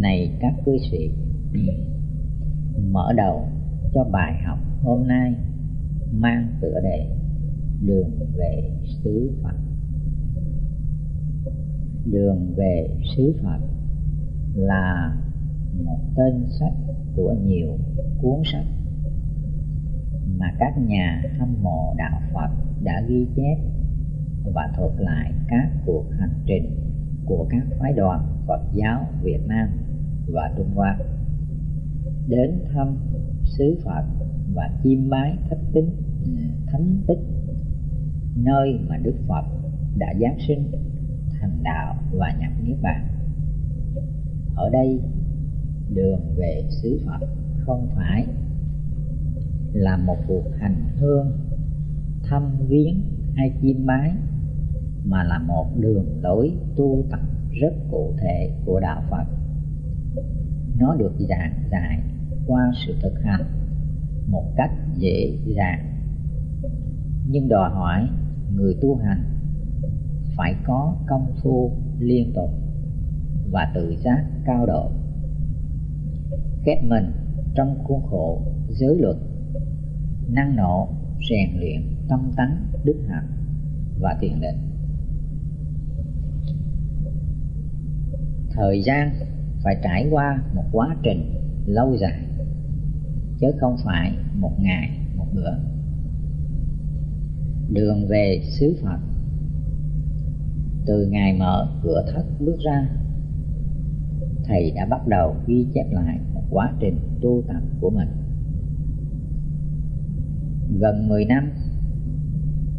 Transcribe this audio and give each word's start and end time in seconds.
Này 0.00 0.36
các 0.40 0.54
cư 0.64 0.76
sĩ 0.90 1.10
ừ. 1.52 1.60
Mở 2.90 3.12
đầu 3.16 3.48
cho 3.94 4.04
bài 4.04 4.42
học 4.46 4.58
hôm 4.82 5.08
nay 5.08 5.34
Mang 6.12 6.48
tựa 6.60 6.80
đề 6.82 7.06
Đường 7.86 8.10
về 8.36 8.70
xứ 9.04 9.30
Phật. 9.42 9.56
Đường 12.04 12.54
về 12.56 12.88
xứ 13.16 13.34
Phật 13.42 13.60
là 14.54 15.16
một 15.84 15.98
tên 16.16 16.46
sách 16.60 16.72
của 17.16 17.34
nhiều 17.44 17.78
cuốn 18.22 18.42
sách 18.52 18.66
mà 20.38 20.46
các 20.58 20.78
nhà 20.78 21.22
hâm 21.38 21.62
mộ 21.62 21.94
đạo 21.98 22.20
Phật 22.34 22.50
đã 22.82 23.02
ghi 23.08 23.26
chép 23.36 23.56
và 24.54 24.72
thuật 24.76 24.92
lại 24.98 25.32
các 25.48 25.70
cuộc 25.86 26.04
hành 26.18 26.42
trình 26.46 26.84
của 27.26 27.46
các 27.50 27.62
phái 27.78 27.92
đoàn 27.92 28.44
Phật 28.46 28.60
giáo 28.74 29.06
Việt 29.22 29.40
Nam 29.46 29.68
và 30.28 30.52
Trung 30.56 30.70
Hoa 30.74 30.98
đến 32.28 32.50
thăm 32.72 32.96
xứ 33.44 33.78
Phật 33.84 34.04
và 34.54 34.70
chiêm 34.82 35.10
bái 35.10 35.36
thất 35.50 35.58
tính, 35.72 35.90
thánh 36.66 37.02
tích, 37.06 37.20
nơi 38.36 38.78
mà 38.88 38.96
Đức 38.96 39.14
Phật 39.28 39.44
đã 39.98 40.14
giáng 40.20 40.38
sinh, 40.48 40.72
thành 41.40 41.62
đạo 41.62 41.96
và 42.12 42.34
nhập 42.40 42.52
niết 42.64 42.76
bàn 42.82 43.08
ở 44.56 44.70
đây, 44.70 45.00
đường 45.94 46.20
về 46.36 46.62
xứ 46.70 47.00
Phật 47.06 47.26
không 47.58 47.88
phải 47.96 48.26
là 49.72 49.96
một 49.96 50.16
cuộc 50.26 50.44
hành 50.58 50.84
hương, 50.96 51.32
thăm 52.22 52.56
viếng 52.68 53.00
hay 53.34 53.52
chiêm 53.62 53.86
bái, 53.86 54.12
mà 55.04 55.24
là 55.24 55.38
một 55.38 55.66
đường 55.76 56.06
lối 56.22 56.52
tu 56.76 57.04
tập 57.10 57.20
rất 57.60 57.74
cụ 57.90 58.12
thể 58.18 58.50
của 58.64 58.80
đạo 58.80 59.02
Phật. 59.10 59.24
Nó 60.78 60.94
được 60.94 61.12
giảng 61.28 61.68
giải 61.70 61.98
qua 62.46 62.72
sự 62.86 62.94
thực 63.02 63.14
hành 63.24 63.44
một 64.26 64.52
cách 64.56 64.70
dễ 64.96 65.38
dàng. 65.46 65.94
Nhưng 67.26 67.48
đòi 67.48 67.70
hỏi 67.70 68.08
người 68.54 68.74
tu 68.80 68.96
hành 68.96 69.24
phải 70.36 70.54
có 70.66 70.96
công 71.06 71.34
phu 71.42 71.72
liên 71.98 72.32
tục 72.34 72.50
và 73.50 73.72
tự 73.74 73.96
giác 74.04 74.24
cao 74.44 74.66
độ. 74.66 74.90
Khép 76.64 76.78
mình 76.84 77.12
trong 77.54 77.78
khuôn 77.84 78.02
khổ 78.02 78.42
giới 78.68 78.96
luật, 78.98 79.16
năng 80.28 80.56
nổ, 80.56 80.88
rèn 81.30 81.60
luyện 81.60 81.82
tâm 82.08 82.32
tánh 82.36 82.66
đức 82.84 82.96
hạnh 83.08 83.28
và 84.00 84.18
thiền 84.20 84.40
định. 84.40 84.56
Thời 88.50 88.82
gian 88.82 89.10
phải 89.64 89.76
trải 89.82 90.08
qua 90.10 90.42
một 90.54 90.64
quá 90.72 90.96
trình 91.02 91.34
lâu 91.66 91.96
dài, 91.96 92.20
chứ 93.40 93.46
không 93.60 93.76
phải 93.84 94.12
một 94.34 94.52
ngày, 94.58 94.90
một 95.16 95.26
bữa. 95.34 95.50
Đường 97.70 98.08
về 98.08 98.40
xứ 98.42 98.76
phật, 98.82 98.98
từ 100.86 101.06
ngày 101.06 101.38
mở 101.38 101.68
cửa 101.82 102.04
thất 102.14 102.24
bước 102.40 102.56
ra, 102.64 102.88
thầy 104.44 104.70
đã 104.76 104.86
bắt 104.86 105.06
đầu 105.06 105.36
ghi 105.46 105.66
chép 105.74 105.86
lại 105.90 106.18
một 106.34 106.42
quá 106.50 106.72
trình 106.80 106.98
tu 107.20 107.42
tập 107.48 107.62
của 107.80 107.90
mình. 107.90 108.08
Gần 110.78 111.08
10 111.08 111.24
năm, 111.24 111.52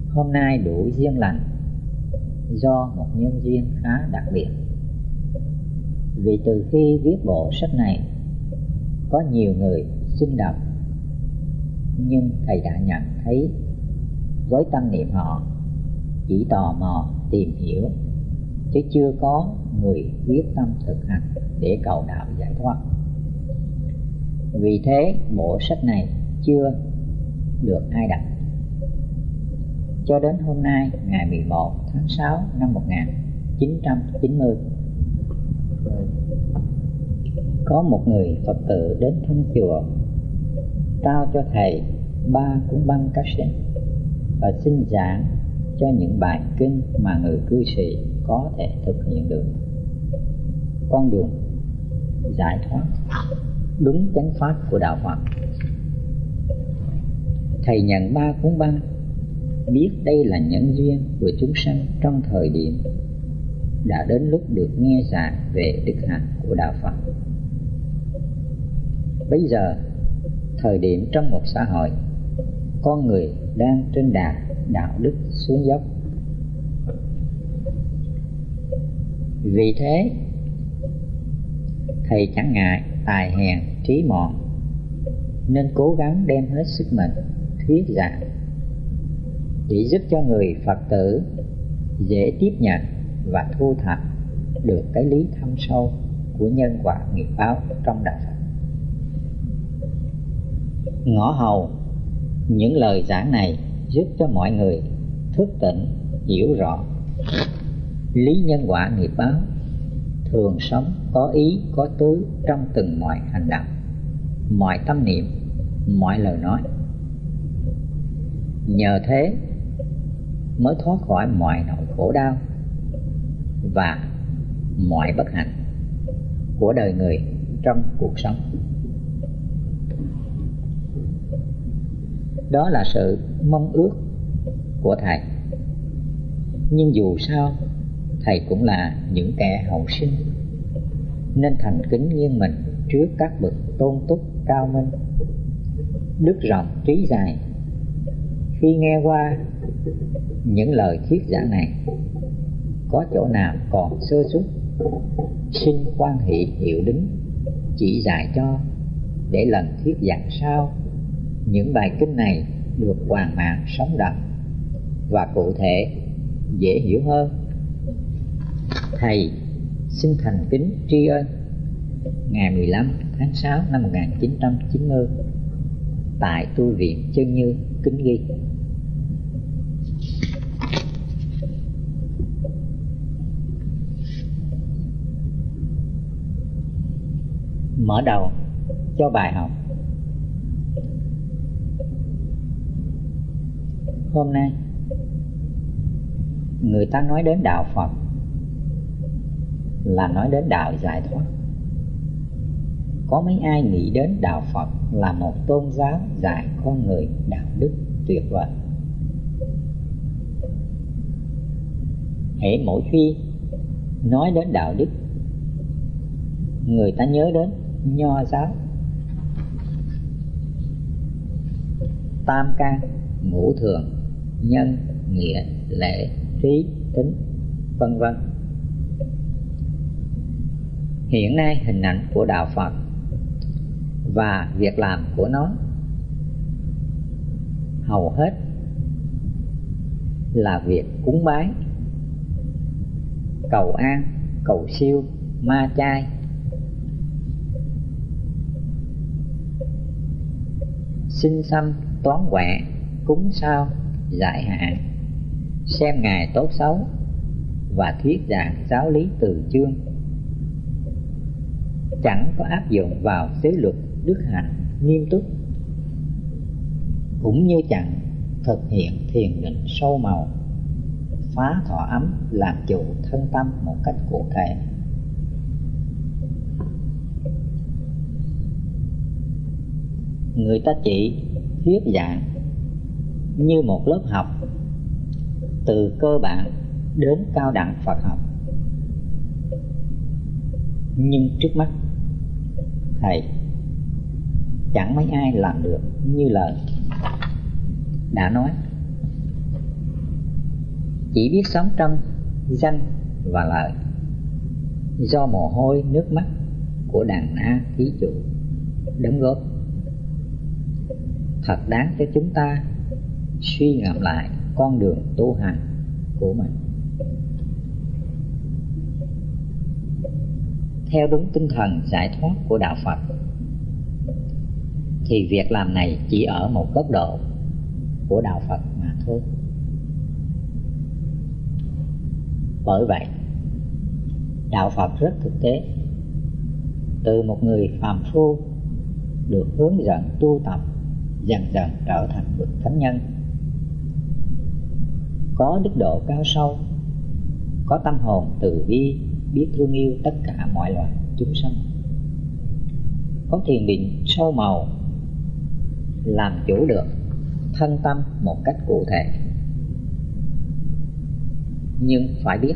hôm 0.10 0.32
nay 0.32 0.58
đủ 0.58 0.90
duyên 0.98 1.18
lành 1.18 1.40
do 2.54 2.94
một 2.96 3.08
nhân 3.16 3.42
duyên 3.44 3.72
khá 3.84 4.08
đặc 4.12 4.24
biệt 4.34 4.48
vì 6.16 6.40
từ 6.46 6.66
khi 6.72 7.00
viết 7.04 7.18
bộ 7.26 7.50
sách 7.62 7.74
này, 7.74 8.00
có 9.10 9.24
nhiều 9.32 9.54
người 9.54 9.86
xin 10.08 10.38
đọc. 10.38 10.56
Nhưng 11.98 12.30
thầy 12.48 12.62
đã 12.62 12.80
nhận 12.80 13.02
thấy 13.24 13.50
với 14.50 14.64
tâm 14.72 14.92
niệm 14.92 15.12
họ, 15.12 15.44
chỉ 16.28 16.46
tò 16.50 16.76
mò 16.80 17.10
tìm 17.32 17.56
hiểu, 17.56 17.90
chứ 18.74 18.80
chưa 18.90 19.12
có 19.22 19.56
người 19.82 20.12
quyết 20.28 20.44
tâm 20.56 20.74
thực 20.88 20.98
hành 21.08 21.22
để 21.60 21.80
cầu 21.84 22.04
đạo 22.08 22.26
giải 22.40 22.54
thoát. 22.60 22.78
Vì 24.54 24.82
thế, 24.86 25.16
bộ 25.36 25.58
sách 25.62 25.84
này 25.84 26.10
chưa 26.42 26.74
được 27.62 27.90
ai 27.92 28.08
đọc. 28.08 28.22
Cho 30.06 30.20
đến 30.20 30.36
hôm 30.46 30.64
nay, 30.64 30.92
ngày 31.08 31.28
11 31.30 31.72
tháng 31.94 32.08
6 32.08 32.44
năm 32.60 32.74
1990 32.74 34.56
có 37.66 37.82
một 37.82 38.08
người 38.08 38.38
Phật 38.46 38.58
tử 38.68 38.98
đến 39.00 39.14
thăm 39.28 39.44
chùa, 39.56 39.84
trao 41.04 41.30
cho 41.34 41.44
thầy 41.54 41.82
ba 42.32 42.62
cuốn 42.70 42.88
băng 42.88 43.10
cassette 43.14 43.60
và 44.42 44.52
xin 44.64 44.86
giảng 44.90 45.26
cho 45.78 45.88
những 45.98 46.20
bài 46.20 46.42
kinh 46.58 46.82
mà 46.98 47.20
người 47.24 47.40
cư 47.48 47.64
sĩ 47.76 47.98
có 48.24 48.52
thể 48.58 48.70
thực 48.86 49.06
hiện 49.08 49.30
được. 49.30 49.44
Con 50.90 51.12
đường 51.12 51.30
giải 52.38 52.60
thoát 52.70 52.84
đúng 53.80 54.08
chánh 54.16 54.32
pháp 54.40 54.56
của 54.72 54.80
đạo 54.80 54.98
Phật. 55.04 55.18
Thầy 57.64 57.82
nhận 57.82 58.14
ba 58.14 58.34
cuốn 58.42 58.58
băng, 58.58 58.80
biết 59.72 59.90
đây 60.04 60.26
là 60.26 60.40
nhân 60.40 60.76
duyên 60.76 61.04
của 61.20 61.32
chúng 61.40 61.52
sanh 61.56 61.86
trong 62.02 62.22
thời 62.22 62.50
điểm 62.50 62.78
đã 63.86 64.06
đến 64.08 64.30
lúc 64.30 64.42
được 64.50 64.70
nghe 64.78 65.04
giảng 65.12 65.34
về 65.54 65.84
đức 65.86 66.08
hạnh 66.08 66.28
của 66.48 66.56
đạo 66.56 66.74
Phật. 66.82 66.94
Bây 69.30 69.42
giờ, 69.42 69.76
thời 70.58 70.78
điểm 70.78 71.06
trong 71.12 71.32
một 71.32 71.42
xã 71.46 71.64
hội, 71.64 71.90
con 72.82 73.08
người 73.08 73.30
đang 73.56 73.84
trên 73.96 74.14
đà 74.14 74.36
đạo 74.72 74.94
đức 75.00 75.14
xuống 75.30 75.66
dốc. 75.66 75.82
Vì 79.44 79.74
thế, 79.78 80.12
thầy 82.10 82.32
chẳng 82.36 82.54
ngại 82.54 82.84
tài 83.06 83.32
hèn, 83.32 83.60
trí 83.84 84.04
mọn, 84.08 84.34
nên 85.48 85.72
cố 85.74 85.96
gắng 85.96 86.24
đem 86.28 86.48
hết 86.50 86.64
sức 86.66 86.86
mình, 86.92 87.12
thuyết 87.68 87.86
giảng, 87.88 88.22
để 89.70 89.86
giúp 89.92 90.02
cho 90.10 90.22
người 90.22 90.56
phật 90.66 90.80
tử 90.90 91.22
dễ 92.00 92.32
tiếp 92.40 92.52
nhận 92.60 92.82
và 93.32 93.50
thu 93.60 93.76
thập 93.84 94.00
được 94.64 94.84
cái 94.94 95.04
lý 95.04 95.28
thâm 95.40 95.50
sâu 95.58 95.94
của 96.38 96.48
nhân 96.48 96.80
quả 96.84 97.02
nghiệp 97.14 97.28
báo 97.38 97.58
trong 97.84 98.04
đạo 98.04 98.16
Phật. 98.26 98.36
Ngõ 101.06 101.32
hầu, 101.32 101.70
những 102.48 102.74
lời 102.74 103.04
giảng 103.08 103.32
này 103.32 103.60
giúp 103.90 104.06
cho 104.20 104.28
mọi 104.28 104.52
người 104.52 104.82
thức 105.34 105.50
tỉnh, 105.60 105.86
hiểu 106.26 106.54
rõ 106.54 106.84
lý 108.14 108.44
nhân 108.46 108.64
quả 108.68 108.92
nghiệp 108.98 109.12
báo 109.18 109.34
thường 110.26 110.58
sống, 110.60 110.94
có 111.14 111.32
ý, 111.34 111.60
có 111.76 111.90
tứ 111.98 112.26
trong 112.48 112.66
từng 112.74 113.00
mọi 113.00 113.20
hành 113.32 113.50
động, 113.50 113.66
mọi 114.50 114.80
tâm 114.86 115.06
niệm, 115.06 115.26
mọi 115.88 116.20
lời 116.20 116.38
nói 116.38 116.62
nhờ 118.68 119.00
thế, 119.08 119.34
mới 120.58 120.76
thoát 120.80 121.02
khỏi 121.08 121.28
mọi 121.28 121.64
nỗi 121.68 121.86
khổ 121.98 122.12
đau 122.12 122.38
và 123.74 124.10
mọi 124.78 125.14
bất 125.18 125.32
hạnh 125.32 125.52
của 126.60 126.74
đời 126.74 126.94
người 126.94 127.18
trong 127.64 127.84
cuộc 127.98 128.20
sống. 128.20 128.36
Đó 132.50 132.70
là 132.70 132.84
sự 132.86 133.20
mong 133.44 133.72
ước 133.74 133.90
của 134.82 134.96
thầy. 135.02 135.20
Nhưng 136.72 136.96
dù 136.96 137.18
sao, 137.18 137.52
thầy 138.22 138.42
cũng 138.50 138.64
là 138.64 138.96
những 139.12 139.32
kẻ 139.38 139.66
hậu 139.70 139.86
sinh, 139.88 140.12
nên 141.36 141.56
thành 141.60 141.82
kính 141.90 142.10
nghiêng 142.10 142.40
mình 142.40 142.52
trước 142.90 143.08
các 143.18 143.42
bậc 143.42 143.54
tôn 143.78 144.00
túc 144.08 144.20
cao 144.46 144.70
minh, 144.74 144.88
đức 146.20 146.40
rộng 146.42 146.68
trí 146.86 147.06
dài. 147.10 147.38
Khi 148.60 148.76
nghe 148.76 149.00
qua 149.04 149.38
những 150.44 150.72
lời 150.72 151.00
thuyết 151.10 151.24
giảng 151.28 151.50
này 151.50 151.74
có 152.96 153.06
chỗ 153.14 153.28
nào 153.28 153.56
còn 153.70 154.00
sơ 154.10 154.24
suất? 154.34 154.44
Xin 155.52 155.76
quan 155.98 156.18
hệ 156.18 156.46
hiệu 156.46 156.82
đính, 156.86 157.08
chỉ 157.78 158.02
dạy 158.02 158.30
cho 158.36 158.60
để 159.32 159.46
lần 159.46 159.68
thuyết 159.84 159.98
giảng 160.02 160.28
sau. 160.42 160.74
Những 161.46 161.74
bài 161.74 161.92
kinh 162.00 162.16
này 162.16 162.46
được 162.78 162.96
hoàn 163.08 163.36
mạng 163.36 163.66
sống 163.78 163.98
động 163.98 164.16
và 165.10 165.28
cụ 165.36 165.54
thể, 165.58 165.88
dễ 166.58 166.80
hiểu 166.80 167.02
hơn. 167.06 167.30
Thầy, 169.00 169.32
xin 169.90 170.12
thành 170.20 170.46
kính 170.50 170.72
tri 170.88 171.06
ân. 171.06 171.26
Ngày 172.32 172.52
15 172.52 172.92
tháng 173.18 173.34
6 173.34 173.62
năm 173.72 173.84
1990 173.84 175.08
tại 176.20 176.48
tu 176.56 176.70
viện 176.70 177.04
chân 177.14 177.34
như, 177.34 177.56
kính 177.84 177.98
ghi. 177.98 178.20
Mở 187.78 188.02
đầu 188.02 188.32
cho 188.98 189.10
bài 189.10 189.34
học. 189.34 189.52
Hôm 194.14 194.34
nay, 194.34 194.52
người 196.62 196.86
ta 196.86 197.02
nói 197.02 197.24
đến 197.24 197.44
đạo 197.44 197.66
phật 197.74 197.90
là 199.84 200.08
nói 200.08 200.30
đến 200.32 200.50
đạo 200.50 200.74
giải 200.82 201.02
thoát. 201.02 201.26
Có 203.08 203.22
mấy 203.22 203.40
ai 203.40 203.62
nghĩ 203.62 203.92
đến 203.94 204.18
đạo 204.22 204.42
phật 204.54 204.68
là 204.92 205.14
một 205.14 205.34
tôn 205.48 205.72
giáo 205.72 206.00
dạy 206.16 206.48
con 206.64 206.88
người 206.88 207.10
đạo 207.30 207.46
đức 207.60 207.72
tuyệt 208.08 208.24
vời? 208.30 208.50
Hễ 212.38 212.64
mỗi 212.66 212.82
khi 212.92 213.16
nói 214.04 214.32
đến 214.36 214.54
đạo 214.54 214.74
đức, 214.78 214.90
người 216.66 216.92
ta 216.92 217.06
nhớ 217.06 217.32
đến 217.34 217.50
nho 217.86 218.24
giáo. 218.26 218.56
Tam 222.26 222.54
can 222.58 222.80
ngũ 223.24 223.54
thường, 223.54 223.90
nhân, 224.42 224.78
nghĩa 225.12 225.44
lễ 225.70 226.10
trí, 226.42 226.68
tính, 226.94 227.16
vân 227.78 227.98
vân. 228.00 228.16
Hiện 231.08 231.36
nay 231.36 231.62
hình 231.66 231.82
ảnh 231.82 232.08
của 232.14 232.26
đạo 232.26 232.48
phật 232.56 232.72
và 234.14 234.54
việc 234.58 234.80
làm 234.80 235.06
của 235.18 235.28
nó 235.28 235.52
hầu 237.82 238.10
hết 238.10 238.34
là 240.34 240.64
việc 240.66 240.86
cúng 241.06 241.24
bái. 241.24 241.50
Cầu 243.52 243.72
an, 243.72 244.04
cầu 244.44 244.68
siêu, 244.70 245.04
ma 245.42 245.70
chay 245.78 246.08
xin 251.26 251.44
xăm 251.44 251.74
toán 252.04 252.20
quẹ 252.30 252.60
cúng 253.06 253.30
sao, 253.32 253.68
giải 254.10 254.44
hạn 254.44 254.78
xem 255.66 256.02
ngài 256.02 256.32
tốt 256.34 256.50
xấu 256.52 256.88
và 257.76 258.00
thuyết 258.04 258.22
giảng 258.30 258.66
giáo 258.70 258.90
lý 258.90 259.08
từ 259.20 259.44
chương. 259.50 259.74
Chẳng 262.04 262.34
có 262.38 262.46
áp 262.50 262.70
dụng 262.70 263.02
vào 263.04 263.30
giới 263.44 263.54
luật 263.54 263.76
đức 264.04 264.26
hạnh 264.32 264.54
nghiêm 264.84 265.06
túc. 265.10 265.24
Cũng 267.24 267.48
như 267.48 267.56
chẳng 267.70 268.00
thực 268.44 268.70
hiện 268.70 268.94
thiền 269.08 269.42
định 269.42 269.64
sâu 269.68 269.98
màu, 269.98 270.28
phá 271.36 271.62
thọ 271.68 271.88
ấm 271.92 272.14
làm 272.32 272.56
chủ 272.68 272.84
thân 273.04 273.28
tâm 273.32 273.52
một 273.64 273.76
cách 273.84 273.96
cụ 274.10 274.26
thể. 274.36 274.56
Người 280.36 280.62
ta 280.66 280.72
chỉ 280.84 281.24
thuyết 281.66 281.80
giảng 281.94 282.22
như 283.38 283.62
một 283.62 283.88
lớp 283.88 284.02
học 284.06 284.26
từ 285.66 285.94
cơ 286.00 286.18
bản 286.22 286.52
đến 286.96 287.26
cao 287.34 287.52
đẳng 287.52 287.76
Phật 287.86 287.98
học. 288.02 288.20
Nhưng 290.98 291.30
trước 291.40 291.50
mắt, 291.56 291.70
thầy, 293.02 293.24
chẳng 294.74 294.96
mấy 294.96 295.06
ai 295.12 295.32
làm 295.36 295.64
được 295.64 295.80
như 296.06 296.30
lời 296.30 296.54
đã 298.12 298.30
nói. 298.30 298.52
Chỉ 301.14 301.30
biết 301.32 301.44
sống 301.46 301.70
trong 301.78 301.98
danh 302.50 302.80
và 303.32 303.46
lợi 303.46 303.72
do 305.00 305.26
mồ 305.26 305.48
hôi 305.48 305.84
nước 305.92 306.12
mắt 306.12 306.26
của 306.88 307.04
đàn 307.04 307.36
na 307.36 307.66
thí 307.78 307.86
chủ 308.02 308.08
đóng 308.98 309.20
góp 309.20 309.38
thật 311.46 311.60
đáng 311.70 311.96
cho 312.00 312.06
chúng 312.14 312.30
ta 312.34 312.64
suy 313.42 313.76
ngẫm 313.76 314.02
lại 314.02 314.30
con 314.56 314.80
đường 314.80 315.00
tu 315.18 315.34
hành 315.34 315.60
của 316.20 316.34
mình. 316.34 316.52
Theo 320.92 321.08
đúng 321.08 321.30
tinh 321.34 321.48
thần 321.56 321.82
giải 321.86 322.18
thoát 322.20 322.36
của 322.48 322.58
đạo 322.58 322.76
phật, 322.84 322.98
thì 325.06 325.28
việc 325.30 325.52
làm 325.52 325.74
này 325.74 326.00
chỉ 326.10 326.24
ở 326.24 326.48
một 326.48 326.74
góc 326.74 326.92
độ 326.92 327.20
của 328.08 328.22
đạo 328.22 328.42
phật 328.48 328.60
mà 328.80 328.96
thôi. 329.06 329.22
Bởi 332.66 332.86
vậy, 332.86 333.06
đạo 334.50 334.70
phật 334.70 334.92
rất 335.00 335.14
thực 335.22 335.34
tế. 335.42 335.64
Từ 337.04 337.22
một 337.22 337.44
người 337.44 337.70
phàm 337.82 338.04
phu 338.14 338.40
được 339.30 339.48
hướng 339.58 339.84
dẫn 339.84 340.10
tu 340.20 340.42
tập 340.46 340.60
dần 341.26 341.42
dần 341.54 341.70
trở 341.86 342.08
thành 342.10 342.26
bậc 342.40 342.50
thánh 342.64 342.80
nhân. 342.80 343.00
Có 345.36 345.62
đức 345.64 345.72
độ 345.78 346.02
cao 346.08 346.22
sâu, 346.26 346.58
có 347.66 347.80
tâm 347.84 348.00
hồn 348.00 348.38
từ 348.40 348.66
bi, 348.68 349.00
biết 349.34 349.48
thương 349.58 349.72
yêu 349.72 349.92
tất 350.04 350.14
cả 350.24 350.48
mọi 350.54 350.72
loài 350.72 350.92
chúng 351.18 351.34
sanh. 351.34 351.54
Có 353.30 353.42
thiền 353.46 353.68
định 353.68 354.04
sâu 354.06 354.32
màu, 354.32 354.68
làm 356.04 356.44
chủ 356.48 356.66
được 356.66 356.86
thân 357.54 357.78
tâm 357.84 357.98
một 358.22 358.38
cách 358.46 358.56
cụ 358.68 358.86
thể. 358.88 359.04
Nhưng 361.80 362.08
phải 362.24 362.38
biết, 362.38 362.56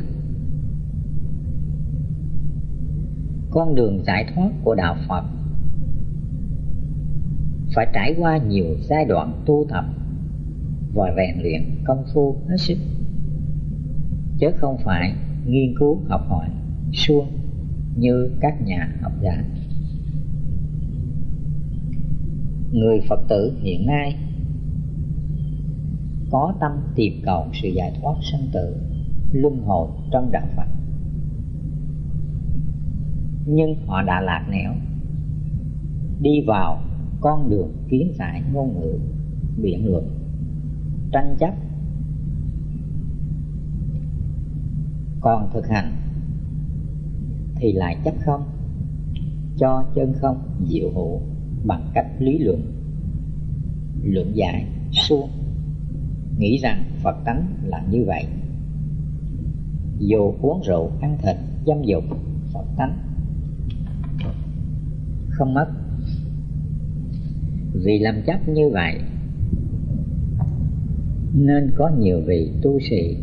con 3.50 3.74
đường 3.74 4.04
giải 4.04 4.26
thoát 4.34 4.50
của 4.64 4.74
đạo 4.74 4.96
phật 5.08 5.24
phải 7.74 7.86
trải 7.92 8.14
qua 8.18 8.36
nhiều 8.36 8.66
giai 8.82 9.04
đoạn 9.04 9.42
tu 9.46 9.66
tập 9.68 9.84
và 10.94 11.14
rèn 11.16 11.42
luyện 11.42 11.62
công 11.84 12.04
phu 12.14 12.36
hết 12.48 12.56
sức. 12.58 12.78
Chứ 14.38 14.46
không 14.56 14.76
phải 14.84 15.14
nghiên 15.46 15.74
cứu 15.78 16.00
học 16.08 16.20
hỏi 16.28 16.48
suông 16.92 17.26
như 17.96 18.30
các 18.40 18.62
nhà 18.62 18.96
học 19.02 19.12
giả. 19.22 19.44
Người 22.72 23.00
phật 23.08 23.20
tử 23.28 23.58
hiện 23.62 23.86
nay 23.86 24.16
có 26.30 26.54
tâm 26.60 26.72
tìm 26.94 27.12
cầu 27.24 27.46
sự 27.62 27.68
giải 27.68 27.92
thoát 28.00 28.14
sanh 28.32 28.48
tử, 28.52 28.76
luân 29.32 29.62
hồi 29.62 29.88
trong 30.12 30.32
đạo 30.32 30.46
phật. 30.56 30.68
Nhưng 33.46 33.74
họ 33.86 34.02
đã 34.02 34.20
lạc 34.20 34.46
nẻo, 34.50 34.74
đi 36.20 36.40
vào 36.46 36.82
con 37.20 37.50
đường 37.50 37.72
kiến 37.88 38.12
giải 38.18 38.42
ngôn 38.52 38.80
ngữ 38.80 38.98
biện 39.62 39.86
luận 39.86 40.10
tranh 41.12 41.36
chấp. 41.38 41.54
Còn 45.20 45.50
thực 45.52 45.68
hành 45.68 45.92
thì 47.56 47.72
lại 47.72 47.96
chấp 48.04 48.14
không? 48.20 48.42
Cho 49.56 49.84
chân 49.94 50.12
không 50.12 50.38
diệu 50.68 50.90
hữu 50.94 51.20
bằng 51.64 51.90
cách 51.94 52.06
lý 52.18 52.38
luận. 52.38 52.72
Luận 54.02 54.36
giải 54.36 54.66
suông. 54.92 55.30
Nghĩ 56.38 56.58
rằng 56.58 56.84
phật 57.02 57.16
tánh 57.24 57.46
là 57.64 57.84
như 57.90 58.04
vậy. 58.06 58.26
Dù 59.98 60.34
uống 60.42 60.60
rượu 60.64 60.90
ăn 61.00 61.18
thịt, 61.22 61.36
dâm 61.66 61.82
dục, 61.82 62.04
phật 62.52 62.64
tánh 62.76 62.98
không 65.30 65.54
mất 65.54 65.79
vì 67.84 67.98
làm 67.98 68.22
chấp 68.26 68.48
như 68.48 68.68
vậy, 68.68 68.94
nên 71.34 71.70
có 71.76 71.90
nhiều 71.98 72.20
vị 72.26 72.50
tu 72.62 72.78
sĩ, 72.90 73.16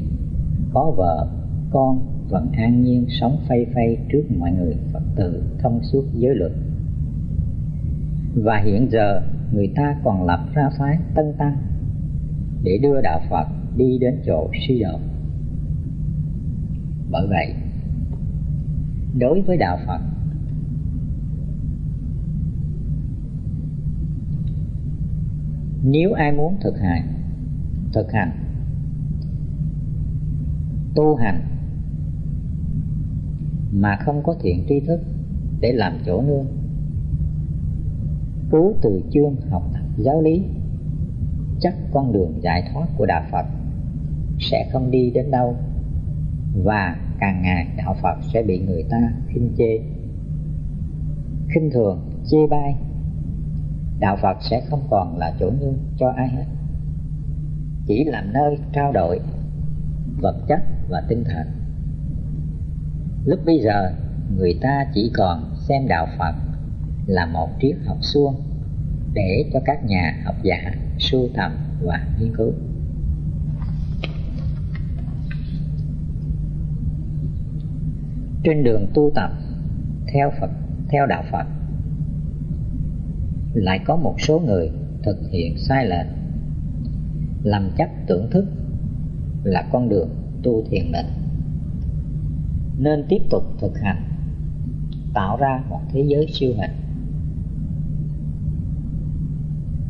có 0.74 0.94
vợ, 0.98 1.28
con 1.72 2.00
vẫn 2.30 2.52
an 2.52 2.84
nhiên 2.84 3.06
sống 3.10 3.38
phay 3.48 3.66
phay 3.74 3.98
trước 4.12 4.24
mọi 4.40 4.52
người 4.52 4.76
phật 4.94 5.04
tử 5.16 5.44
thông 5.60 5.80
suốt 5.84 6.04
giới 6.14 6.36
luật. 6.36 6.52
Và 8.36 8.58
hiện 8.66 8.88
giờ, 8.92 9.22
người 9.52 9.72
ta 9.76 9.96
còn 10.04 10.26
lập 10.26 10.40
ra 10.54 10.70
phái 10.80 10.98
tân 11.16 11.34
tăng 11.38 11.58
để 12.64 12.78
đưa 12.82 13.02
đạo 13.02 13.22
phật 13.30 13.48
đi 13.78 13.98
đến 13.98 14.22
chỗ 14.26 14.50
suy 14.68 14.80
đổ 14.80 15.00
bởi 17.12 17.28
vậy, 17.28 17.54
đối 19.20 19.42
với 19.42 19.58
đạo 19.58 19.78
phật 19.88 20.02
nếu 25.90 26.14
ai 26.14 26.32
muốn 26.32 26.58
thực 26.62 26.80
hành 26.80 27.18
thực 27.94 28.12
hành. 28.12 28.32
Tu 30.96 31.16
hành 31.16 31.42
mà 33.72 33.98
không 34.06 34.24
có 34.24 34.36
thiện 34.42 34.66
tri 34.70 34.80
thức 34.80 35.00
để 35.62 35.72
làm 35.72 35.94
chỗ 36.06 36.22
nương. 36.22 36.48
Cứu 38.52 38.74
từ 38.82 39.02
chương 39.12 39.36
học 39.50 39.64
tập 39.74 39.84
giáo 39.98 40.22
lý. 40.22 40.44
Chắc 41.60 41.76
con 41.92 42.14
đường 42.14 42.42
giải 42.42 42.64
thoát 42.74 42.88
của 42.98 43.06
đạo 43.06 43.24
phật 43.32 43.46
sẽ 44.40 44.70
không 44.72 44.92
đi 44.92 45.12
đến 45.12 45.32
đâu. 45.32 45.56
Và 46.64 46.98
càng 47.20 47.42
ngày 47.42 47.68
đạo 47.78 47.96
phật 48.02 48.18
sẽ 48.34 48.44
bị 48.44 48.60
người 48.60 48.84
ta 48.90 49.14
khinh 49.28 49.52
chê. 49.58 49.80
Khinh 51.50 51.70
thường, 51.74 52.00
chê 52.26 52.48
bai 52.50 52.76
đạo 54.00 54.18
phật 54.22 54.38
sẽ 54.42 54.62
không 54.70 54.88
còn 54.90 55.18
là 55.18 55.34
chỗ 55.40 55.52
nương 55.60 55.78
cho 55.98 56.10
ai 56.18 56.30
hết. 56.30 56.46
Chỉ 57.86 58.04
làm 58.04 58.34
nơi 58.34 58.58
trao 58.74 58.92
đổi 58.92 59.20
vật 60.22 60.36
chất 60.48 60.60
và 60.90 61.02
tinh 61.08 61.24
thần. 61.24 61.48
Lúc 63.26 63.40
bây 63.46 63.60
giờ, 63.60 63.92
người 64.38 64.60
ta 64.62 64.86
chỉ 64.94 65.12
còn 65.18 65.56
xem 65.56 65.88
đạo 65.88 66.08
phật 66.18 66.36
là 67.06 67.26
một 67.26 67.50
triết 67.62 67.76
học 67.86 67.98
suông 68.02 68.36
để 69.14 69.50
cho 69.54 69.60
các 69.66 69.86
nhà 69.86 70.22
học 70.26 70.36
giả 70.44 70.72
sưu 71.00 71.28
tầm 71.36 71.52
và 71.82 72.08
nghiên 72.20 72.36
cứu. 72.36 72.54
Trên 78.44 78.64
đường 78.64 78.88
tu 78.94 79.12
tập 79.16 79.32
theo 80.14 80.32
Phật, 80.40 80.50
theo 80.90 81.06
đạo 81.06 81.24
Phật 81.32 81.46
lại 83.58 83.80
có 83.86 83.96
một 83.96 84.22
số 84.22 84.40
người 84.40 84.72
thực 85.04 85.18
hiện 85.32 85.58
sai 85.58 85.86
lệch. 85.86 86.06
Làm 87.44 87.70
chấp 87.78 87.90
tưởng 88.08 88.30
thức 88.32 88.46
là 89.44 89.70
con 89.72 89.90
đường 89.90 90.10
tu 90.44 90.64
thiền 90.70 90.92
định. 90.92 91.06
Nên 92.78 93.06
tiếp 93.10 93.22
tục 93.30 93.44
thực 93.60 93.80
hành, 93.80 94.04
tạo 95.14 95.38
ra 95.38 95.64
một 95.70 95.80
thế 95.94 96.06
giới 96.08 96.28
siêu 96.34 96.54
hình. 96.58 96.72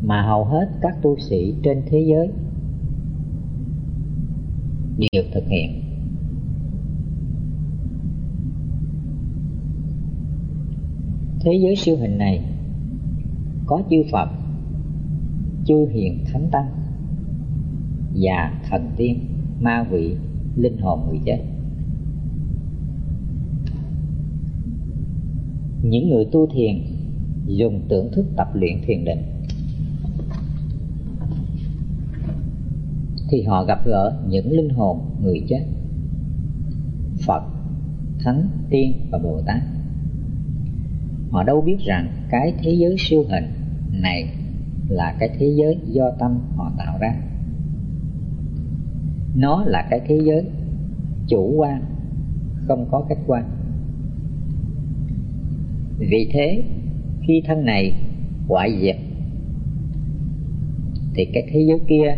Mà 0.02 0.22
hầu 0.22 0.44
hết 0.44 0.68
các 0.80 0.96
tu 1.02 1.16
sĩ 1.18 1.54
trên 1.62 1.82
thế 1.86 2.04
giới 2.08 2.30
đều 4.98 5.24
thực 5.34 5.44
hiện. 5.46 5.82
Thế 11.40 11.58
giới 11.62 11.76
siêu 11.76 11.96
hình 11.96 12.18
này 12.18 12.44
có 13.68 13.82
chư 13.90 13.96
Phật, 14.12 14.28
chư 15.64 15.86
hiền 15.92 16.24
thánh 16.32 16.48
tăng 16.52 16.68
và 18.14 18.60
thần 18.70 18.90
tiên, 18.96 19.18
ma 19.60 19.86
vị, 19.90 20.16
linh 20.56 20.78
hồn 20.78 21.00
người 21.08 21.18
chết. 21.24 21.38
Những 25.82 26.08
người 26.10 26.24
tu 26.32 26.46
thiền 26.46 26.82
dùng 27.46 27.80
tưởng 27.88 28.12
thức 28.12 28.26
tập 28.36 28.48
luyện 28.54 28.76
thiền 28.86 29.04
định 29.04 29.22
thì 33.30 33.42
họ 33.42 33.64
gặp 33.64 33.86
gỡ 33.86 34.18
những 34.28 34.52
linh 34.52 34.68
hồn 34.68 35.00
người 35.22 35.44
chết 35.48 35.64
Phật, 37.26 37.42
Thánh, 38.18 38.48
Tiên 38.70 38.92
và 39.10 39.18
Bồ 39.18 39.40
Tát 39.46 39.62
Họ 41.30 41.42
đâu 41.42 41.60
biết 41.60 41.76
rằng 41.80 42.08
cái 42.30 42.54
thế 42.62 42.72
giới 42.72 42.96
siêu 42.98 43.24
hình 43.28 43.57
này 44.02 44.28
là 44.88 45.16
cái 45.18 45.30
thế 45.38 45.46
giới 45.56 45.78
do 45.86 46.10
tâm 46.18 46.38
họ 46.56 46.72
tạo 46.78 46.98
ra. 47.00 47.14
Nó 49.34 49.64
là 49.66 49.86
cái 49.90 50.00
thế 50.06 50.20
giới 50.24 50.44
chủ 51.28 51.54
quan, 51.56 51.82
không 52.68 52.88
có 52.90 53.04
khách 53.08 53.18
quan. 53.26 53.44
Vì 55.98 56.30
thế, 56.32 56.62
khi 57.26 57.42
thân 57.46 57.64
này 57.64 57.92
hoại 58.48 58.78
diệt 58.80 58.96
Thì 61.14 61.24
cái 61.32 61.48
thế 61.52 61.60
giới 61.68 61.80
kia 61.88 62.16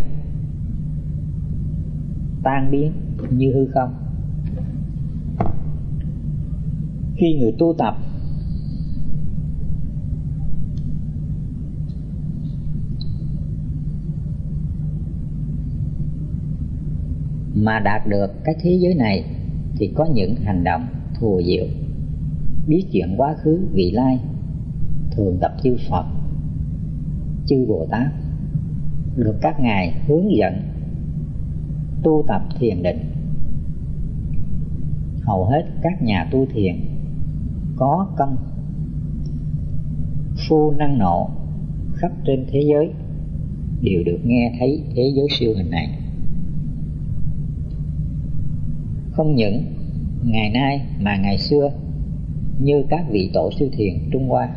tan 2.42 2.70
biến 2.70 2.92
như 3.30 3.52
hư 3.54 3.66
không. 3.66 3.94
Khi 7.16 7.34
người 7.40 7.52
tu 7.58 7.75
tập 7.78 7.96
mà 17.61 17.79
đạt 17.79 18.07
được 18.07 18.45
cái 18.45 18.55
thế 18.61 18.79
giới 18.81 18.95
này 18.95 19.25
thì 19.76 19.93
có 19.95 20.09
những 20.14 20.35
hành 20.37 20.64
động 20.64 20.87
thù 21.21 21.40
diệu. 21.47 21.64
Biết 22.69 22.85
chuyện 22.93 23.14
quá 23.17 23.35
khứ 23.43 23.61
vị 23.73 23.90
lai, 23.90 24.19
thường 25.11 25.38
tập 25.40 25.52
chư 25.62 25.76
phật, 25.90 26.05
chư 27.47 27.67
bồ 27.69 27.87
tát, 27.90 28.12
được 29.17 29.37
các 29.40 29.61
ngài 29.61 29.95
hướng 30.07 30.37
dẫn, 30.37 30.55
tu 32.02 32.25
tập 32.29 32.43
thiền 32.59 32.83
định. 32.83 32.99
Hầu 35.23 35.45
hết 35.45 35.62
các 35.83 36.02
nhà 36.02 36.29
tu 36.31 36.47
thiền 36.47 36.75
có 37.76 38.07
công 38.17 38.37
phu 40.49 40.71
năng 40.71 40.99
nộ 40.99 41.31
khắp 41.95 42.12
trên 42.26 42.47
thế 42.50 42.61
giới, 42.71 42.90
đều 43.83 44.02
được 44.07 44.19
nghe 44.25 44.52
thấy 44.59 44.83
thế 44.95 45.12
giới 45.17 45.26
siêu 45.31 45.55
hình 45.57 45.71
này. 45.71 45.88
Không 49.20 49.34
những 49.34 49.64
ngày 50.24 50.50
nay 50.50 50.86
mà 51.00 51.16
ngày 51.16 51.38
xưa, 51.38 51.70
như 52.60 52.84
các 52.90 53.04
vị 53.10 53.30
tổ 53.34 53.50
sư 53.58 53.70
thiền 53.72 53.94
Trung 54.12 54.28
Hoa. 54.28 54.48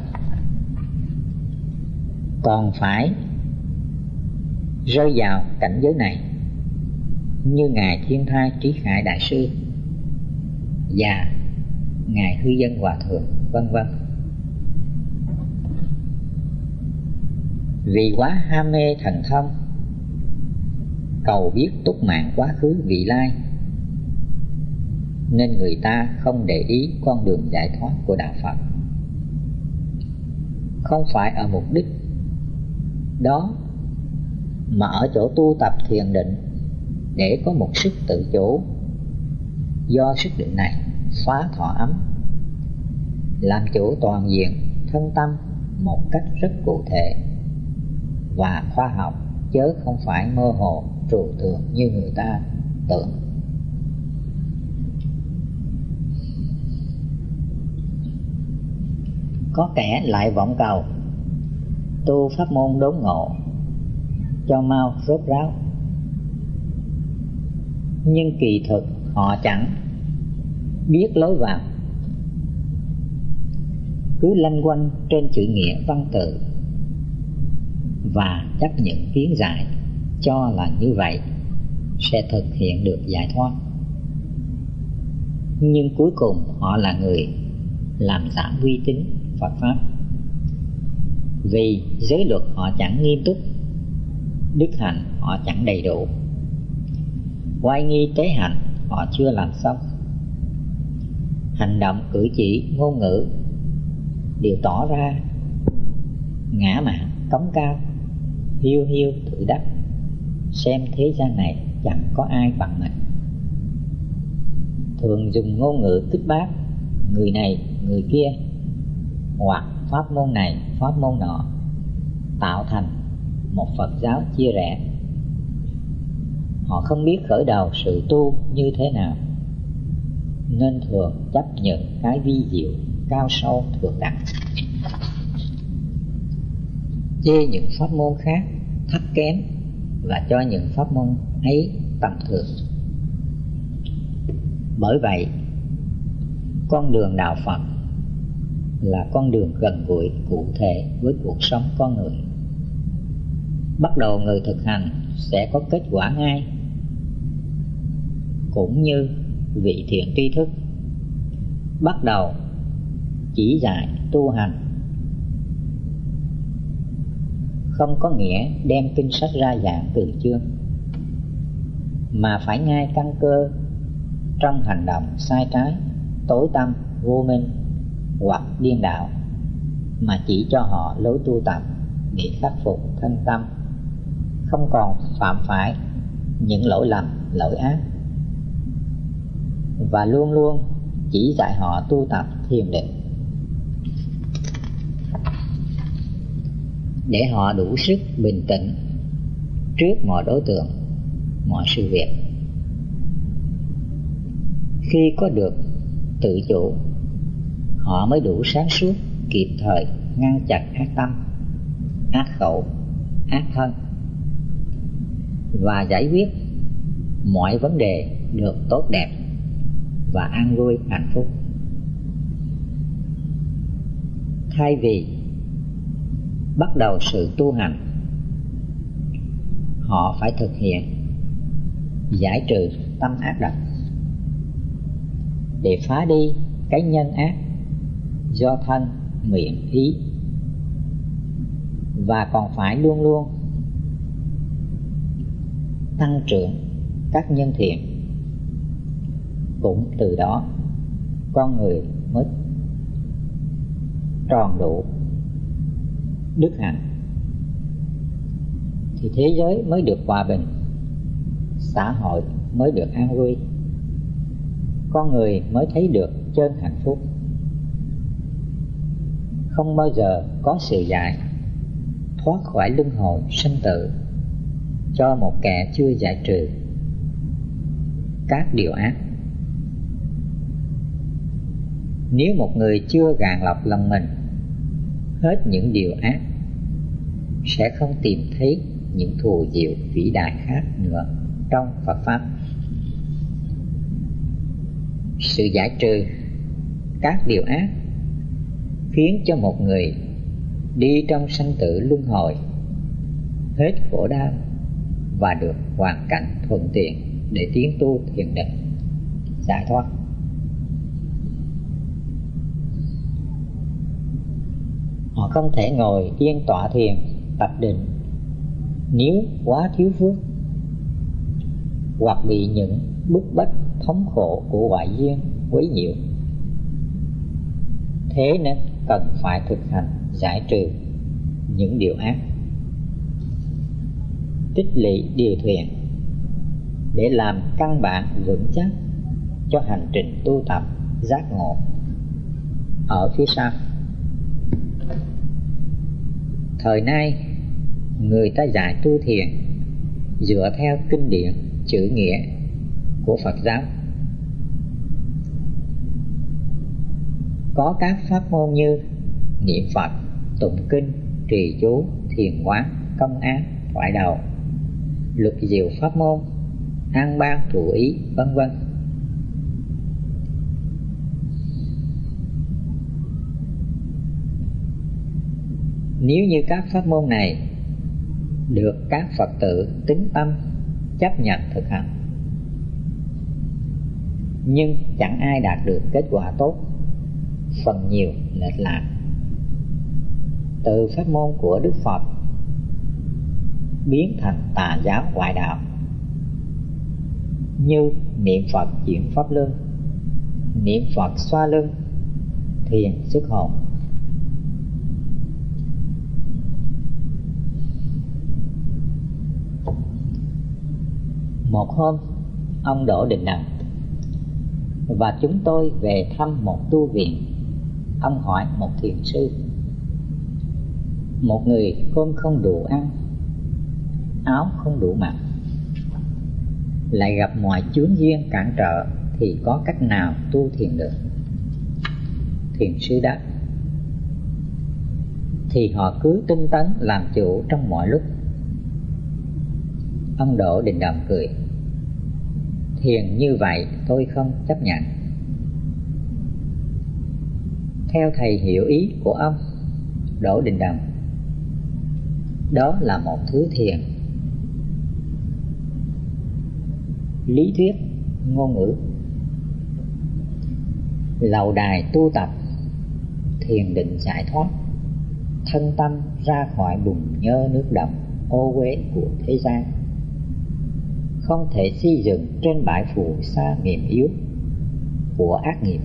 Còn 2.41 2.71
phải 2.79 3.11
rơi 4.85 5.13
vào 5.15 5.43
cảnh 5.59 5.79
giới 5.83 5.93
này, 5.93 6.19
như 7.43 7.69
ngài 7.69 8.03
Thiên 8.07 8.25
Thai 8.25 8.51
Trí 8.61 8.71
Khải 8.71 9.01
Đại 9.01 9.19
sư 9.19 9.49
và 10.97 11.31
ngài 12.07 12.37
Hư 12.43 12.49
Dân 12.49 12.77
Hòa 12.79 12.97
Thượng, 13.09 13.23
vân 13.51 13.67
vân. 13.71 13.85
Vì 17.85 18.13
quá 18.17 18.29
ham 18.29 18.71
mê 18.71 18.95
thần 19.03 19.21
thông, 19.29 19.49
cầu 21.23 21.51
biết 21.55 21.69
túc 21.85 22.03
mạng 22.03 22.31
quá 22.35 22.47
khứ 22.59 22.81
vị 22.85 23.05
lai 23.05 23.31
nên 25.33 25.57
người 25.57 25.79
ta 25.83 26.09
không 26.19 26.45
để 26.45 26.63
ý 26.67 26.93
con 27.05 27.25
đường 27.25 27.47
giải 27.51 27.69
thoát 27.79 27.91
của 28.05 28.15
đạo 28.15 28.33
Phật. 28.43 28.57
Không 30.83 31.03
phải 31.13 31.31
ở 31.35 31.47
mục 31.47 31.63
đích 31.71 31.85
đó, 33.19 33.55
mà 34.67 34.87
ở 34.87 35.09
chỗ 35.13 35.31
tu 35.35 35.55
tập 35.59 35.73
thiền 35.89 36.13
định 36.13 36.35
để 37.15 37.41
có 37.45 37.53
một 37.53 37.69
sức 37.73 37.93
tự 38.07 38.25
chủ. 38.33 38.63
Do 39.87 40.13
sức 40.17 40.29
định 40.37 40.55
này 40.55 40.73
phá 41.25 41.49
thọ 41.55 41.75
ấm, 41.77 41.93
làm 43.41 43.65
chủ 43.73 43.95
toàn 44.01 44.29
diện 44.29 44.51
thân 44.91 45.11
tâm 45.15 45.29
một 45.79 45.99
cách 46.11 46.23
rất 46.41 46.51
cụ 46.65 46.83
thể 46.87 47.15
và 48.35 48.63
khoa 48.75 48.87
học 48.87 49.13
chớ 49.51 49.73
không 49.85 49.97
phải 50.05 50.27
mơ 50.35 50.51
hồ 50.57 50.83
trừu 51.11 51.27
tượng 51.39 51.61
như 51.73 51.89
người 51.89 52.11
ta 52.15 52.41
tưởng. 52.89 53.09
Có 59.53 59.69
kẻ 59.75 60.03
lại 60.05 60.31
vọng 60.31 60.55
cầu. 60.57 60.83
Tu 62.05 62.29
pháp 62.37 62.51
môn 62.51 62.79
đốn 62.79 62.95
ngộ, 63.01 63.31
cho 64.47 64.61
mau 64.61 64.93
rốt 65.07 65.21
ráo. 65.27 65.53
Nhưng 68.05 68.37
kỳ 68.39 68.65
thực 68.69 68.83
họ 69.13 69.35
chẳng 69.43 69.67
biết 70.87 71.07
lối 71.15 71.37
vào. 71.37 71.59
Cứ 74.19 74.33
lanh 74.35 74.61
quanh 74.65 74.89
trên 75.09 75.27
chữ 75.31 75.41
nghĩa 75.49 75.75
văn 75.87 76.05
tự 76.11 76.39
và 78.13 78.45
chấp 78.59 78.71
nhận 78.77 78.97
kiến 79.13 79.33
giải, 79.37 79.65
cho 80.21 80.51
là 80.55 80.69
như 80.79 80.93
vậy 80.97 81.19
sẽ 81.99 82.27
thực 82.31 82.45
hiện 82.53 82.83
được 82.83 82.99
giải 83.05 83.29
thoát. 83.35 83.51
Nhưng 85.59 85.95
cuối 85.97 86.11
cùng 86.15 86.43
họ 86.59 86.77
là 86.77 86.99
người 86.99 87.27
làm 87.97 88.29
giảm 88.35 88.59
uy 88.63 88.81
tín. 88.85 88.97
Phật 89.39 89.51
Pháp. 89.59 89.75
Vì 91.43 91.83
giới 91.99 92.25
luật 92.25 92.41
họ 92.55 92.69
chẳng 92.77 93.01
nghiêm 93.01 93.23
túc 93.25 93.37
Đức 94.55 94.69
hạnh 94.79 95.03
họ 95.19 95.37
chẳng 95.45 95.65
đầy 95.65 95.81
đủ. 95.81 96.07
Quay 97.61 97.83
nghi 97.83 98.11
tế 98.15 98.29
hạnh 98.29 98.57
họ 98.89 99.05
chưa 99.11 99.31
làm 99.31 99.51
xong. 99.53 99.77
Hành 101.55 101.79
động 101.79 102.01
cử 102.11 102.27
chỉ 102.35 102.73
ngôn 102.77 102.99
ngữ 102.99 103.25
Đều 104.41 104.55
tỏ 104.63 104.87
ra 104.89 105.19
ngã 106.51 106.81
mạn 106.85 107.09
cống 107.31 107.49
cao 107.53 107.79
Hiu 108.59 108.85
hiu 108.85 109.11
thử 109.25 109.45
đắc. 109.47 109.61
Xem 110.51 110.81
thế 110.91 111.13
gian 111.17 111.35
này 111.35 111.65
chẳng 111.83 112.03
có 112.13 112.23
ai 112.23 112.53
bằng 112.57 112.79
mình. 112.79 112.91
Thường 114.97 115.33
dùng 115.33 115.59
ngôn 115.59 115.81
ngữ 115.81 116.03
kích 116.11 116.27
bác 116.27 116.47
Người 117.13 117.31
này, 117.31 117.57
người 117.87 118.03
kia 118.11 118.27
hoặc 119.37 119.63
pháp 119.91 120.11
môn 120.11 120.33
này, 120.33 120.57
pháp 120.79 120.97
môn 120.97 121.19
nọ, 121.19 121.45
tạo 122.39 122.65
thành 122.69 122.87
một 123.53 123.67
phật 123.77 123.89
giáo 124.01 124.23
chia 124.37 124.51
rẽ. 124.51 124.79
Họ 126.67 126.81
không 126.81 127.05
biết 127.05 127.17
khởi 127.29 127.43
đầu 127.45 127.69
sự 127.85 128.03
tu 128.09 128.35
như 128.53 128.71
thế 128.77 128.91
nào, 128.91 129.15
nên 130.49 130.81
thường 130.89 131.29
chấp 131.33 131.45
nhận 131.61 131.79
cái 132.01 132.19
vi 132.19 132.45
diệu 132.51 132.71
cao 133.09 133.27
sâu 133.29 133.63
thượng 133.81 133.99
đẳng. 133.99 134.17
Chê 137.23 137.47
những 137.47 137.67
pháp 137.79 137.91
môn 137.91 138.13
khác, 138.19 138.43
thấp 138.89 139.01
kém 139.13 139.35
và 140.03 140.21
cho 140.29 140.41
những 140.41 140.69
pháp 140.75 140.91
môn 140.93 141.07
ấy 141.43 141.71
tầm 142.01 142.11
thường. 142.29 142.45
Bởi 144.77 144.99
vậy, 145.01 145.27
con 146.69 146.91
đường 146.91 147.15
đạo 147.17 147.35
phật 147.45 147.59
là 148.83 149.07
con 149.11 149.31
đường 149.31 149.53
gần 149.59 149.85
gũi, 149.87 150.11
cụ 150.29 150.45
thể 150.55 150.85
với 151.01 151.13
cuộc 151.23 151.37
sống 151.39 151.63
con 151.77 151.95
người. 151.95 152.13
Bắt 153.79 153.97
đầu 153.97 154.19
người 154.19 154.41
thực 154.45 154.63
hành 154.63 154.89
sẽ 155.17 155.49
có 155.53 155.61
kết 155.69 155.81
quả 155.91 156.13
ngay, 156.17 156.43
cũng 158.51 158.83
như 158.83 159.09
vị 159.55 159.85
thiện 159.87 160.13
tri 160.15 160.31
thức. 160.35 160.49
Bắt 161.81 162.03
đầu 162.03 162.33
chỉ 163.33 163.59
dạy 163.61 163.87
tu 164.11 164.29
hành. 164.29 164.59
Không 167.71 167.95
có 167.99 168.09
nghĩa 168.09 168.49
đem 168.63 168.85
kinh 168.95 169.11
sách 169.11 169.29
ra 169.41 169.55
giảng 169.63 169.89
từ 169.93 170.13
chương 170.23 170.41
mà 172.11 172.39
phải 172.45 172.59
ngay 172.59 172.91
căn 172.95 173.13
cơ 173.19 173.49
trong 174.39 174.63
hành 174.63 174.85
động 174.85 175.03
sai 175.17 175.47
trái, 175.51 175.73
tối 176.27 176.47
tâm, 176.53 176.73
vô 177.03 177.25
minh 177.27 177.62
hoặc 178.23 178.41
điên 178.59 178.81
đạo, 178.81 179.09
mà 180.01 180.19
chỉ 180.27 180.47
cho 180.49 180.59
họ 180.59 180.95
lối 180.99 181.19
tu 181.25 181.41
tập 181.45 181.61
để 182.15 182.23
khắc 182.41 182.53
phục 182.63 182.79
thân 183.01 183.17
tâm. 183.25 183.45
Không 184.45 184.69
còn 184.71 184.97
phạm 185.19 185.37
phải 185.47 185.75
những 186.39 186.65
lỗi 186.65 186.87
lầm, 186.87 187.05
lỗi 187.33 187.55
ác. 187.55 187.79
Và 189.91 190.05
luôn 190.05 190.31
luôn 190.31 190.63
chỉ 191.11 191.35
dạy 191.37 191.53
họ 191.59 191.81
tu 191.89 192.07
tập 192.09 192.25
thiền 192.49 192.71
định 192.71 193.03
để 197.09 197.25
họ 197.33 197.53
đủ 197.53 197.75
sức 197.77 197.99
bình 198.17 198.43
tĩnh 198.47 198.75
trước 199.77 200.05
mọi 200.05 200.23
đối 200.23 200.41
tượng, 200.41 200.67
mọi 201.47 201.63
sự 201.67 201.89
việc. 201.91 202.07
Khi 204.81 205.13
có 205.17 205.29
được 205.29 205.53
tự 206.21 206.39
chủ 206.49 206.73
họ 207.83 208.05
mới 208.05 208.19
đủ 208.19 208.41
sáng 208.45 208.69
suốt, 208.69 208.93
kịp 209.29 209.57
thời, 209.59 209.85
ngăn 210.17 210.39
chặn 210.47 210.73
ác 210.73 210.87
tâm, 210.95 211.09
ác 212.11 212.27
khẩu, 212.39 212.65
ác 213.29 213.43
thân. 213.53 213.73
Và 215.61 215.81
giải 215.81 216.09
quyết 216.11 216.27
mọi 217.25 217.57
vấn 217.57 217.77
đề 217.77 218.17
được 218.33 218.55
tốt 218.69 218.87
đẹp 218.89 219.09
và 220.13 220.23
an 220.23 220.55
vui, 220.55 220.77
hạnh 220.89 221.09
phúc. 221.13 221.27
Thay 224.51 224.75
vì 224.81 225.07
bắt 226.57 226.69
đầu 226.77 226.97
sự 227.01 227.29
tu 227.37 227.51
hành, 227.51 227.77
họ 229.79 230.17
phải 230.19 230.33
thực 230.39 230.51
hiện 230.55 230.83
giải 232.11 232.45
trừ 232.47 232.69
tâm 232.99 233.11
ác 233.21 233.37
độc. 233.41 233.53
Để 235.61 235.79
phá 235.87 236.05
đi 236.05 236.33
cái 236.69 236.81
nhân 236.81 237.11
ác 237.11 237.35
do 238.33 238.57
thân, 238.65 238.87
miệng, 239.23 239.67
ý. 239.71 239.95
Và 242.05 242.29
còn 242.33 242.51
phải 242.55 242.77
luôn 242.77 243.01
luôn 243.01 243.27
tăng 245.97 246.21
trưởng 246.27 246.51
các 247.11 247.31
nhân 247.31 247.51
thiện. 247.55 247.79
Cũng 249.61 249.85
từ 249.97 250.15
đó, 250.15 250.45
con 251.33 251.57
người 251.57 251.81
mới 252.13 252.25
tròn 254.29 254.57
đủ 254.59 254.83
đức 256.37 256.51
hạnh. 256.59 256.89
Thì 258.97 259.11
thế 259.15 259.33
giới 259.37 259.63
mới 259.63 259.81
được 259.81 259.99
hòa 260.05 260.23
bình, 260.23 260.45
xã 261.57 261.91
hội 261.91 262.21
mới 262.53 262.71
được 262.71 262.93
an 262.93 263.17
vui. 263.17 263.37
Con 264.89 265.11
người 265.11 265.41
mới 265.51 265.67
thấy 265.73 265.87
được 265.87 266.09
chân 266.35 266.51
hạnh 266.61 266.79
phúc 266.83 266.99
không 269.53 269.75
bao 269.75 269.89
giờ 269.95 270.23
có 270.41 270.57
sự 270.59 270.79
giải 270.79 271.17
thoát 272.17 272.43
khỏi 272.43 272.69
luân 272.69 272.89
hồi 272.89 273.21
sinh 273.29 273.55
tử 273.63 273.91
cho 274.93 275.15
một 275.15 275.33
kẻ 275.41 275.71
chưa 275.73 275.89
giải 275.89 276.21
trừ 276.23 276.49
các 278.27 278.53
điều 278.53 278.71
ác. 278.71 278.95
Nếu 282.11 282.35
một 282.37 282.57
người 282.57 282.79
chưa 282.87 283.15
gàn 283.19 283.43
lọc 283.43 283.65
lòng 283.65 283.89
mình, 283.89 284.03
hết 285.21 285.47
những 285.47 285.73
điều 285.73 285.91
ác, 286.01 286.19
sẽ 287.45 287.69
không 287.79 287.93
tìm 288.01 288.19
thấy 288.37 288.61
những 288.95 289.17
thù 289.21 289.45
diệu 289.51 289.71
vĩ 289.93 290.11
đại 290.11 290.33
khác 290.45 290.63
nữa 290.77 291.05
trong 291.49 291.67
Phật 291.85 291.97
Pháp. 292.05 292.21
Sự 295.19 295.43
giải 295.43 295.71
trừ 295.79 296.05
các 297.01 297.27
điều 297.27 297.43
ác 297.43 297.69
khiến 298.93 299.21
cho 299.25 299.35
một 299.35 299.61
người 299.61 299.93
đi 300.75 301.05
trong 301.07 301.27
sanh 301.27 301.53
tử 301.59 301.79
luân 301.79 302.03
hồi 302.03 302.35
hết 303.57 303.71
khổ 303.91 304.07
đau 304.07 304.31
và 305.19 305.33
được 305.41 305.55
hoàn 305.77 306.05
cảnh 306.09 306.35
thuận 306.47 306.69
tiện 306.73 306.97
để 307.31 307.47
tiến 307.53 307.77
tu 307.79 307.99
thiền 308.15 308.33
định. 308.33 308.47
Giải 309.41 309.65
thoát. 309.67 309.85
Họ 315.13 315.29
không 315.33 315.51
thể 315.53 315.71
ngồi 315.71 316.11
yên 316.19 316.41
tọa 316.47 316.69
thiền, 316.73 316.95
tập 317.39 317.51
định 317.59 317.77
nếu 318.93 319.23
quá 319.45 319.69
thiếu 319.77 319.91
phước 319.99 320.13
hoặc 321.99 322.17
bị 322.27 322.47
những 322.47 322.79
bức 323.09 323.23
bách 323.33 323.51
thống 323.85 324.05
khổ 324.15 324.43
của 324.49 324.67
ngoại 324.67 324.87
duyên 324.97 325.19
quấy 325.51 325.67
nhiễu. 325.67 325.93
Thế 328.09 328.37
nên 328.43 328.57
cần 328.87 329.13
phải 329.21 329.41
thực 329.49 329.59
hành 329.71 329.87
giải 330.13 330.41
trừ 330.47 330.67
những 331.55 331.79
điều 331.79 331.95
ác. 331.95 332.15
Tích 334.55 334.67
lũy 334.75 335.03
điều 335.15 335.35
thiện 335.43 335.67
để 336.95 337.09
làm 337.09 337.41
căn 337.57 337.81
bản 337.81 338.23
vững 338.25 338.47
chắc 338.53 338.67
cho 339.49 339.59
hành 339.67 339.87
trình 339.91 340.21
tu 340.25 340.43
tập 340.47 340.63
giác 341.01 341.31
ngộ 341.31 341.57
ở 342.87 343.13
phía 343.17 343.25
sau. 343.35 343.51
Thời 346.59 346.81
nay, 346.81 347.25
người 348.01 348.29
ta 348.35 348.43
dạy 348.43 348.75
tu 348.83 348.91
thiền 349.05 349.27
dựa 350.19 350.49
theo 350.57 350.77
kinh 350.89 351.09
điển 351.09 351.33
chữ 351.65 351.89
nghĩa 351.93 352.17
của 353.05 353.17
Phật 353.23 353.35
giáo. 353.43 353.61
Có 357.53 357.75
các 357.79 357.97
pháp 358.09 358.31
môn 358.31 358.53
như 358.53 358.79
niệm 359.45 359.63
Phật, 359.73 359.91
tụng 360.39 360.57
kinh, 360.69 360.91
trì 361.29 361.57
chú, 361.61 361.85
thiền 362.17 362.43
quán, 362.43 362.69
công 362.99 363.19
án, 363.19 363.43
thoại 363.73 363.91
đầu, 363.91 364.17
luật 365.15 365.33
diệu 365.41 365.69
pháp 365.81 365.97
môn, 365.97 366.19
an 366.93 367.17
ban 367.17 367.39
thủ 367.51 367.69
ý, 367.69 367.95
vân 368.15 368.35
vân. 368.35 368.49
Nếu 376.01 376.25
như 376.27 376.41
các 376.47 376.65
pháp 376.73 376.87
môn 376.87 377.09
này 377.09 377.49
được 378.49 378.75
các 378.89 379.09
Phật 379.17 379.29
tử 379.39 379.67
tính 379.87 380.09
tâm 380.13 380.33
chấp 380.99 381.19
nhận 381.19 381.39
thực 381.53 381.69
hành 381.69 381.89
nhưng 384.45 384.75
chẳng 384.97 385.19
ai 385.19 385.39
đạt 385.39 385.59
được 385.65 385.81
kết 385.91 386.05
quả 386.11 386.31
tốt 386.37 386.72
phần 387.65 387.89
nhiều 387.89 388.09
lệch 388.33 388.59
lạc. 388.59 388.81
Từ 390.63 390.87
pháp 390.95 391.07
môn 391.07 391.31
của 391.37 391.59
Đức 391.63 391.73
Phật 391.83 392.01
biến 393.85 394.17
thành 394.21 394.51
tà 394.55 394.79
giáo 394.83 395.03
ngoại 395.13 395.33
đạo, 395.33 395.59
như 397.65 397.91
niệm 398.21 398.43
Phật 398.53 398.67
chuyển 398.85 399.11
pháp 399.15 399.31
luân, 399.31 399.51
niệm 400.63 400.83
Phật 400.95 401.11
xoa 401.15 401.47
lưng 401.47 401.67
thiền 402.65 402.91
xuất 403.03 403.23
hồn. 403.29 403.51
Một 411.49 411.69
hôm, 411.69 411.97
ông 412.63 412.85
đỗ 412.85 413.05
đình 413.05 413.25
đằng 413.25 413.43
và 414.87 415.17
chúng 415.21 415.39
tôi 415.43 415.71
về 415.81 416.09
thăm 416.17 416.45
một 416.45 416.59
tu 416.71 416.87
viện 416.87 417.32
ông 418.03 418.21
hỏi 418.21 418.45
một 418.57 418.69
thiền 418.81 418.95
sư. 419.03 419.29
Một 421.21 421.47
người 421.47 421.75
cơm 421.95 422.13
không 422.15 422.41
đủ 422.41 422.65
ăn, 422.69 422.89
áo 424.25 424.51
không 424.57 424.79
đủ 424.79 424.93
mặc, 424.93 425.13
lại 426.91 427.15
gặp 427.15 427.31
mọi 427.41 427.63
chướng 427.73 427.97
duyên 427.97 428.29
cản 428.31 428.53
trở 428.57 428.85
thì 429.19 429.37
có 429.43 429.61
cách 429.65 429.81
nào 429.81 430.13
tu 430.31 430.49
thiền 430.57 430.77
được? 430.77 430.91
Thiền 432.53 432.73
sư 432.79 432.99
đáp, 433.03 433.19
thì 435.49 435.71
họ 435.71 435.97
cứ 436.01 436.23
tinh 436.27 436.47
tấn 436.51 436.65
làm 436.79 437.05
chủ 437.15 437.43
trong 437.49 437.69
mọi 437.69 437.87
lúc. 437.87 438.01
Ông 440.17 440.37
đỗ 440.37 440.61
đình 440.61 440.79
đầm 440.79 440.95
cười, 441.07 441.27
thiền 442.81 443.17
như 443.17 443.37
vậy 443.39 443.67
tôi 443.87 444.05
không 444.05 444.31
chấp 444.47 444.61
nhận 444.61 444.83
theo 447.93 448.11
thầy 448.17 448.37
hiểu 448.37 448.65
ý 448.65 448.91
của 449.03 449.13
ông. 449.13 449.35
Đỗ 450.19 450.41
đình 450.41 450.59
đồng. 450.59 450.77
Đó 452.51 452.77
là 452.81 452.97
một 452.97 453.17
thứ 453.31 453.47
thiền. 453.51 453.79
Lý 457.27 457.53
thuyết 457.57 457.71
ngôn 458.27 458.53
ngữ. 458.53 458.73
Lầu 461.19 461.51
đài 461.51 461.83
tu 461.93 462.11
tập, 462.13 462.29
thiền 463.41 463.73
định 463.73 463.97
giải 463.99 464.25
thoát, 464.31 464.49
thân 465.51 465.71
tâm 465.77 465.91
ra 466.25 466.47
khỏi 466.55 466.77
bùn 466.85 466.97
nhơ 467.19 467.49
nước 467.51 467.65
đậm, 467.71 467.89
ô 468.29 468.53
uế 468.55 468.77
của 468.95 469.07
thế 469.25 469.37
gian. 469.37 469.63
Không 471.21 471.47
thể 471.51 471.71
xây 471.81 472.01
dựng 472.03 472.27
trên 472.41 472.65
bãi 472.65 472.85
phù 472.95 473.15
sa 473.21 473.55
mềm 473.63 473.87
yếu 473.89 474.07
của 475.17 475.35
ác 475.35 475.63
nghiệp 475.63 475.79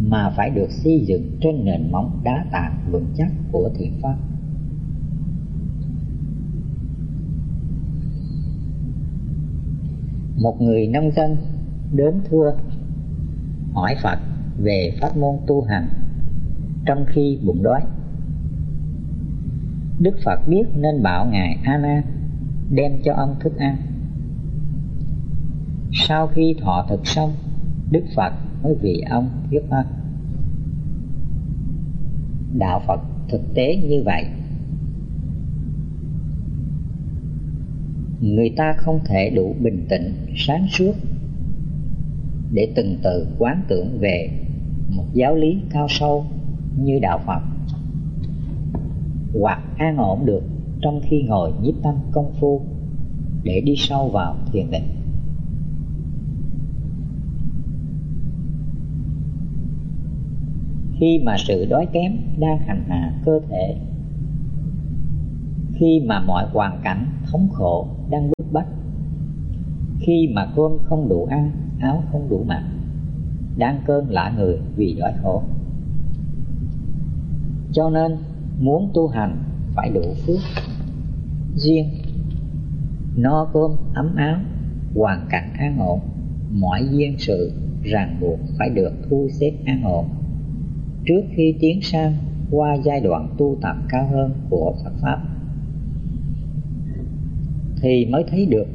mà 0.00 0.32
phải 0.36 0.50
được 0.50 0.70
xây 0.70 1.04
dựng 1.06 1.38
trên 1.40 1.64
nền 1.64 1.92
móng 1.92 2.20
đá 2.24 2.44
tảng 2.52 2.88
vững 2.90 3.06
chắc 3.16 3.32
của 3.52 3.70
thiện 3.78 3.92
pháp 4.02 4.16
một 10.38 10.60
người 10.60 10.86
nông 10.86 11.10
dân 11.10 11.36
đến 11.92 12.20
thưa 12.30 12.56
hỏi 13.72 13.94
Phật 14.02 14.18
về 14.58 14.90
pháp 15.00 15.16
môn 15.16 15.36
tu 15.46 15.62
hành 15.62 15.88
trong 16.86 17.04
khi 17.08 17.38
bụng 17.44 17.62
đói. 17.62 17.80
Đức 20.00 20.16
Phật 20.24 20.40
biết 20.48 20.64
nên 20.74 21.02
bảo 21.02 21.26
Ngài 21.26 21.58
A 21.64 21.78
Nan 21.78 22.02
đem 22.70 22.92
cho 23.04 23.14
ông 23.14 23.36
thức 23.40 23.56
ăn. 23.56 23.76
Sau 25.92 26.26
khi 26.26 26.56
thọ 26.60 26.86
thực 26.88 27.06
xong, 27.06 27.32
Đức 27.90 28.04
Phật 28.16 28.32
mới 28.62 28.74
vì 28.80 29.00
ông 29.10 29.30
thuyết 29.50 29.62
pháp. 29.70 29.84
Đạo 32.58 32.82
Phật 32.86 33.00
thực 33.28 33.54
tế 33.54 33.76
như 33.76 34.02
vậy. 34.04 34.24
Người 38.20 38.50
ta 38.56 38.72
không 38.76 39.00
thể 39.04 39.30
đủ 39.30 39.54
bình 39.60 39.86
tĩnh, 39.88 40.12
sáng 40.36 40.66
suốt 40.70 40.92
để 42.52 42.72
từng 42.74 42.96
từ 43.02 43.26
quán 43.38 43.62
tưởng 43.68 43.98
về 43.98 44.30
một 44.88 45.04
giáo 45.12 45.34
lý 45.34 45.60
cao 45.70 45.86
sâu 45.88 46.24
như 46.76 46.98
đạo 47.02 47.20
Phật 47.26 47.40
hoặc 49.40 49.62
an 49.76 49.96
ổn 49.96 50.26
được 50.26 50.42
trong 50.80 51.00
khi 51.04 51.22
ngồi 51.22 51.52
nhiếp 51.62 51.74
tâm 51.82 51.94
công 52.12 52.32
phu 52.40 52.62
để 53.42 53.60
đi 53.60 53.74
sâu 53.76 54.08
vào 54.08 54.36
thiền 54.52 54.70
định 54.70 54.97
khi 61.00 61.20
mà 61.24 61.36
sự 61.38 61.66
đói 61.70 61.86
kém 61.92 62.12
đang 62.38 62.58
hành 62.58 62.84
hạ 62.88 63.12
cơ 63.24 63.40
thể, 63.48 63.76
khi 65.74 66.00
mà 66.06 66.20
mọi 66.20 66.46
hoàn 66.52 66.80
cảnh 66.84 67.06
thống 67.30 67.48
khổ 67.52 67.88
đang 68.10 68.30
bức 68.30 68.52
bách, 68.52 68.68
khi 70.00 70.28
mà 70.34 70.46
cơm 70.56 70.72
không 70.82 71.08
đủ 71.08 71.24
ăn, 71.30 71.50
áo 71.80 72.02
không 72.12 72.28
đủ 72.28 72.44
mặc, 72.48 72.62
đang 73.56 73.80
cơn 73.86 74.10
lạ 74.10 74.32
người 74.36 74.58
vì 74.76 74.94
đói 74.98 75.12
khổ. 75.22 75.42
Cho 77.72 77.90
nên, 77.90 78.16
muốn 78.60 78.90
tu 78.94 79.08
hành 79.08 79.36
phải 79.74 79.90
đủ 79.94 80.14
phước 80.26 80.38
duyên 81.54 81.88
no 83.16 83.44
cơm, 83.52 83.70
ấm 83.94 84.14
áo, 84.16 84.36
hoàn 84.94 85.26
cảnh 85.30 85.52
an 85.58 85.78
ổn, 85.78 86.00
mọi 86.50 86.88
duyên 86.90 87.14
sự 87.18 87.52
ràng 87.82 88.16
buộc 88.20 88.38
phải 88.58 88.70
được 88.70 88.92
thu 89.10 89.28
xếp 89.32 89.52
an 89.64 89.82
ổn 89.84 90.04
trước 91.08 91.22
khi 91.36 91.54
tiến 91.60 91.82
sang 91.82 92.16
qua 92.50 92.74
giai 92.84 93.00
đoạn 93.00 93.34
tu 93.38 93.58
tập 93.62 93.76
cao 93.88 94.08
hơn 94.12 94.32
của 94.50 94.74
Phật 94.84 94.92
pháp, 95.02 95.18
thì 97.82 98.06
mới 98.06 98.24
thấy 98.30 98.46
được 98.46 98.66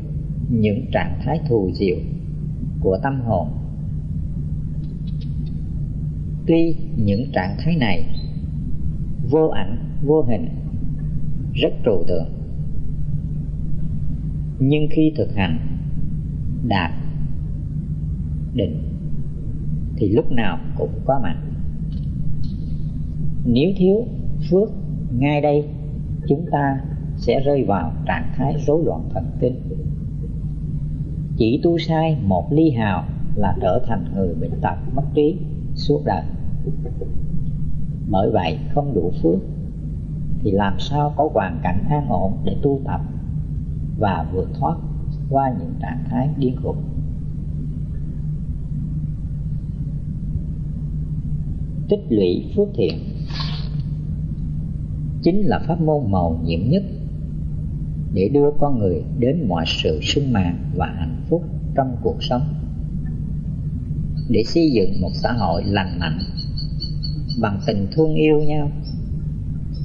những 0.49 0.85
trạng 0.91 1.19
thái 1.23 1.39
thù 1.49 1.71
diệu 1.73 1.97
của 2.79 2.97
tâm 3.03 3.21
hồn. 3.21 3.47
Tuy 6.47 6.75
những 6.97 7.31
trạng 7.33 7.55
thái 7.59 7.75
này 7.75 8.05
vô 9.29 9.47
ảnh, 9.47 9.77
vô 10.05 10.21
hình, 10.21 10.47
rất 11.53 11.73
trừu 11.85 12.03
tượng, 12.07 12.27
nhưng 14.59 14.87
khi 14.91 15.13
thực 15.17 15.35
hành 15.35 15.59
đạt 16.67 16.91
định 18.53 18.83
thì 19.97 20.09
lúc 20.09 20.31
nào 20.31 20.59
cũng 20.77 20.91
có 21.05 21.19
mặt 21.23 21.35
nếu 23.45 23.71
thiếu 23.77 24.05
phước, 24.49 24.69
ngay 25.11 25.41
đây 25.41 25.69
chúng 26.27 26.45
ta 26.51 26.81
sẽ 27.17 27.39
rơi 27.39 27.63
vào 27.63 27.91
trạng 28.05 28.31
thái 28.35 28.55
rối 28.67 28.83
loạn 28.85 29.09
thần 29.13 29.25
kinh. 29.39 29.55
Chỉ 31.37 31.59
tu 31.63 31.77
sai 31.77 32.17
một 32.23 32.51
ly 32.51 32.71
hào 32.71 33.03
là 33.35 33.55
trở 33.61 33.83
thành 33.87 34.05
người 34.15 34.35
bệnh 34.35 34.61
tật 34.61 34.75
mất 34.95 35.03
trí, 35.13 35.37
suốt 35.75 36.01
đời. 36.05 36.23
Bởi 38.09 38.31
vậy 38.31 38.57
không 38.73 38.93
đủ 38.95 39.11
phước, 39.23 39.39
thì 40.41 40.51
làm 40.51 40.79
sao 40.79 41.13
có 41.17 41.29
hoàn 41.33 41.59
cảnh 41.63 41.83
an 41.89 42.09
ổn 42.09 42.37
để 42.45 42.55
tu 42.61 42.79
tập 42.85 43.01
và 43.99 44.25
vượt 44.33 44.49
thoát 44.59 44.77
qua 45.29 45.53
những 45.59 45.73
trạng 45.81 46.03
thái 46.09 46.29
điên 46.37 46.55
khùng? 46.63 46.83
Tích 51.89 52.05
lũy 52.09 52.51
phước 52.55 52.67
thiện 52.73 53.12
chính 55.23 55.41
là 55.41 55.59
pháp 55.59 55.81
môn 55.81 56.11
màu 56.11 56.39
nhiệm 56.43 56.69
nhất, 56.69 56.83
để 58.13 58.29
đưa 58.29 58.51
con 58.59 58.79
người 58.79 59.03
đến 59.19 59.47
mọi 59.47 59.65
sự 59.67 59.99
sung 60.01 60.33
mãn 60.33 60.57
và 60.75 60.85
hạnh 60.85 61.21
phúc 61.29 61.43
trong 61.75 61.97
cuộc 62.01 62.23
sống. 62.23 62.41
Để 64.29 64.43
xây 64.45 64.71
dựng 64.71 65.01
một 65.01 65.11
xã 65.13 65.31
hội 65.31 65.63
lành 65.65 65.99
mạnh 65.99 66.19
bằng 67.41 67.59
tình 67.67 67.87
thương 67.91 68.15
yêu 68.15 68.39
nhau, 68.39 68.71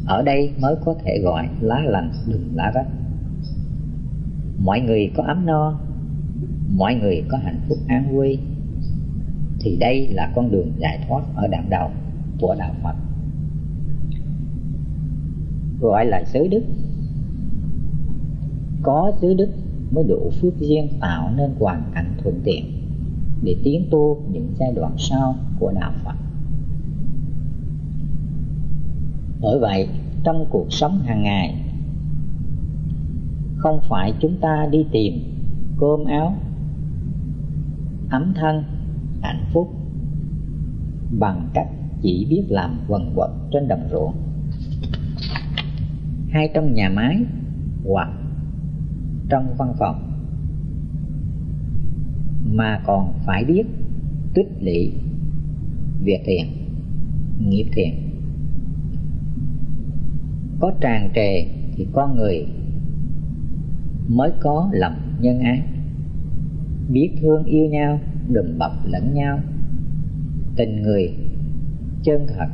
ở 0.07 0.23
đây 0.23 0.51
mới 0.61 0.75
có 0.85 0.95
thể 1.05 1.19
gọi 1.23 1.49
lá 1.61 1.83
lành 1.85 2.13
đùm 2.27 2.55
lá 2.55 2.71
rách. 2.75 2.89
Mọi 4.59 4.81
người 4.81 5.11
có 5.17 5.23
ấm 5.23 5.47
no, 5.47 5.81
mọi 6.77 6.95
người 6.95 7.25
có 7.29 7.39
hạnh 7.39 7.61
phúc 7.69 7.79
an 7.89 8.17
vui, 8.17 8.39
thì 9.61 9.77
đây 9.81 10.09
là 10.09 10.33
con 10.35 10.51
đường 10.51 10.73
giải 10.79 10.99
thoát 11.09 11.23
ở 11.35 11.47
đạm 11.47 11.71
đầu 11.71 11.91
của 12.41 12.55
đạo 12.59 12.75
Phật 12.83 13.08
gọi 15.81 16.07
là 16.07 16.23
giới 16.33 16.49
đức 16.49 16.63
có 18.83 19.13
giới 19.21 19.35
đức 19.35 19.49
mới 19.91 20.05
đủ 20.05 20.31
phước 20.41 20.61
duyên 20.61 20.89
tạo 21.01 21.31
nên 21.37 21.55
hoàn 21.59 21.83
cảnh 21.95 22.15
thuận 22.23 22.41
tiện 22.45 22.65
để 23.43 23.57
tiến 23.65 23.87
tu 23.91 24.23
những 24.33 24.53
giai 24.59 24.73
đoạn 24.73 24.93
sau 24.99 25.35
của 25.59 25.73
đạo 25.81 25.93
Phật. 26.05 26.15
Bởi 29.41 29.59
vậy, 29.59 29.89
trong 30.25 30.47
cuộc 30.51 30.67
sống 30.73 31.01
hàng 31.01 31.23
ngày, 31.23 31.55
không 33.57 33.81
phải 33.89 34.15
chúng 34.21 34.37
ta 34.41 34.69
đi 34.71 34.87
tìm 34.93 35.15
cơm 35.81 36.05
áo, 36.05 36.35
ấm 38.11 38.33
thân, 38.37 38.63
hạnh 39.23 39.45
phúc 39.53 39.69
bằng 41.19 41.49
cách 41.55 41.69
chỉ 42.03 42.27
biết 42.31 42.45
làm 42.49 42.79
quần 42.89 43.13
quật 43.15 43.31
trên 43.53 43.69
đồng 43.69 43.89
ruộng 43.91 44.15
hay 46.31 46.51
trong 46.55 46.75
nhà 46.75 46.89
máy 46.89 47.19
hoặc 47.85 48.09
trong 49.29 49.55
văn 49.59 49.75
phòng. 49.79 50.13
Mà 52.53 52.83
còn 52.87 53.13
phải 53.27 53.45
biết 53.45 53.65
tích 54.35 54.49
lũy 54.61 54.93
việc 56.05 56.21
thiện 56.25 56.47
nghiệp 57.39 57.67
thiện 57.73 58.09
có 60.61 60.73
tràn 60.81 61.11
trề 61.15 61.45
thì 61.73 61.87
con 61.93 62.17
người 62.17 62.47
mới 64.09 64.31
có 64.41 64.71
lòng 64.73 64.97
nhân 65.21 65.41
ái. 65.41 65.63
Biết 66.89 67.11
thương 67.21 67.45
yêu 67.45 67.69
nhau, 67.69 68.01
đùm 68.29 68.59
bọc 68.59 68.73
lẫn 68.85 69.15
nhau. 69.15 69.41
Tình 70.57 70.83
người 70.83 71.13
chân 72.03 72.27
thật 72.29 72.49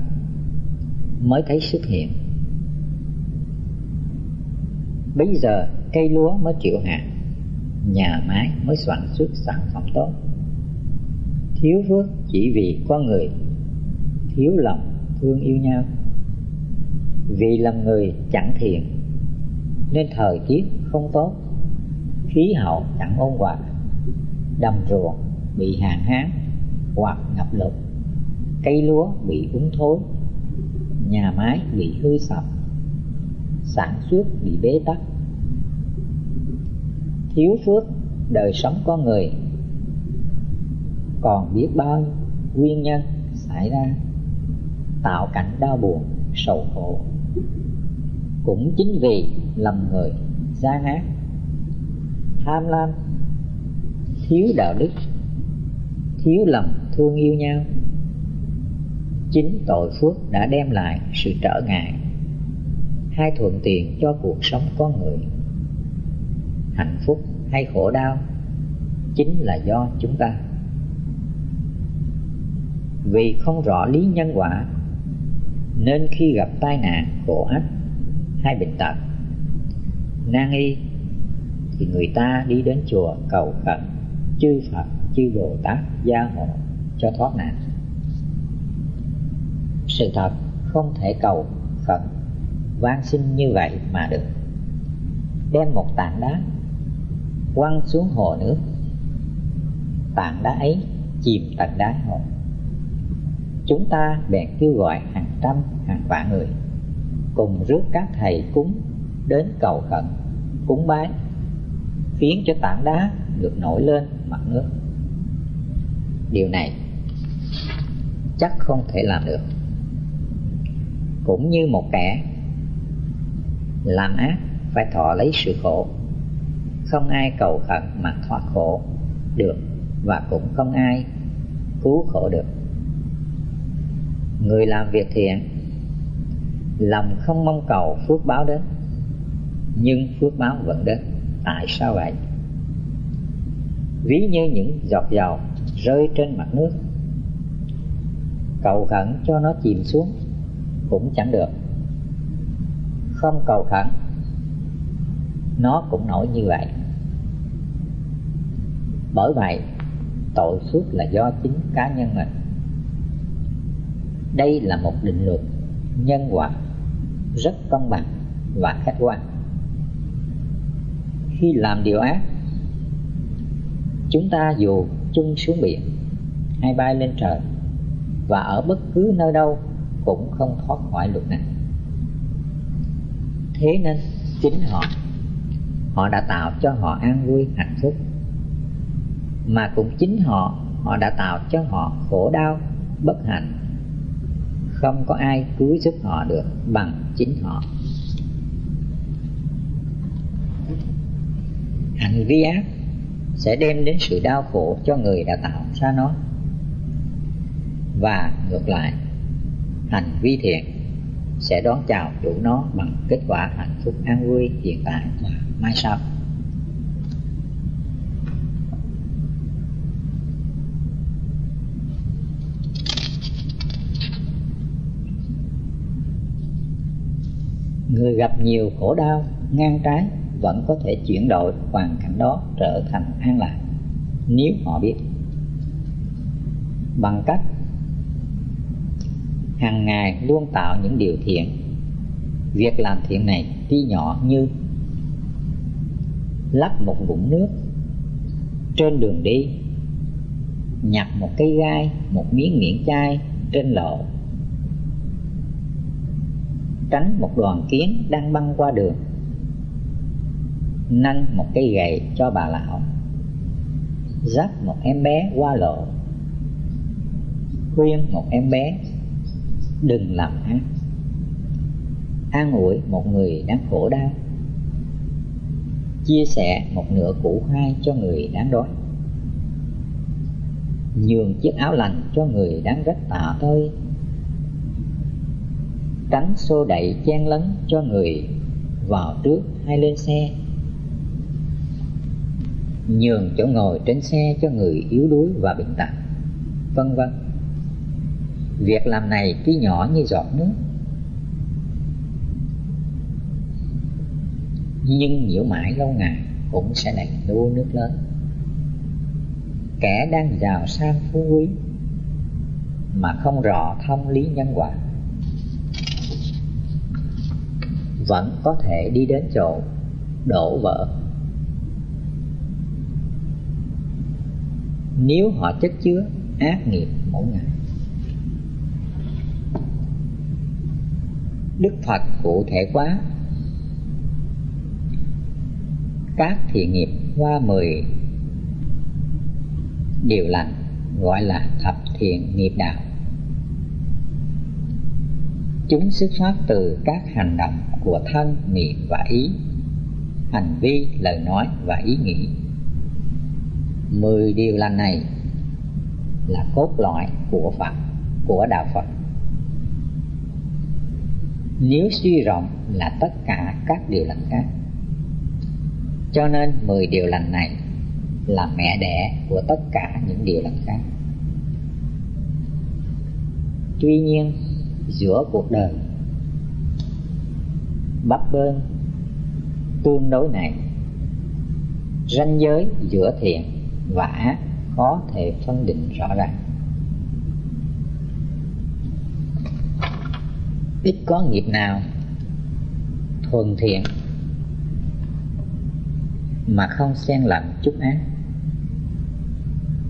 mới 1.22 1.42
thấy 1.46 1.60
xuất 1.60 1.86
hiện 1.86 2.08
bây 5.14 5.34
giờ 5.34 5.66
cây 5.92 6.08
lúa 6.08 6.36
mới 6.36 6.54
chịu 6.60 6.78
hạt 6.84 7.02
nhà 7.92 8.22
máy 8.26 8.50
mới 8.64 8.76
sản 8.76 9.08
xuất 9.12 9.28
sản 9.32 9.60
phẩm 9.72 9.82
tốt. 9.94 10.12
Thiếu 11.54 11.82
phước 11.88 12.06
chỉ 12.26 12.52
vì 12.54 12.84
con 12.88 13.06
người, 13.06 13.28
thiếu 14.28 14.52
lòng 14.56 14.92
thương 15.20 15.40
yêu 15.40 15.56
nhau. 15.56 15.84
Vì 17.28 17.58
làm 17.58 17.84
người 17.84 18.12
chẳng 18.32 18.54
thiện, 18.58 18.84
nên 19.92 20.06
thời 20.16 20.40
tiết 20.48 20.64
không 20.84 21.10
tốt, 21.12 21.32
khí 22.28 22.52
hậu 22.52 22.84
chẳng 22.98 23.16
ôn 23.18 23.32
hòa, 23.38 23.56
đầm 24.58 24.74
ruộng 24.90 25.16
bị 25.58 25.76
hạn 25.80 25.98
hán 25.98 26.30
hoặc 26.96 27.18
ngập 27.36 27.46
lụt, 27.52 27.72
cây 28.62 28.82
lúa 28.82 29.12
bị 29.28 29.48
úng 29.52 29.70
thối, 29.78 29.98
nhà 31.08 31.32
máy 31.36 31.60
bị 31.76 31.94
hư 32.02 32.18
sập 32.18 32.44
sản 33.64 34.00
xuất 34.10 34.24
bị 34.44 34.58
bế 34.62 34.80
tắc. 34.86 34.98
Thiếu 37.34 37.56
phước, 37.66 37.84
đời 38.30 38.52
sống 38.54 38.82
con 38.84 39.04
người. 39.04 39.30
Còn 41.20 41.54
biết 41.54 41.68
bao 41.74 42.04
nguyên 42.54 42.82
nhân 42.82 43.02
xảy 43.34 43.70
ra, 43.70 43.94
tạo 45.02 45.28
cảnh 45.32 45.56
đau 45.60 45.76
buồn, 45.76 46.04
sầu 46.34 46.66
khổ. 46.74 47.00
Cũng 48.44 48.72
chính 48.76 48.98
vì 49.02 49.28
lầm 49.56 49.88
người 49.92 50.10
gian 50.54 50.84
ác 50.84 51.02
tham 52.44 52.66
lam, 52.68 52.90
thiếu 54.28 54.48
đạo 54.56 54.74
đức, 54.78 54.90
thiếu 56.18 56.44
lòng 56.46 56.74
thương 56.92 57.14
yêu 57.14 57.34
nhau. 57.34 57.64
Chính 59.30 59.58
tội 59.66 59.90
phước 60.00 60.30
đã 60.30 60.46
đem 60.46 60.70
lại 60.70 61.00
sự 61.14 61.32
trở 61.42 61.60
ngại 61.66 61.94
hay 63.16 63.32
thuận 63.38 63.60
tiện 63.62 63.98
cho 64.00 64.16
cuộc 64.22 64.38
sống 64.42 64.62
con 64.78 65.00
người. 65.00 65.18
Hạnh 66.74 66.96
phúc 67.06 67.24
hay 67.50 67.64
khổ 67.64 67.90
đau 67.90 68.18
chính 69.14 69.40
là 69.40 69.54
do 69.54 69.88
chúng 69.98 70.16
ta. 70.16 70.38
Vì 73.04 73.36
không 73.40 73.62
rõ 73.62 73.86
lý 73.86 74.06
nhân 74.06 74.32
quả, 74.34 74.66
nên 75.78 76.06
khi 76.10 76.32
gặp 76.32 76.48
tai 76.60 76.78
nạn, 76.78 77.22
khổ 77.26 77.48
ách 77.50 77.64
hay 78.42 78.56
bệnh 78.60 78.76
tật, 78.78 78.94
nan 80.26 80.50
y, 80.50 80.76
thì 81.78 81.86
người 81.86 82.12
ta 82.14 82.44
đi 82.48 82.62
đến 82.62 82.82
chùa 82.86 83.16
cầu 83.28 83.54
khẩn, 83.64 83.80
chư 84.38 84.60
phật, 84.72 84.84
chư 85.14 85.30
bồ 85.34 85.56
tát 85.62 85.78
gia 86.04 86.22
hộ 86.22 86.48
cho 86.98 87.10
thoát 87.16 87.36
nạn. 87.36 87.54
Sự 89.86 90.10
thật 90.14 90.30
không 90.64 90.94
thể 91.00 91.14
cầu 91.20 91.46
khẩn 91.86 92.00
van 92.84 93.02
xin 93.02 93.36
như 93.36 93.52
vậy 93.54 93.78
mà 93.92 94.08
được. 94.10 94.22
Đem 95.52 95.74
một 95.74 95.96
tảng 95.96 96.20
đá, 96.20 96.40
quăng 97.54 97.80
xuống 97.86 98.08
hồ 98.08 98.36
nước. 98.40 98.56
Tảng 100.14 100.42
đá 100.42 100.50
ấy 100.58 100.82
chìm 101.22 101.42
tận 101.58 101.70
đáy 101.78 101.94
hồ. 102.06 102.20
Chúng 103.66 103.86
ta 103.90 104.20
bèn 104.28 104.48
kêu 104.58 104.72
gọi 104.72 105.00
hàng 105.12 105.26
trăm, 105.42 105.56
hàng 105.86 106.02
vạn 106.08 106.30
người 106.30 106.46
cùng 107.34 107.64
rước 107.68 107.80
các 107.92 108.08
thầy 108.20 108.44
cúng 108.54 108.74
đến 109.28 109.52
cầu 109.58 109.82
khẩn, 109.90 110.04
cúng 110.66 110.86
bái, 110.86 111.10
khiến 112.18 112.42
cho 112.46 112.54
tảng 112.60 112.84
đá 112.84 113.10
được 113.40 113.58
nổi 113.58 113.82
lên 113.82 114.08
mặt 114.28 114.40
nước. 114.46 114.64
Điều 116.30 116.48
này 116.48 116.72
chắc 118.38 118.58
không 118.58 118.84
thể 118.88 119.02
làm 119.02 119.24
được. 119.26 119.40
Cũng 121.24 121.50
như 121.50 121.66
một 121.66 121.84
kẻ 121.92 122.33
làm 123.84 124.16
ác, 124.16 124.38
phải 124.74 124.86
thọ 124.92 125.14
lấy 125.14 125.30
sự 125.34 125.54
khổ. 125.62 125.86
Không 126.86 127.08
ai 127.08 127.32
cầu 127.38 127.60
khẩn 127.68 127.82
mà 128.02 128.14
thoát 128.28 128.42
khổ 128.54 128.82
được, 129.36 129.56
và 130.04 130.22
cũng 130.30 130.48
không 130.54 130.72
ai 130.72 131.04
cứu 131.82 132.06
khổ 132.08 132.28
được. 132.28 132.44
Người 134.40 134.66
làm 134.66 134.90
việc 134.90 135.08
thiện, 135.10 135.48
lòng 136.78 137.16
không 137.20 137.44
mong 137.44 137.64
cầu 137.68 137.98
phước 138.08 138.26
báo 138.26 138.44
đến, 138.44 138.60
nhưng 139.82 140.08
phước 140.20 140.38
báo 140.38 140.56
vẫn 140.64 140.84
đến. 140.84 140.98
Tại 141.44 141.66
sao 141.68 141.94
vậy? 141.94 142.12
Ví 144.04 144.28
như 144.30 144.50
những 144.54 144.80
giọt 144.84 145.04
dầu 145.10 145.38
rơi 145.76 146.08
trên 146.14 146.36
mặt 146.36 146.54
nước, 146.54 146.70
cầu 148.62 148.86
khẩn 148.90 149.14
cho 149.26 149.40
nó 149.40 149.54
chìm 149.62 149.84
xuống 149.84 150.12
cũng 150.90 151.12
chẳng 151.16 151.32
được 151.32 151.48
không 153.24 153.42
cầu 153.46 153.66
khẩn. 153.70 153.86
Nó 155.58 155.82
cũng 155.90 156.06
nổi 156.06 156.28
như 156.34 156.44
vậy. 156.46 156.66
Bởi 159.14 159.32
vậy, 159.32 159.60
tội 160.34 160.58
suốt 160.72 160.82
là 160.92 161.04
do 161.04 161.30
chính 161.42 161.52
cá 161.74 161.88
nhân 161.88 162.14
mình. 162.14 162.28
Đây 164.36 164.60
là 164.60 164.76
một 164.76 164.92
định 165.02 165.26
luật 165.26 165.40
nhân 166.04 166.28
quả 166.30 166.50
rất 167.36 167.54
công 167.70 167.90
bằng 167.90 168.04
và 168.56 168.80
khách 168.84 168.96
quan. 168.98 169.20
Khi 171.38 171.52
làm 171.52 171.84
điều 171.84 172.00
ác, 172.00 172.20
chúng 174.10 174.28
ta 174.30 174.54
dù 174.58 174.86
chung 175.12 175.36
xuống 175.36 175.60
biển 175.62 175.80
hay 176.62 176.74
bay 176.74 176.94
lên 176.94 177.10
trời 177.16 177.40
và 178.28 178.40
ở 178.40 178.62
bất 178.62 178.78
cứ 178.94 179.12
nơi 179.16 179.32
đâu 179.32 179.58
cũng 180.04 180.30
không 180.30 180.58
thoát 180.66 180.78
khỏi 180.90 181.08
luật 181.08 181.28
này 181.28 181.40
thế 183.54 183.78
nên 183.82 183.96
chính 184.42 184.60
họ. 184.70 184.84
Họ 185.94 186.08
đã 186.08 186.20
tạo 186.28 186.52
cho 186.60 186.72
họ 186.72 186.98
an 187.02 187.26
vui, 187.26 187.46
hạnh 187.56 187.74
phúc. 187.82 187.94
Mà 189.46 189.72
cũng 189.76 189.90
chính 189.98 190.18
họ 190.18 190.58
họ 190.82 190.96
đã 190.96 191.10
tạo 191.10 191.38
cho 191.50 191.62
họ 191.62 191.96
khổ 192.10 192.30
đau, 192.30 192.60
bất 193.02 193.16
hạnh. 193.26 193.52
Không 194.72 195.04
có 195.06 195.14
ai 195.14 195.46
cứu 195.58 195.76
giúp 195.80 195.94
họ 196.02 196.24
được 196.24 196.44
bằng 196.72 197.02
chính 197.16 197.42
họ. 197.42 197.62
Hành 201.96 202.24
vi 202.26 202.42
ác 202.42 202.64
sẽ 203.36 203.56
đem 203.56 203.84
đến 203.84 203.96
sự 204.00 204.20
đau 204.24 204.42
khổ 204.52 204.78
cho 204.84 204.96
người 204.96 205.24
đã 205.24 205.36
tạo 205.42 205.64
ra 205.74 205.92
nó. 205.92 206.14
Và 208.00 208.32
ngược 208.50 208.68
lại 208.68 208.92
hành 209.90 210.18
vi 210.22 210.38
thiện 210.42 210.73
sẽ 211.44 211.60
đón 211.60 211.82
chào 211.86 212.12
chủ 212.22 212.32
nó 212.42 212.64
bằng 212.74 212.96
kết 213.08 213.20
quả 213.28 213.50
hạnh 213.56 213.74
phúc 213.84 213.94
an 214.04 214.28
vui, 214.28 214.50
hiện 214.62 214.82
tại 214.84 215.06
và 215.22 215.28
mai 215.60 215.72
sau. 215.74 215.98
Người 227.88 228.14
gặp 228.14 228.40
nhiều 228.42 228.70
khổ 228.80 228.94
đau, 228.94 229.24
ngang 229.52 229.80
trái, 229.84 230.06
vẫn 230.40 230.64
có 230.68 230.76
thể 230.84 230.96
chuyển 231.06 231.28
đổi 231.28 231.52
hoàn 231.72 231.96
cảnh 232.00 232.18
đó 232.18 232.42
trở 232.56 232.82
thành 232.90 233.12
an 233.20 233.38
lạc, 233.38 233.56
nếu 234.28 234.52
họ 234.64 234.78
biết. 234.78 234.94
Bằng 237.00 237.22
cách 237.26 237.40
hàng 239.64 239.84
ngày 239.84 240.16
luôn 240.26 240.46
tạo 240.52 240.76
những 240.82 240.98
điều 240.98 241.16
thiện. 241.24 241.50
Việc 242.54 242.80
làm 242.80 242.98
thiện 243.08 243.26
này 243.26 243.46
tuy 243.68 243.82
nhỏ 243.82 244.20
như 244.26 244.48
lắp 246.52 246.82
một 246.82 246.96
vũng 247.06 247.30
nước 247.30 247.46
trên 248.76 249.00
đường 249.00 249.22
đi, 249.22 249.48
nhặt 250.82 251.08
một 251.18 251.30
cây 251.36 251.56
gai, 251.56 251.90
một 252.10 252.24
miếng 252.34 252.58
miệng 252.58 252.82
chai 252.86 253.20
trên 253.52 253.70
lộ 253.70 253.98
tránh 256.90 257.20
một 257.20 257.30
đoàn 257.36 257.66
kiến 257.70 258.04
đang 258.08 258.32
băng 258.32 258.54
qua 258.56 258.70
đường, 258.70 258.94
nâng 260.90 261.24
một 261.36 261.46
cây 261.54 261.72
gậy 261.74 262.02
cho 262.16 262.30
bà 262.30 262.48
lão, 262.48 262.80
dắt 264.24 264.50
một 264.64 264.76
em 264.82 265.02
bé 265.02 265.30
qua 265.34 265.56
lộ 265.56 265.86
khuyên 267.76 268.12
một 268.12 268.24
em 268.30 268.50
bé 268.50 268.78
đừng 269.82 270.14
làm 270.14 270.32
ác. 270.44 270.60
An 272.30 272.52
ủi 272.52 272.80
một 272.88 273.06
người 273.12 273.44
đang 273.46 273.66
khổ 273.70 273.88
đau. 273.88 274.12
Chia 276.04 276.24
sẻ 276.26 276.66
một 276.74 276.92
nửa 276.92 277.12
củ 277.22 277.42
khoai 277.46 277.76
cho 277.82 277.94
người 277.94 278.28
đáng 278.32 278.50
đói. 278.50 278.68
Nhường 280.96 281.34
chiếc 281.34 281.56
áo 281.56 281.72
lành 281.72 282.02
cho 282.14 282.24
người 282.26 282.60
đang 282.64 282.82
rất 282.82 282.96
tạ 283.08 283.36
tơi 283.40 283.70
tránh 286.14 286.32
xô 286.36 286.64
đẩy 286.64 286.96
chen 287.06 287.26
lấn 287.26 287.42
cho 287.66 287.82
người 287.82 288.28
vào 288.88 289.14
trước 289.22 289.40
hay 289.66 289.78
lên 289.78 289.96
xe. 289.96 290.30
Nhường 292.88 293.30
chỗ 293.38 293.46
ngồi 293.46 293.80
trên 293.84 294.00
xe 294.00 294.36
cho 294.42 294.50
người 294.50 294.86
yếu 294.90 295.08
đuối 295.08 295.28
và 295.40 295.54
bệnh 295.54 295.74
tật, 295.76 295.88
vân 296.74 296.94
vân 296.94 297.23
việc 298.58 298.86
làm 298.86 299.10
này 299.10 299.34
tuy 299.46 299.54
nhỏ 299.54 299.88
như 299.94 300.04
giọt 300.06 300.26
nước 300.34 300.52
nhưng 304.86 305.28
nhiễu 305.28 305.44
mãi 305.44 305.74
lâu 305.76 305.92
ngày 305.92 306.18
cũng 306.52 306.74
sẽ 306.74 306.94
thành 306.96 307.20
đô 307.28 307.50
nước 307.54 307.66
lớn. 307.72 307.98
Kẻ 309.80 310.08
đang 310.12 310.38
giàu 310.40 310.66
sang 310.66 311.00
phú 311.12 311.26
quý 311.30 311.48
mà 312.94 313.12
không 313.22 313.42
rõ 313.42 313.76
thông 313.86 314.08
lý 314.08 314.26
nhân 314.26 314.52
quả 314.54 314.70
vẫn 318.06 318.36
có 318.42 318.56
thể 318.62 318.90
đi 318.94 319.06
đến 319.06 319.24
chỗ 319.34 319.60
đổ 320.26 320.58
vỡ. 320.58 320.88
Nếu 324.98 325.30
họ 325.30 325.52
chất 325.60 325.72
chứa 325.82 326.06
ác 326.38 326.68
nghiệp 326.68 326.88
mỗi 327.10 327.26
ngày 327.32 327.44
đức 331.58 331.74
phật 331.82 332.02
cụ 332.22 332.44
thể 332.48 332.70
quá. 332.72 332.98
Các 336.16 336.38
thiện 336.52 336.72
nghiệp 336.72 336.88
qua 337.16 337.40
mười 337.40 337.84
điều 340.06 340.24
lành 340.28 340.52
gọi 341.00 341.22
là 341.22 341.46
thập 341.60 341.76
thiện 341.98 342.36
nghiệp 342.36 342.52
đạo. 342.56 342.74
Chúng 345.68 345.90
xuất 345.90 346.10
phát 346.18 346.34
từ 346.46 346.78
các 346.84 347.02
hành 347.14 347.36
động 347.36 347.58
của 347.84 348.00
thân, 348.12 348.36
miệng 348.52 348.76
và 348.88 349.04
ý, 349.08 349.30
hành 350.32 350.58
vi, 350.60 350.88
lời 351.00 351.20
nói 351.26 351.48
và 351.66 351.76
ý 351.84 351.96
nghĩ. 351.96 352.28
Mười 353.90 354.32
điều 354.32 354.56
lành 354.56 354.76
này 354.76 355.02
là 356.28 356.46
cốt 356.54 356.74
lõi 356.78 357.06
của 357.30 357.52
phật, 357.58 357.72
của 358.26 358.46
đạo 358.46 358.66
phật 358.74 358.84
nếu 361.68 361.90
suy 361.90 362.22
rộng 362.22 362.48
là 362.72 362.96
tất 363.00 363.12
cả 363.26 363.54
các 363.66 363.90
điều 363.90 364.04
lành 364.04 364.20
khác. 364.30 364.44
Cho 366.12 366.28
nên 366.28 366.52
mười 366.66 366.86
điều 366.86 367.06
lành 367.06 367.32
này 367.32 367.50
là 368.26 368.50
mẹ 368.56 368.78
đẻ 368.80 369.18
của 369.28 369.42
tất 369.48 369.60
cả 369.72 370.00
những 370.06 370.24
điều 370.24 370.42
lành 370.42 370.56
khác. 370.66 370.78
Tuy 373.80 373.98
nhiên, 373.98 374.32
giữa 374.88 375.24
cuộc 375.32 375.50
đời 375.50 375.72
bấp 378.04 378.32
bênh, 378.32 378.54
tương 379.82 380.10
đối 380.10 380.28
này, 380.28 380.52
ranh 382.08 382.40
giới 382.40 382.66
giữa 382.88 383.18
thiện 383.20 383.42
và 383.94 384.04
ác 384.04 384.38
khó 384.76 385.02
thể 385.14 385.32
phân 385.46 385.66
định 385.66 385.88
rõ 385.98 386.14
ràng. 386.14 386.43
Ít 390.84 390.94
có 391.06 391.22
nghiệp 391.22 391.44
nào 391.48 391.82
thuần 393.22 393.56
thiện 393.58 393.82
mà 396.46 396.66
không 396.66 396.94
xen 396.94 397.22
lẫn 397.22 397.44
chút 397.62 397.74
ác. 397.80 397.98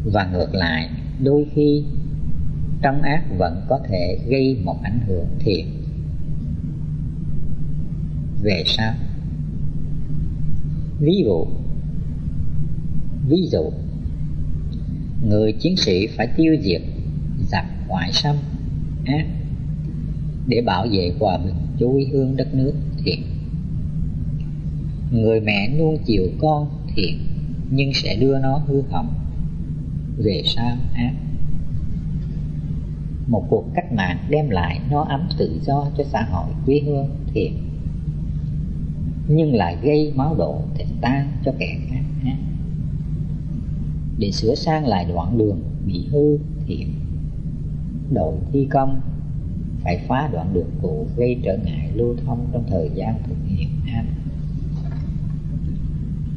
Và 0.04 0.28
ngược 0.32 0.54
lại, 0.54 0.88
đôi 1.22 1.46
khi 1.54 1.84
trong 2.82 3.02
ác 3.02 3.24
vẫn 3.38 3.66
có 3.68 3.80
thể 3.88 4.18
gây 4.28 4.60
một 4.64 4.76
ảnh 4.82 5.00
hưởng 5.06 5.26
thiện. 5.38 5.66
Về 8.42 8.62
sau, 8.66 8.94
ví 11.00 11.22
dụ 11.24 11.46
ví 13.28 13.48
dụ, 13.52 13.72
người 15.28 15.52
chiến 15.52 15.76
sĩ 15.76 16.06
phải 16.06 16.26
tiêu 16.36 16.56
diệt 16.62 16.82
giặc 17.50 17.64
ngoại 17.88 18.12
xâm, 18.12 18.36
ác 19.04 19.26
để 20.46 20.60
bảo 20.66 20.86
vệ 20.92 21.12
hòa 21.20 21.38
bình 21.38 21.54
cho 21.78 21.86
quê 21.92 22.06
hương 22.12 22.36
đất 22.36 22.54
nước, 22.54 22.72
thiện. 23.04 23.22
Người 25.12 25.40
mẹ 25.40 25.68
nuông 25.78 25.98
chiều 26.06 26.28
con, 26.40 26.68
thiện, 26.94 27.18
nhưng 27.70 27.90
sẽ 27.94 28.16
đưa 28.16 28.38
nó 28.38 28.62
hư 28.66 28.82
hỏng, 28.90 29.14
về 30.18 30.42
sau 30.44 30.76
ác. 30.94 31.12
Một 33.26 33.46
cuộc 33.48 33.64
cách 33.74 33.92
mạng 33.92 34.18
đem 34.30 34.50
lại 34.50 34.80
nó 34.90 35.04
ấm 35.04 35.28
tự 35.38 35.60
do 35.62 35.86
cho 35.98 36.04
xã 36.04 36.22
hội 36.22 36.50
quê 36.66 36.80
hương, 36.86 37.08
thiện, 37.34 37.52
nhưng 39.28 39.54
lại 39.54 39.76
gây 39.82 40.12
máu 40.14 40.34
đổ 40.34 40.60
thịt 40.74 40.86
tan 41.00 41.32
cho 41.44 41.52
kẻ 41.58 41.78
khác 41.90 42.02
ác. 42.24 42.36
Để 44.18 44.30
sửa 44.30 44.54
sang 44.54 44.86
lại 44.86 45.06
đoạn 45.14 45.38
đường 45.38 45.60
bị 45.86 46.06
hư, 46.10 46.38
thiện, 46.66 46.94
đội 48.12 48.34
thi 48.52 48.66
công 48.70 49.00
phải 49.84 50.00
phá 50.08 50.28
đoạn 50.32 50.54
đường 50.54 50.70
cũ, 50.82 51.06
gây 51.16 51.40
trở 51.44 51.56
ngại 51.64 51.90
lưu 51.94 52.16
thông 52.26 52.48
trong 52.52 52.64
thời 52.68 52.90
gian 52.94 53.14
thực 53.26 53.36
hiện 53.46 53.68
an 53.86 54.06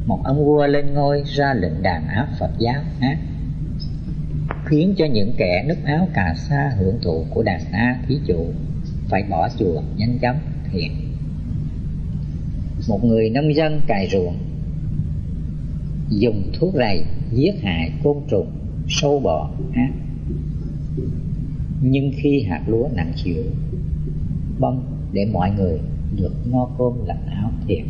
một 0.06 0.20
ông 0.24 0.44
vua 0.44 0.66
lên 0.66 0.94
ngôi, 0.94 1.22
ra 1.26 1.54
lệnh 1.54 1.82
đàn 1.82 2.06
áp 2.06 2.28
Phật 2.38 2.50
giáo 2.58 2.82
ác, 3.00 3.18
khiến 4.64 4.94
cho 4.98 5.04
những 5.04 5.32
kẻ 5.36 5.64
nứt 5.66 5.78
áo 5.84 6.08
cà 6.14 6.34
sa 6.36 6.72
hưởng 6.78 6.98
thụ 7.02 7.24
của 7.30 7.42
đàn 7.42 7.60
na 7.72 8.00
thí 8.08 8.18
chủ 8.26 8.46
phải 9.08 9.22
bỏ 9.30 9.48
chùa 9.58 9.82
nhanh 9.96 10.18
chóng 10.18 10.38
thiện 10.72 10.92
một 12.88 13.04
người 13.04 13.30
nông 13.30 13.54
dân 13.54 13.80
cài 13.86 14.08
ruộng, 14.12 14.36
dùng 16.10 16.42
thuốc 16.58 16.74
rầy 16.74 17.04
giết 17.32 17.54
hại 17.62 17.92
côn 18.02 18.16
trùng, 18.30 18.50
sâu 18.88 19.20
bọ 19.20 19.50
ác 19.74 19.90
nhưng 21.80 22.10
khi 22.16 22.42
hạt 22.42 22.62
lúa 22.66 22.88
nặng 22.94 23.12
chịu, 23.16 23.44
bông 24.60 24.82
để 25.12 25.26
mọi 25.32 25.50
người 25.50 25.80
được 26.16 26.32
no 26.52 26.68
cơm 26.78 26.92
lạnh 27.06 27.26
áo 27.26 27.50
thiệt. 27.66 27.84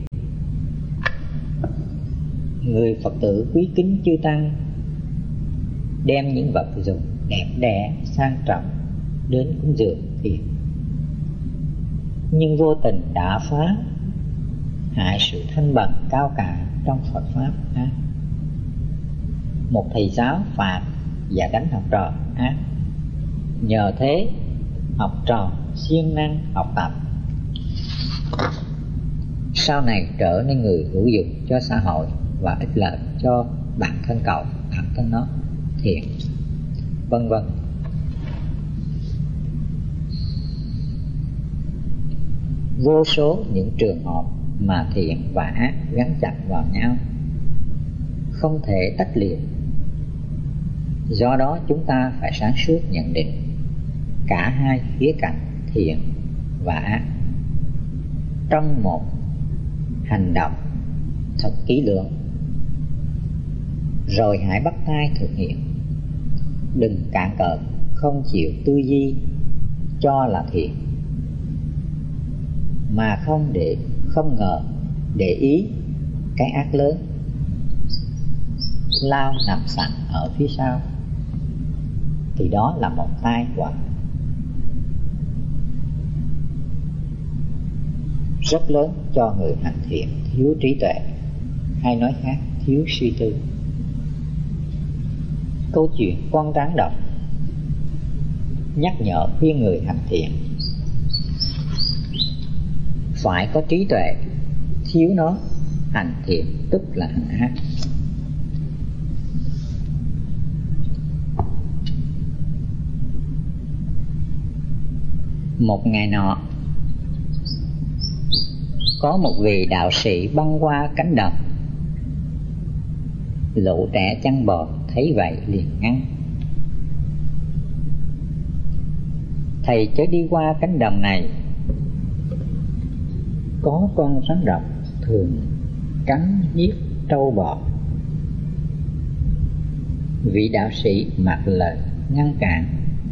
Người 2.64 2.96
phật 3.03 3.14
tử 3.20 3.46
quý 3.55 3.68
kính 3.74 4.01
chư 4.05 4.12
tăng 4.22 4.51
đem 6.05 6.35
những 6.35 6.53
vật 6.53 6.66
dụng 6.83 7.01
đẹp 7.29 7.46
đẽ, 7.59 7.92
sang 8.05 8.37
trọng 8.46 8.64
đến 9.29 9.59
cúng 9.62 9.77
dường 9.77 9.98
thiệt 10.22 10.40
nhưng 12.31 12.57
vô 12.57 12.74
tình 12.74 13.03
đã 13.14 13.38
phá 13.51 13.77
hại 14.92 15.18
sự 15.20 15.42
thanh 15.55 15.74
bằng 15.74 15.92
cao 16.11 16.33
cả 16.37 16.66
trong 16.85 17.01
Phật 17.12 17.24
pháp 17.35 17.53
ác. 17.74 17.90
Một 19.70 19.87
thầy 19.92 20.11
giáo 20.11 20.40
phạt 20.57 20.83
và 21.31 21.48
đánh 21.53 21.68
học 21.72 21.83
trò 21.90 22.12
ác 22.37 22.55
nhờ 23.62 23.92
thế, 23.98 24.28
học 24.96 25.12
trò 25.26 25.52
siêng 25.74 26.14
năng 26.14 26.38
học 26.54 26.72
tập. 26.76 26.92
Sau 29.54 29.82
này 29.82 30.08
trở 30.18 30.44
nên 30.46 30.62
người 30.62 30.86
hữu 30.92 31.08
dụng 31.08 31.34
cho 31.48 31.60
xã 31.60 31.78
hội 31.78 32.06
và 32.40 32.56
ích 32.60 32.70
lợi 32.74 32.98
cho 33.22 33.46
bản 33.78 33.98
thân 34.06 34.20
cậu, 34.24 34.44
bản 34.70 34.84
thân 34.96 35.10
nó, 35.10 35.26
thiện, 35.82 36.04
vân 37.10 37.28
vân. 37.28 37.42
Vô 42.84 43.04
số 43.04 43.44
những 43.52 43.70
trường 43.78 44.04
hợp 44.04 44.24
mà 44.60 44.86
thiện 44.94 45.22
và 45.34 45.44
ác 45.44 45.74
gắn 45.92 46.14
chặt 46.20 46.34
vào 46.48 46.64
nhau, 46.72 46.96
không 48.32 48.60
thể 48.66 48.94
tách 48.98 49.10
liệt 49.14 49.38
do 51.08 51.36
đó 51.36 51.58
chúng 51.68 51.84
ta 51.86 52.12
phải 52.20 52.32
sáng 52.34 52.52
suốt 52.66 52.78
nhận 52.90 53.12
định 53.12 53.47
cả 54.28 54.48
hai 54.48 54.80
khía 54.98 55.12
cạnh 55.18 55.38
thiện 55.74 55.98
và 56.64 56.74
ác. 56.74 57.02
Trong 58.50 58.82
một 58.82 59.02
hành 60.04 60.34
động 60.34 60.52
thật 61.38 61.52
kỹ 61.66 61.82
lưỡng, 61.82 62.12
rồi 64.08 64.38
hãy 64.38 64.60
bắt 64.60 64.74
tay 64.86 65.10
thực 65.20 65.30
hiện. 65.36 65.58
Đừng 66.74 67.04
cạn 67.12 67.34
cợt 67.38 67.58
không 67.94 68.22
chịu 68.32 68.50
tư 68.64 68.76
duy 68.76 69.14
cho 70.00 70.26
là 70.26 70.44
thiện, 70.52 70.74
mà 72.90 73.16
không 73.24 73.50
để, 73.52 73.76
không 74.08 74.36
ngờ 74.38 74.60
để 75.16 75.26
ý 75.26 75.66
cái 76.36 76.50
ác 76.50 76.74
lớn. 76.74 76.96
Lao 79.03 79.32
nằm 79.46 79.59
sẵn 79.66 79.90
ở 80.12 80.30
phía 80.38 80.46
sau. 80.57 80.80
Thì 82.36 82.48
đó 82.48 82.76
là 82.80 82.88
một 82.88 83.09
tai 83.22 83.46
họa. 83.57 83.72
Rất 88.51 88.70
lớn 88.70 88.92
cho 89.14 89.34
người 89.38 89.55
hành 89.62 89.78
thiện, 89.88 90.09
thiếu 90.32 90.55
trí 90.61 90.76
tuệ. 90.80 90.94
Hay 91.82 91.96
nói 91.96 92.14
khác, 92.22 92.36
thiếu 92.66 92.84
suy 92.88 93.12
tư. 93.18 93.36
Câu 95.72 95.90
chuyện 95.99 96.16
con 96.32 96.53
rắn 96.55 96.76
độc 96.76 96.92
nhắc 98.76 98.94
nhở 99.01 99.26
khuyên 99.38 99.61
người 99.61 99.80
hành 99.86 99.99
thiện. 100.09 100.30
Phải 103.14 103.49
có 103.53 103.62
trí 103.68 103.86
tuệ, 103.88 104.14
thiếu 104.92 105.11
nó, 105.14 105.36
hành 105.92 106.14
thiện 106.26 106.46
tức 106.70 106.82
là 106.94 107.07
hành 107.07 107.28
ác. 107.40 107.53
Một 115.59 115.86
ngày 115.86 116.07
nọ 116.07 116.38
có 119.01 119.16
một 119.16 119.34
vị 119.40 119.66
đạo 119.70 119.90
sĩ 119.92 120.28
băng 120.28 120.64
qua 120.64 120.90
cánh 120.96 121.14
đồng. 121.14 121.32
Lũ 123.55 123.88
trẻ 123.92 124.20
chăn 124.22 124.46
bò 124.46 124.68
thấy 124.88 125.12
vậy 125.16 125.38
liền 125.46 125.66
ngăn. 125.80 126.01
Thầy 129.62 129.88
chớ 129.96 130.07
đi 130.11 130.26
qua 130.30 130.55
cánh 130.61 130.78
đồng 130.78 131.01
này. 131.01 131.28
Có 133.62 133.88
con 133.96 134.20
rắn 134.28 134.44
độc 134.44 134.62
thường 135.03 135.40
cắn 136.07 136.42
giết 136.55 136.74
trâu 137.09 137.30
bò. 137.30 137.59
Vị 140.24 140.49
đạo 140.49 140.68
sĩ 140.72 141.11
mặc 141.18 141.42
lời 141.44 141.76
ngăn 142.14 142.34
cản 142.38 142.64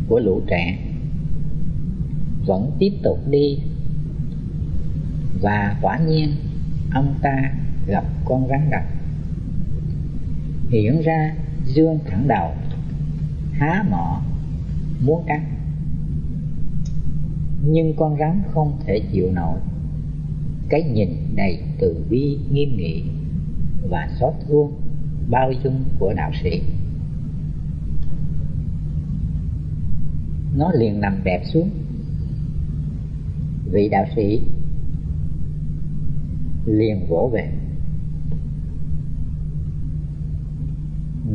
của 0.09 0.19
lũ 0.19 0.41
trẻ 0.47 0.79
vẫn 2.47 2.71
tiếp 2.79 2.91
tục 3.03 3.19
đi 3.31 3.59
và 5.41 5.77
quả 5.83 5.99
nhiên, 5.99 6.31
ông 6.95 7.15
ta 7.23 7.53
gặp 7.87 8.05
con 8.25 8.49
rắn 8.49 8.71
độc. 8.71 8.85
Hiện 10.71 11.03
ra, 11.03 11.35
dương 11.65 11.99
thẳng 12.07 12.29
đầu, 12.29 12.55
há 13.53 13.85
mỏ, 13.91 14.23
muốn 15.05 15.25
cắn. 15.27 15.41
Nhưng 17.63 17.95
con 17.97 18.17
rắn 18.19 18.43
không 18.51 18.79
thể 18.87 19.01
chịu 19.13 19.33
nổi. 19.33 19.59
Cái 20.69 20.83
nhìn 20.83 21.09
đầy 21.37 21.63
từ 21.79 22.07
bi, 22.11 22.39
nghiêm 22.53 22.77
nghị 22.77 23.03
và 23.89 24.09
xót 24.21 24.35
thương, 24.49 24.73
bao 25.31 25.53
dung 25.65 25.85
của 25.99 26.13
đạo 26.17 26.31
sĩ. 26.43 26.63
Nó 30.57 30.73
liền 30.73 31.01
nằm 31.01 31.21
đẹp 31.25 31.43
xuống. 31.53 31.71
Vị 33.73 33.89
đạo 33.89 34.05
sĩ 34.17 34.41
liền 36.67 37.07
vỗ 37.09 37.31
về. 37.33 37.53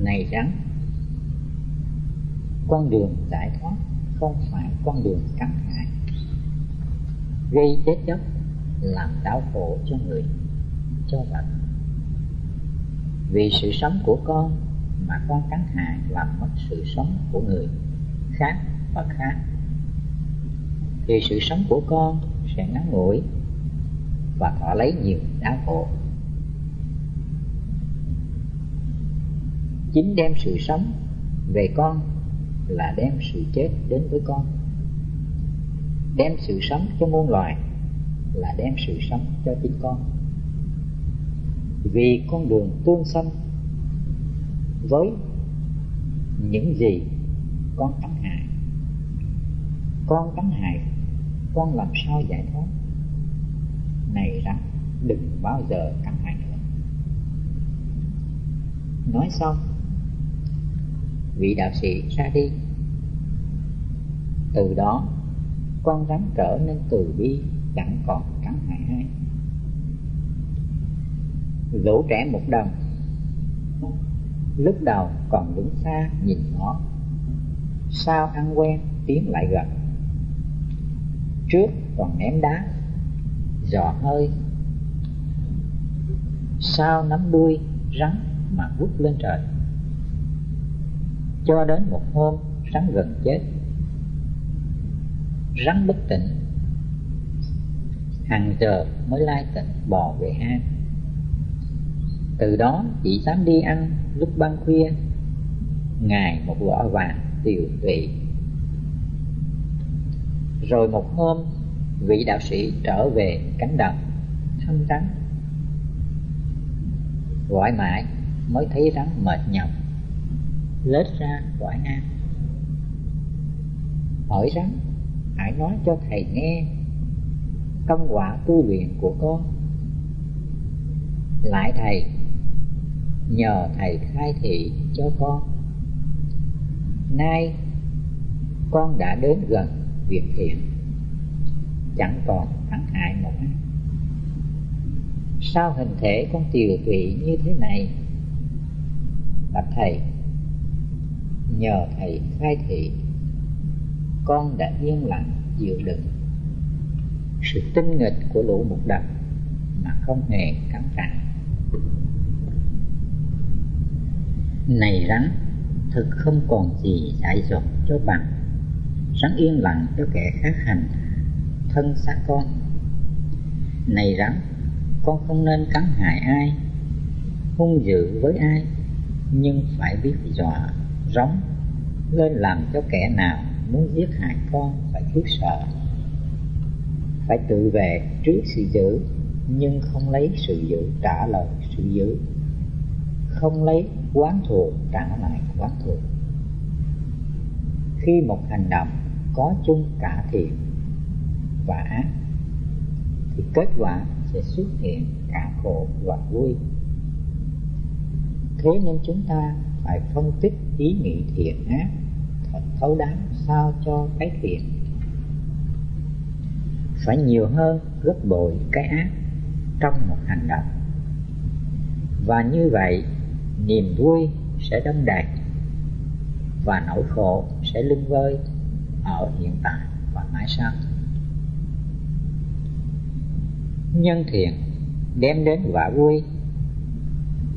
Này 0.04 0.28
rắn 0.32 0.52
con 2.68 2.90
đường 2.90 3.16
giải 3.32 3.52
thoát 3.62 3.76
không 4.20 4.36
phải 4.52 4.70
con 4.86 5.04
đường 5.04 5.22
cắn 5.38 5.50
hại 5.68 5.86
gây 7.52 7.78
chết 7.86 7.96
chóc, 8.08 8.20
làm 8.82 9.10
đau 9.24 9.44
khổ 9.54 9.78
cho 9.86 9.98
người, 10.08 10.24
cho 11.08 11.18
vật. 11.32 11.46
Vì 13.32 13.50
sự 13.62 13.72
sống 13.72 14.00
của 14.06 14.20
con 14.24 14.56
mà 15.08 15.22
con 15.28 15.44
cắn 15.50 15.64
hại 15.74 15.98
làm 16.10 16.28
mất 16.40 16.48
sự 16.70 16.84
sống 16.96 17.18
của 17.32 17.42
người 17.42 17.68
khác 18.32 18.58
và 18.94 19.06
khác. 19.10 19.36
Thì 21.08 21.20
sự 21.30 21.40
sống 21.42 21.64
của 21.70 21.82
con 21.88 22.22
sẽ 22.56 22.68
ngắn 22.68 22.90
ngủi 22.92 23.22
và 24.42 24.56
thọ 24.60 24.74
lấy 24.74 24.94
nhiều 25.04 25.20
đau 25.40 25.58
khổ. 25.66 25.88
Chính 29.94 30.16
đem 30.16 30.34
sự 30.38 30.58
sống 30.60 30.92
về 31.54 31.70
con 31.76 32.00
là 32.68 32.94
đem 32.98 33.14
sự 33.34 33.44
chết 33.54 33.70
đến 33.90 34.08
với 34.12 34.22
con. 34.26 34.46
Đem 36.16 36.32
sự 36.40 36.60
sống 36.62 36.88
cho 37.00 37.08
muôn 37.08 37.30
loài 37.30 37.58
là 38.34 38.54
đem 38.58 38.74
sự 38.88 38.98
sống 39.10 39.26
cho 39.46 39.52
chính 39.64 39.74
con. 39.82 40.04
Vì 41.84 42.24
con 42.28 42.50
đường 42.50 42.82
tương 42.86 43.06
sanh 43.06 43.30
với 44.90 45.12
những 46.50 46.76
gì 46.78 47.02
con 47.76 47.94
cắn 48.02 48.12
hại, 48.24 48.46
con 50.08 50.36
cắn 50.36 50.52
hại 50.52 50.80
con 51.54 51.76
làm 51.76 51.88
sao 52.06 52.22
giải 52.30 52.46
thoát? 52.54 52.81
Này 54.14 54.42
rằng 54.46 54.58
đừng 55.08 55.40
bao 55.42 55.62
giờ 55.70 55.94
căng 56.04 56.18
thẳng 56.24 56.42
nữa. 56.42 56.58
Nói 59.14 59.30
xong 59.30 59.58
vị 61.38 61.54
đạo 61.54 61.70
sĩ 61.74 62.04
ra 62.18 62.30
đi. 62.34 62.52
Từ 64.54 64.74
đó 64.74 65.08
con 65.84 66.06
rắn 66.10 66.22
trở 66.36 66.60
nên 66.66 66.78
từ 66.90 67.14
bi 67.18 67.40
chẳng 67.76 67.98
còn 68.08 68.24
cắn 68.44 68.56
hại 68.68 68.80
ai 68.90 69.06
lũ 71.72 72.06
trẻ 72.10 72.26
một 72.32 72.42
đồng 72.50 72.72
lúc 74.58 74.76
đầu 74.82 75.10
còn 75.30 75.56
đứng 75.56 75.70
xa 75.84 76.10
nhìn 76.26 76.38
nó, 76.60 76.80
sau 77.90 78.28
ăn 78.28 78.60
quen 78.60 78.80
tiến 79.06 79.30
lại 79.30 79.48
gần. 79.52 79.68
Trước 81.50 81.68
còn 81.98 82.18
ném 82.18 82.42
đá 82.42 82.68
dò 83.72 83.94
hơi. 84.02 84.30
Sao 86.60 87.04
nắm 87.04 87.32
đuôi, 87.32 87.60
rắn 88.00 88.20
mà 88.56 88.70
vút 88.80 88.90
lên 89.00 89.16
trời. 89.20 89.40
Cho 91.46 91.66
đến 91.66 91.84
một 91.90 92.02
hôm, 92.14 92.36
rắn 92.74 92.92
gần 92.94 93.16
chết. 93.24 93.40
Rắn 95.66 95.88
bất 95.88 95.96
tỉnh. 96.08 96.28
Hàng 98.26 98.56
giờ 98.60 98.86
mới 99.10 99.22
lai 99.22 99.46
tỉnh 99.56 99.66
bò 99.90 100.14
về 100.20 100.34
hang. 100.40 100.62
Từ 102.38 102.56
đó, 102.56 102.86
chỉ 103.04 103.22
dám 103.26 103.46
đi 103.46 103.62
ăn 103.62 103.92
lúc 104.16 104.30
ban 104.38 104.58
khuya. 104.66 104.92
Ngày 106.02 106.42
một 106.46 106.56
vỏ 106.60 106.88
vàng 106.88 107.20
tiều 107.44 107.62
tụy. 107.82 108.10
Rồi 110.70 110.88
một 110.88 111.06
hôm 111.16 111.38
vị 112.06 112.24
đạo 112.24 112.40
sĩ 112.40 112.74
trở 112.84 113.10
về 113.10 113.42
cánh 113.58 113.78
đồng, 113.78 113.96
thăm 114.60 114.76
rắn 114.90 115.08
gọi 117.50 117.72
mãi 117.72 118.06
mới 118.50 118.68
thấy 118.74 118.92
rắn 118.96 119.08
mệt 119.24 119.40
nhọc, 119.52 119.70
lết 120.86 121.08
ra 121.20 121.42
gọi 121.60 121.78
hang 121.84 122.04
hỏi 124.32 124.50
rắn, 124.56 124.80
hãy 125.36 125.52
nói 125.52 125.78
cho 125.86 125.98
thầy 126.10 126.26
nghe 126.34 126.66
công 127.88 128.08
quả 128.10 128.38
tu 128.46 128.68
luyện 128.68 128.90
của 129.02 129.16
con. 129.22 129.54
Lại 131.44 131.74
thầy, 131.76 132.06
nhờ 133.30 133.68
thầy 133.78 133.98
khai 133.98 134.34
thị 134.42 134.72
cho 134.94 135.04
con. 135.20 135.42
Nay 137.18 137.54
con 138.72 138.98
đã 138.98 139.16
đến 139.16 139.40
gần 139.50 139.68
việc 140.08 140.24
thiện 140.36 140.71
chẳng 141.98 142.22
còn 142.28 142.48
thắng 142.70 142.86
hại 142.94 143.16
một 143.24 143.32
ai 143.40 143.48
sao 145.42 145.74
hình 145.74 145.96
thể 146.00 146.28
con 146.34 146.46
tiều 146.52 146.78
tụy 146.86 147.18
như 147.26 147.38
thế 147.44 147.54
này? 147.54 147.90
Bạch 149.54 149.68
thầy, 149.76 150.00
nhờ 151.58 151.88
thầy 151.98 152.22
khai 152.40 152.58
thị, 152.68 152.92
con 154.26 154.58
đã 154.58 154.72
yên 154.82 155.06
lặng 155.06 155.32
chịu 155.60 155.78
đựng. 155.86 156.02
Sự 157.42 157.62
tinh 157.76 157.98
nghịch 157.98 158.18
của 158.34 158.42
lũ 158.42 158.66
mục 158.70 158.88
đập 158.88 159.02
mà 159.84 159.92
không 160.06 160.30
hề 160.30 160.54
cắn 160.72 160.84
cản 160.96 161.22
này 164.68 165.06
rắn, 165.10 165.32
thực 165.92 166.08
không 166.12 166.42
còn 166.48 166.76
gì 166.84 167.14
dại 167.22 167.44
dột 167.50 167.64
cho 167.88 168.00
bằng. 168.06 168.26
Rắn 169.22 169.36
yên 169.38 169.62
lặng 169.62 169.86
cho 169.98 170.06
kẻ 170.14 170.32
khác 170.42 170.54
hành 170.66 170.88
thân 171.74 171.96
xác 171.96 172.18
con. 172.28 172.44
Này 173.88 174.16
rắn, 174.18 174.42
con 175.04 175.28
không 175.28 175.46
nên 175.46 175.66
cắn 175.74 175.84
hại 175.84 176.20
ai, 176.20 176.54
hung 177.58 177.86
dữ 177.86 178.20
với 178.22 178.38
ai, 178.38 178.64
nhưng 179.32 179.64
phải 179.78 179.98
biết 180.04 180.16
dọa, 180.34 180.70
rống, 181.16 181.42
lên 182.12 182.34
làm 182.34 182.66
cho 182.74 182.82
kẻ 182.90 183.10
nào 183.16 183.44
muốn 183.72 183.88
giết 183.94 184.10
hại 184.20 184.36
con 184.52 184.90
phải 184.94 185.04
khiếp 185.14 185.24
sợ. 185.26 185.64
Phải 187.28 187.38
tự 187.50 187.70
vệ 187.74 188.02
trước 188.24 188.42
sự 188.46 188.62
dữ 188.72 189.00
nhưng 189.48 189.82
không 189.82 190.10
lấy 190.10 190.32
sự 190.36 190.66
dữ 190.68 190.78
trả 191.02 191.28
lời 191.28 191.46
sự 191.78 191.84
dữ 191.84 192.18
không 193.32 193.64
lấy 193.64 193.88
quán 194.14 194.42
thù 194.48 194.72
trả 194.92 195.18
lại 195.22 195.40
quán 195.58 195.72
thù. 195.86 195.94
Khi 198.00 198.22
một 198.22 198.40
hành 198.50 198.70
động 198.70 198.88
có 199.34 199.54
chung 199.66 199.86
cả 200.00 200.24
thiện 200.32 200.58
và 201.72 201.78
ác 201.78 202.06
thì 203.36 203.44
kết 203.54 203.68
quả 203.78 204.06
sẽ 204.34 204.42
xuất 204.42 204.68
hiện 204.80 205.06
cả 205.32 205.52
khổ 205.64 205.88
và 206.04 206.18
vui. 206.32 206.56
Thế 208.58 208.70
nên 208.84 209.00
chúng 209.04 209.22
ta 209.28 209.56
phải 209.84 210.02
phân 210.14 210.32
tích 210.42 210.54
ý 210.78 210.94
nghĩ 210.94 211.24
thiện 211.36 211.66
ác, 211.68 211.88
thật 212.52 212.60
thấu 212.80 212.96
đáo 212.96 213.16
sao 213.48 213.74
cho 213.86 214.08
cái 214.20 214.32
thiện. 214.42 214.62
Phải 217.06 217.18
nhiều 217.18 217.48
hơn 217.48 217.80
gấp 218.04 218.26
bội 218.28 218.54
cái 218.72 218.84
ác 218.84 219.10
trong 219.80 219.94
một 220.08 220.18
hành 220.26 220.48
động. 220.48 220.66
Và 222.26 222.42
như 222.42 222.70
vậy, 222.72 223.04
niềm 223.66 223.96
vui 223.98 224.30
sẽ 224.60 224.82
đông 224.86 225.06
đầy 225.06 225.24
và 226.66 226.84
nỗi 226.88 227.04
khổ 227.10 227.46
sẽ 227.64 227.84
lưng 227.84 228.06
vơi 228.10 228.38
ở 229.04 229.32
hiện 229.40 229.56
tại 229.64 229.80
và 230.14 230.26
mãi 230.34 230.46
sau 230.48 230.72
nhân 233.94 234.24
thiện 234.32 234.54
đem 235.20 235.46
đến 235.46 235.60
quả 235.72 235.90
vui, 235.90 236.24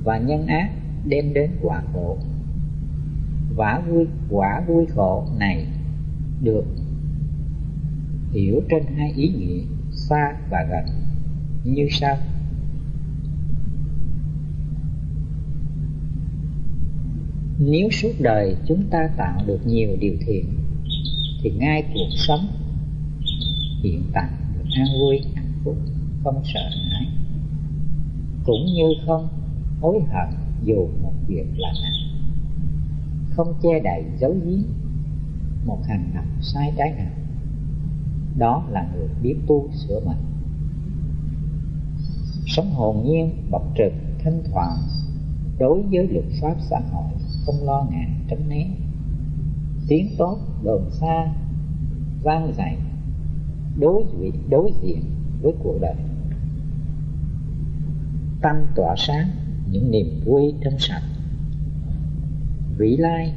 và 0.04 0.18
nhân 0.18 0.46
ác 0.46 0.70
đem 1.04 1.34
đến 1.34 1.50
quả 1.62 1.82
khổ. 1.92 2.18
Quả 3.56 3.80
vui 3.80 4.06
quả 4.30 4.60
vui 4.66 4.86
khổ 4.86 5.26
này 5.38 5.66
được 6.42 6.64
hiểu 8.32 8.60
trên 8.70 8.82
hai 8.96 9.12
ý 9.16 9.28
nghĩa 9.28 9.62
xa 9.92 10.36
và 10.50 10.66
gần 10.70 10.84
như 11.64 11.86
sau. 11.90 12.16
Nếu 17.58 17.88
suốt 17.90 18.12
đời 18.20 18.56
chúng 18.66 18.84
ta 18.90 19.08
tạo 19.16 19.40
được 19.46 19.66
nhiều 19.66 19.96
điều 20.00 20.14
thiện, 20.26 20.44
thì 21.42 21.50
ngay 21.50 21.84
cuộc 21.94 22.08
sống 22.16 22.46
hiện 23.82 24.02
tại 24.12 24.28
được 24.54 24.64
an 24.76 24.86
vui, 25.00 25.20
hạnh 25.34 25.52
phúc 25.64 25.76
không 26.24 26.42
sợ 26.44 26.60
hãi, 26.60 27.06
cũng 28.44 28.64
như 28.74 28.94
không 29.06 29.28
hối 29.80 30.00
hận 30.12 30.28
dù 30.64 30.88
một 31.02 31.12
việc 31.28 31.46
là 31.56 31.72
nào 31.82 32.04
không 33.36 33.54
che 33.62 33.80
đậy 33.80 34.04
giấu 34.18 34.34
giếm 34.44 34.58
một 35.66 35.78
hành 35.86 36.10
động 36.14 36.26
sai 36.40 36.72
trái 36.76 36.92
nào, 36.96 37.12
đó 38.38 38.64
là 38.70 38.88
người 38.94 39.08
biết 39.22 39.36
tu 39.46 39.68
sửa 39.72 40.00
mình. 40.00 40.16
Sống 42.46 42.70
hồn 42.70 43.02
nhiên, 43.04 43.30
bộc 43.50 43.62
trực, 43.78 43.92
thanh 44.18 44.42
thoảng, 44.52 44.78
đối 45.58 45.82
với 45.82 46.08
luật 46.08 46.24
pháp 46.40 46.54
xã 46.60 46.80
hội, 46.92 47.12
không 47.46 47.54
lo 47.62 47.86
ngại 47.90 48.10
tránh 48.28 48.48
né. 48.48 48.66
Tiếng 49.88 50.08
tốt 50.18 50.38
đồn 50.62 50.90
xa, 50.90 51.32
vang 52.22 52.52
dậy, 52.56 52.76
đối 53.80 54.04
diện 54.18 54.34
đối 54.50 54.72
diện 54.82 55.00
với 55.42 55.52
cuộc 55.62 55.78
đời 55.80 55.94
tâm 58.44 58.56
tỏa 58.74 58.94
sáng, 58.96 59.28
những 59.70 59.90
niềm 59.90 60.20
vui 60.24 60.54
trong 60.64 60.78
sạch. 60.78 61.02
Vĩ 62.78 62.96
lai, 62.96 63.32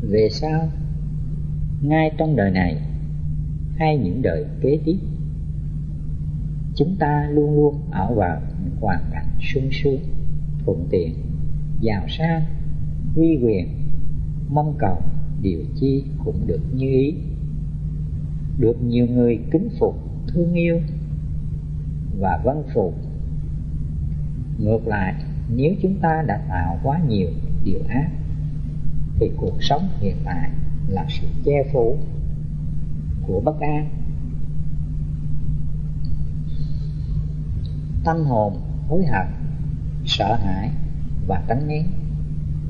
về 0.00 0.28
sau, 0.30 0.68
ngay 1.82 2.12
trong 2.18 2.36
đời 2.36 2.50
này, 2.50 2.76
hay 3.76 3.98
những 3.98 4.22
đời 4.22 4.44
kế 4.60 4.78
tiếp, 4.84 4.96
chúng 6.74 6.96
ta 6.96 7.28
luôn 7.30 7.56
luôn 7.56 7.74
ở 7.90 8.14
vào 8.14 8.40
những 8.64 8.76
hoàn 8.80 9.00
cảnh 9.12 9.28
sung 9.40 9.68
sướng, 9.72 10.00
thuận 10.64 10.86
tiện, 10.90 11.14
giàu 11.80 12.06
sang, 12.08 12.42
uy 13.16 13.38
quyền, 13.42 13.68
mong 14.48 14.74
cầu, 14.78 14.96
điều 15.42 15.60
chi 15.74 16.04
cũng 16.24 16.46
được 16.46 16.60
như 16.74 16.86
ý. 16.86 17.14
Được 18.58 18.82
nhiều 18.82 19.06
người 19.06 19.38
kính 19.50 19.68
phục, 19.78 19.96
thương 20.26 20.54
yêu 20.54 20.80
và 22.18 22.40
vân 22.44 22.62
phục 22.74 22.94
ngược 24.58 24.86
lại, 24.86 25.14
nếu 25.56 25.74
chúng 25.82 26.00
ta 26.00 26.22
đã 26.26 26.40
tạo 26.48 26.78
quá 26.82 27.00
nhiều 27.08 27.28
điều 27.64 27.80
ác, 27.88 28.08
thì 29.20 29.30
cuộc 29.36 29.56
sống 29.60 29.88
hiện 30.00 30.16
tại 30.24 30.50
là 30.88 31.06
sự 31.08 31.26
che 31.44 31.62
phủ 31.72 31.96
của 33.26 33.40
bất 33.44 33.60
an. 33.60 33.88
Tâm 38.04 38.24
hồn 38.24 38.60
hối 38.88 39.04
hận, 39.06 39.26
sợ 40.04 40.36
hãi 40.44 40.70
và 41.26 41.42
tránh 41.48 41.68
né 41.68 41.84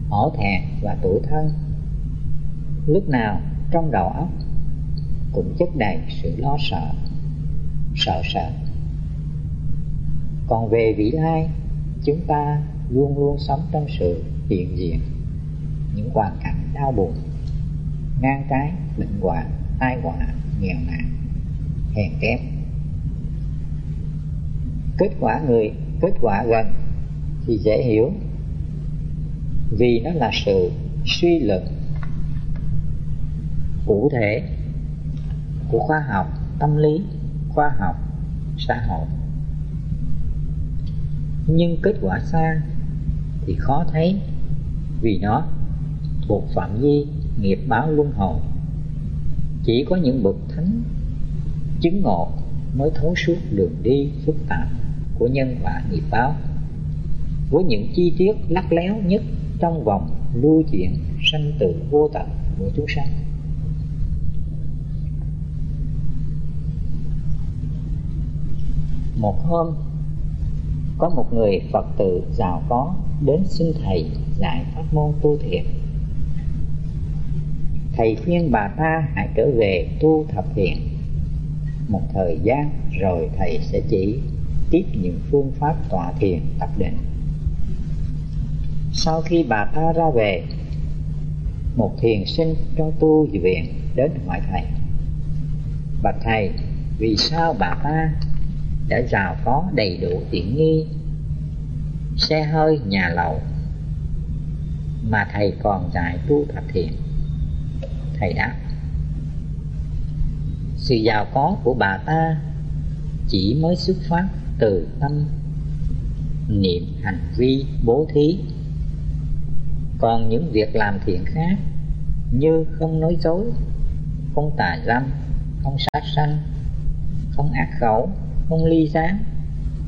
hổ 0.08 0.32
thẹn 0.38 0.62
và 0.82 0.96
tuổi 1.02 1.20
thân. 1.22 1.50
Lúc 2.86 3.08
nào 3.08 3.40
trong 3.70 3.90
đầu 3.90 4.08
óc 4.08 4.28
cũng 5.32 5.54
chất 5.58 5.68
đầy 5.76 5.98
sự 6.08 6.36
lo 6.36 6.56
sợ 6.60 6.92
sợ 7.96 8.22
sợ 8.24 8.50
còn 10.46 10.68
về 10.70 10.94
vị 10.98 11.10
lai, 11.10 11.48
chúng 12.04 12.20
ta 12.26 12.62
luôn 12.90 13.18
luôn 13.18 13.38
sống 13.38 13.60
trong 13.72 13.86
sự 13.98 14.22
hiện 14.48 14.78
diện, 14.78 15.00
những 15.94 16.10
hoàn 16.10 16.36
cảnh 16.42 16.68
đau 16.74 16.92
buồn, 16.92 17.12
ngang 18.20 18.46
trái, 18.50 18.72
bệnh 18.98 19.20
hoạn, 19.20 19.50
tai 19.78 20.00
họa, 20.02 20.26
nghèo 20.60 20.76
nàn, 20.86 21.10
hèn 21.94 22.12
kém. 22.20 22.38
Kết 24.98 25.10
quả 25.20 25.40
người, 25.48 25.72
kết 26.00 26.12
quả 26.20 26.44
gần 26.44 26.66
thì 27.46 27.58
dễ 27.58 27.82
hiểu, 27.82 28.12
vì 29.70 30.00
nó 30.00 30.10
là 30.10 30.30
sự 30.44 30.70
suy 31.06 31.38
luận 31.38 31.66
cụ 33.86 34.08
thể 34.12 34.42
của 35.68 35.78
khoa 35.78 36.00
học, 36.00 36.26
tâm 36.58 36.76
lý, 36.76 37.02
khoa 37.48 37.74
học, 37.78 37.96
xã 38.58 38.82
hội 38.88 39.06
nhưng 41.46 41.76
kết 41.82 41.94
quả 42.00 42.20
xa 42.20 42.62
thì 43.46 43.54
khó 43.58 43.84
thấy, 43.92 44.20
vì 45.00 45.18
nó 45.22 45.46
thuộc 46.28 46.44
phạm 46.54 46.80
vi 46.80 47.06
nghiệp 47.40 47.58
báo 47.68 47.90
luân 47.90 48.12
hồi. 48.12 48.40
Chỉ 49.64 49.84
có 49.88 49.96
những 49.96 50.22
bậc 50.22 50.36
thánh 50.48 50.82
chứng 51.80 52.02
ngộ 52.02 52.28
mới 52.74 52.90
thấu 52.94 53.14
suốt 53.26 53.36
đường 53.50 53.76
đi 53.82 54.10
phức 54.26 54.36
tạp 54.48 54.68
của 55.18 55.26
nhân 55.26 55.56
quả 55.62 55.82
nghiệp 55.90 56.02
báo. 56.10 56.34
Với 57.50 57.64
những 57.64 57.86
chi 57.94 58.12
tiết 58.18 58.32
lắc 58.48 58.72
léo 58.72 58.96
nhất 59.06 59.22
trong 59.60 59.84
vòng 59.84 60.10
lưu 60.34 60.62
chuyển 60.72 60.94
sanh 61.32 61.52
tử 61.58 61.74
vô 61.90 62.10
tận 62.12 62.28
của 62.58 62.70
chúng 62.76 62.86
sanh. 62.88 63.08
Một 69.16 69.42
hôm 69.46 69.74
có 70.98 71.08
một 71.08 71.32
người 71.32 71.60
phật 71.72 71.86
tử 71.98 72.22
giàu 72.32 72.62
có 72.68 72.94
đến 73.26 73.44
xin 73.44 73.72
thầy 73.84 74.06
dạy 74.38 74.64
pháp 74.74 74.84
môn 74.92 75.12
tu 75.22 75.36
thiện 75.36 75.64
thầy 77.96 78.16
khuyên 78.24 78.50
bà 78.50 78.68
ta 78.76 79.08
hãy 79.14 79.28
trở 79.34 79.50
về 79.56 79.88
tu 80.00 80.26
thập 80.28 80.44
thiện. 80.54 80.76
Một 81.88 82.02
thời 82.14 82.38
gian 82.42 82.70
rồi 83.00 83.30
thầy 83.38 83.58
sẽ 83.62 83.80
chỉ 83.88 84.18
tiếp 84.70 84.84
những 85.02 85.18
phương 85.30 85.52
pháp 85.58 85.76
tọa 85.90 86.12
thiền 86.12 86.40
tập 86.58 86.68
định. 86.78 86.96
Sau 88.92 89.20
khi 89.20 89.44
bà 89.48 89.64
ta 89.64 89.92
ra 89.92 90.10
về, 90.14 90.42
một 91.76 91.92
thiền 92.00 92.24
sinh 92.26 92.54
cho 92.78 92.90
tu 93.00 93.26
viện 93.32 93.64
đến 93.94 94.10
hỏi 94.26 94.40
thầy. 94.50 94.62
Bạch 96.02 96.16
thầy, 96.22 96.50
vì 96.98 97.16
sao 97.16 97.56
bà 97.58 97.74
ta 97.84 98.12
đã 98.88 98.98
giàu 99.08 99.36
có 99.44 99.64
đầy 99.74 99.98
đủ 100.02 100.22
tiện 100.30 100.56
nghi. 100.56 100.86
Xe 102.16 102.42
hơi, 102.42 102.80
nhà 102.86 103.08
lầu. 103.08 103.40
Mà 105.08 105.28
thầy 105.32 105.52
còn 105.62 105.90
dạy 105.94 106.18
tu 106.28 106.44
thập 106.54 106.64
thiện 106.72 106.92
thầy 108.20 108.32
đáp, 108.32 108.54
sự 110.76 110.94
giàu 110.94 111.26
có 111.34 111.56
của 111.64 111.74
bà 111.74 111.98
ta 112.06 112.40
chỉ 113.28 113.56
mới 113.60 113.76
xuất 113.76 113.96
phát 114.08 114.28
từ 114.58 114.88
tâm, 115.00 115.24
niệm 116.48 116.82
hành 117.02 117.18
vi 117.36 117.66
bố 117.84 118.06
thí. 118.14 118.38
Còn 119.98 120.28
những 120.28 120.50
việc 120.52 120.76
làm 120.76 120.98
thiện 121.06 121.24
khác 121.24 121.58
như 122.32 122.64
không 122.78 123.00
nói 123.00 123.16
dối, 123.20 123.52
không 124.34 124.50
tà 124.56 124.78
dâm, 124.86 125.02
không 125.62 125.76
sát 125.78 126.02
sanh, 126.16 126.38
không 127.30 127.52
ác 127.52 127.68
khẩu 127.80 128.10
không 128.48 128.64
ly 128.64 128.88
gián 128.88 129.24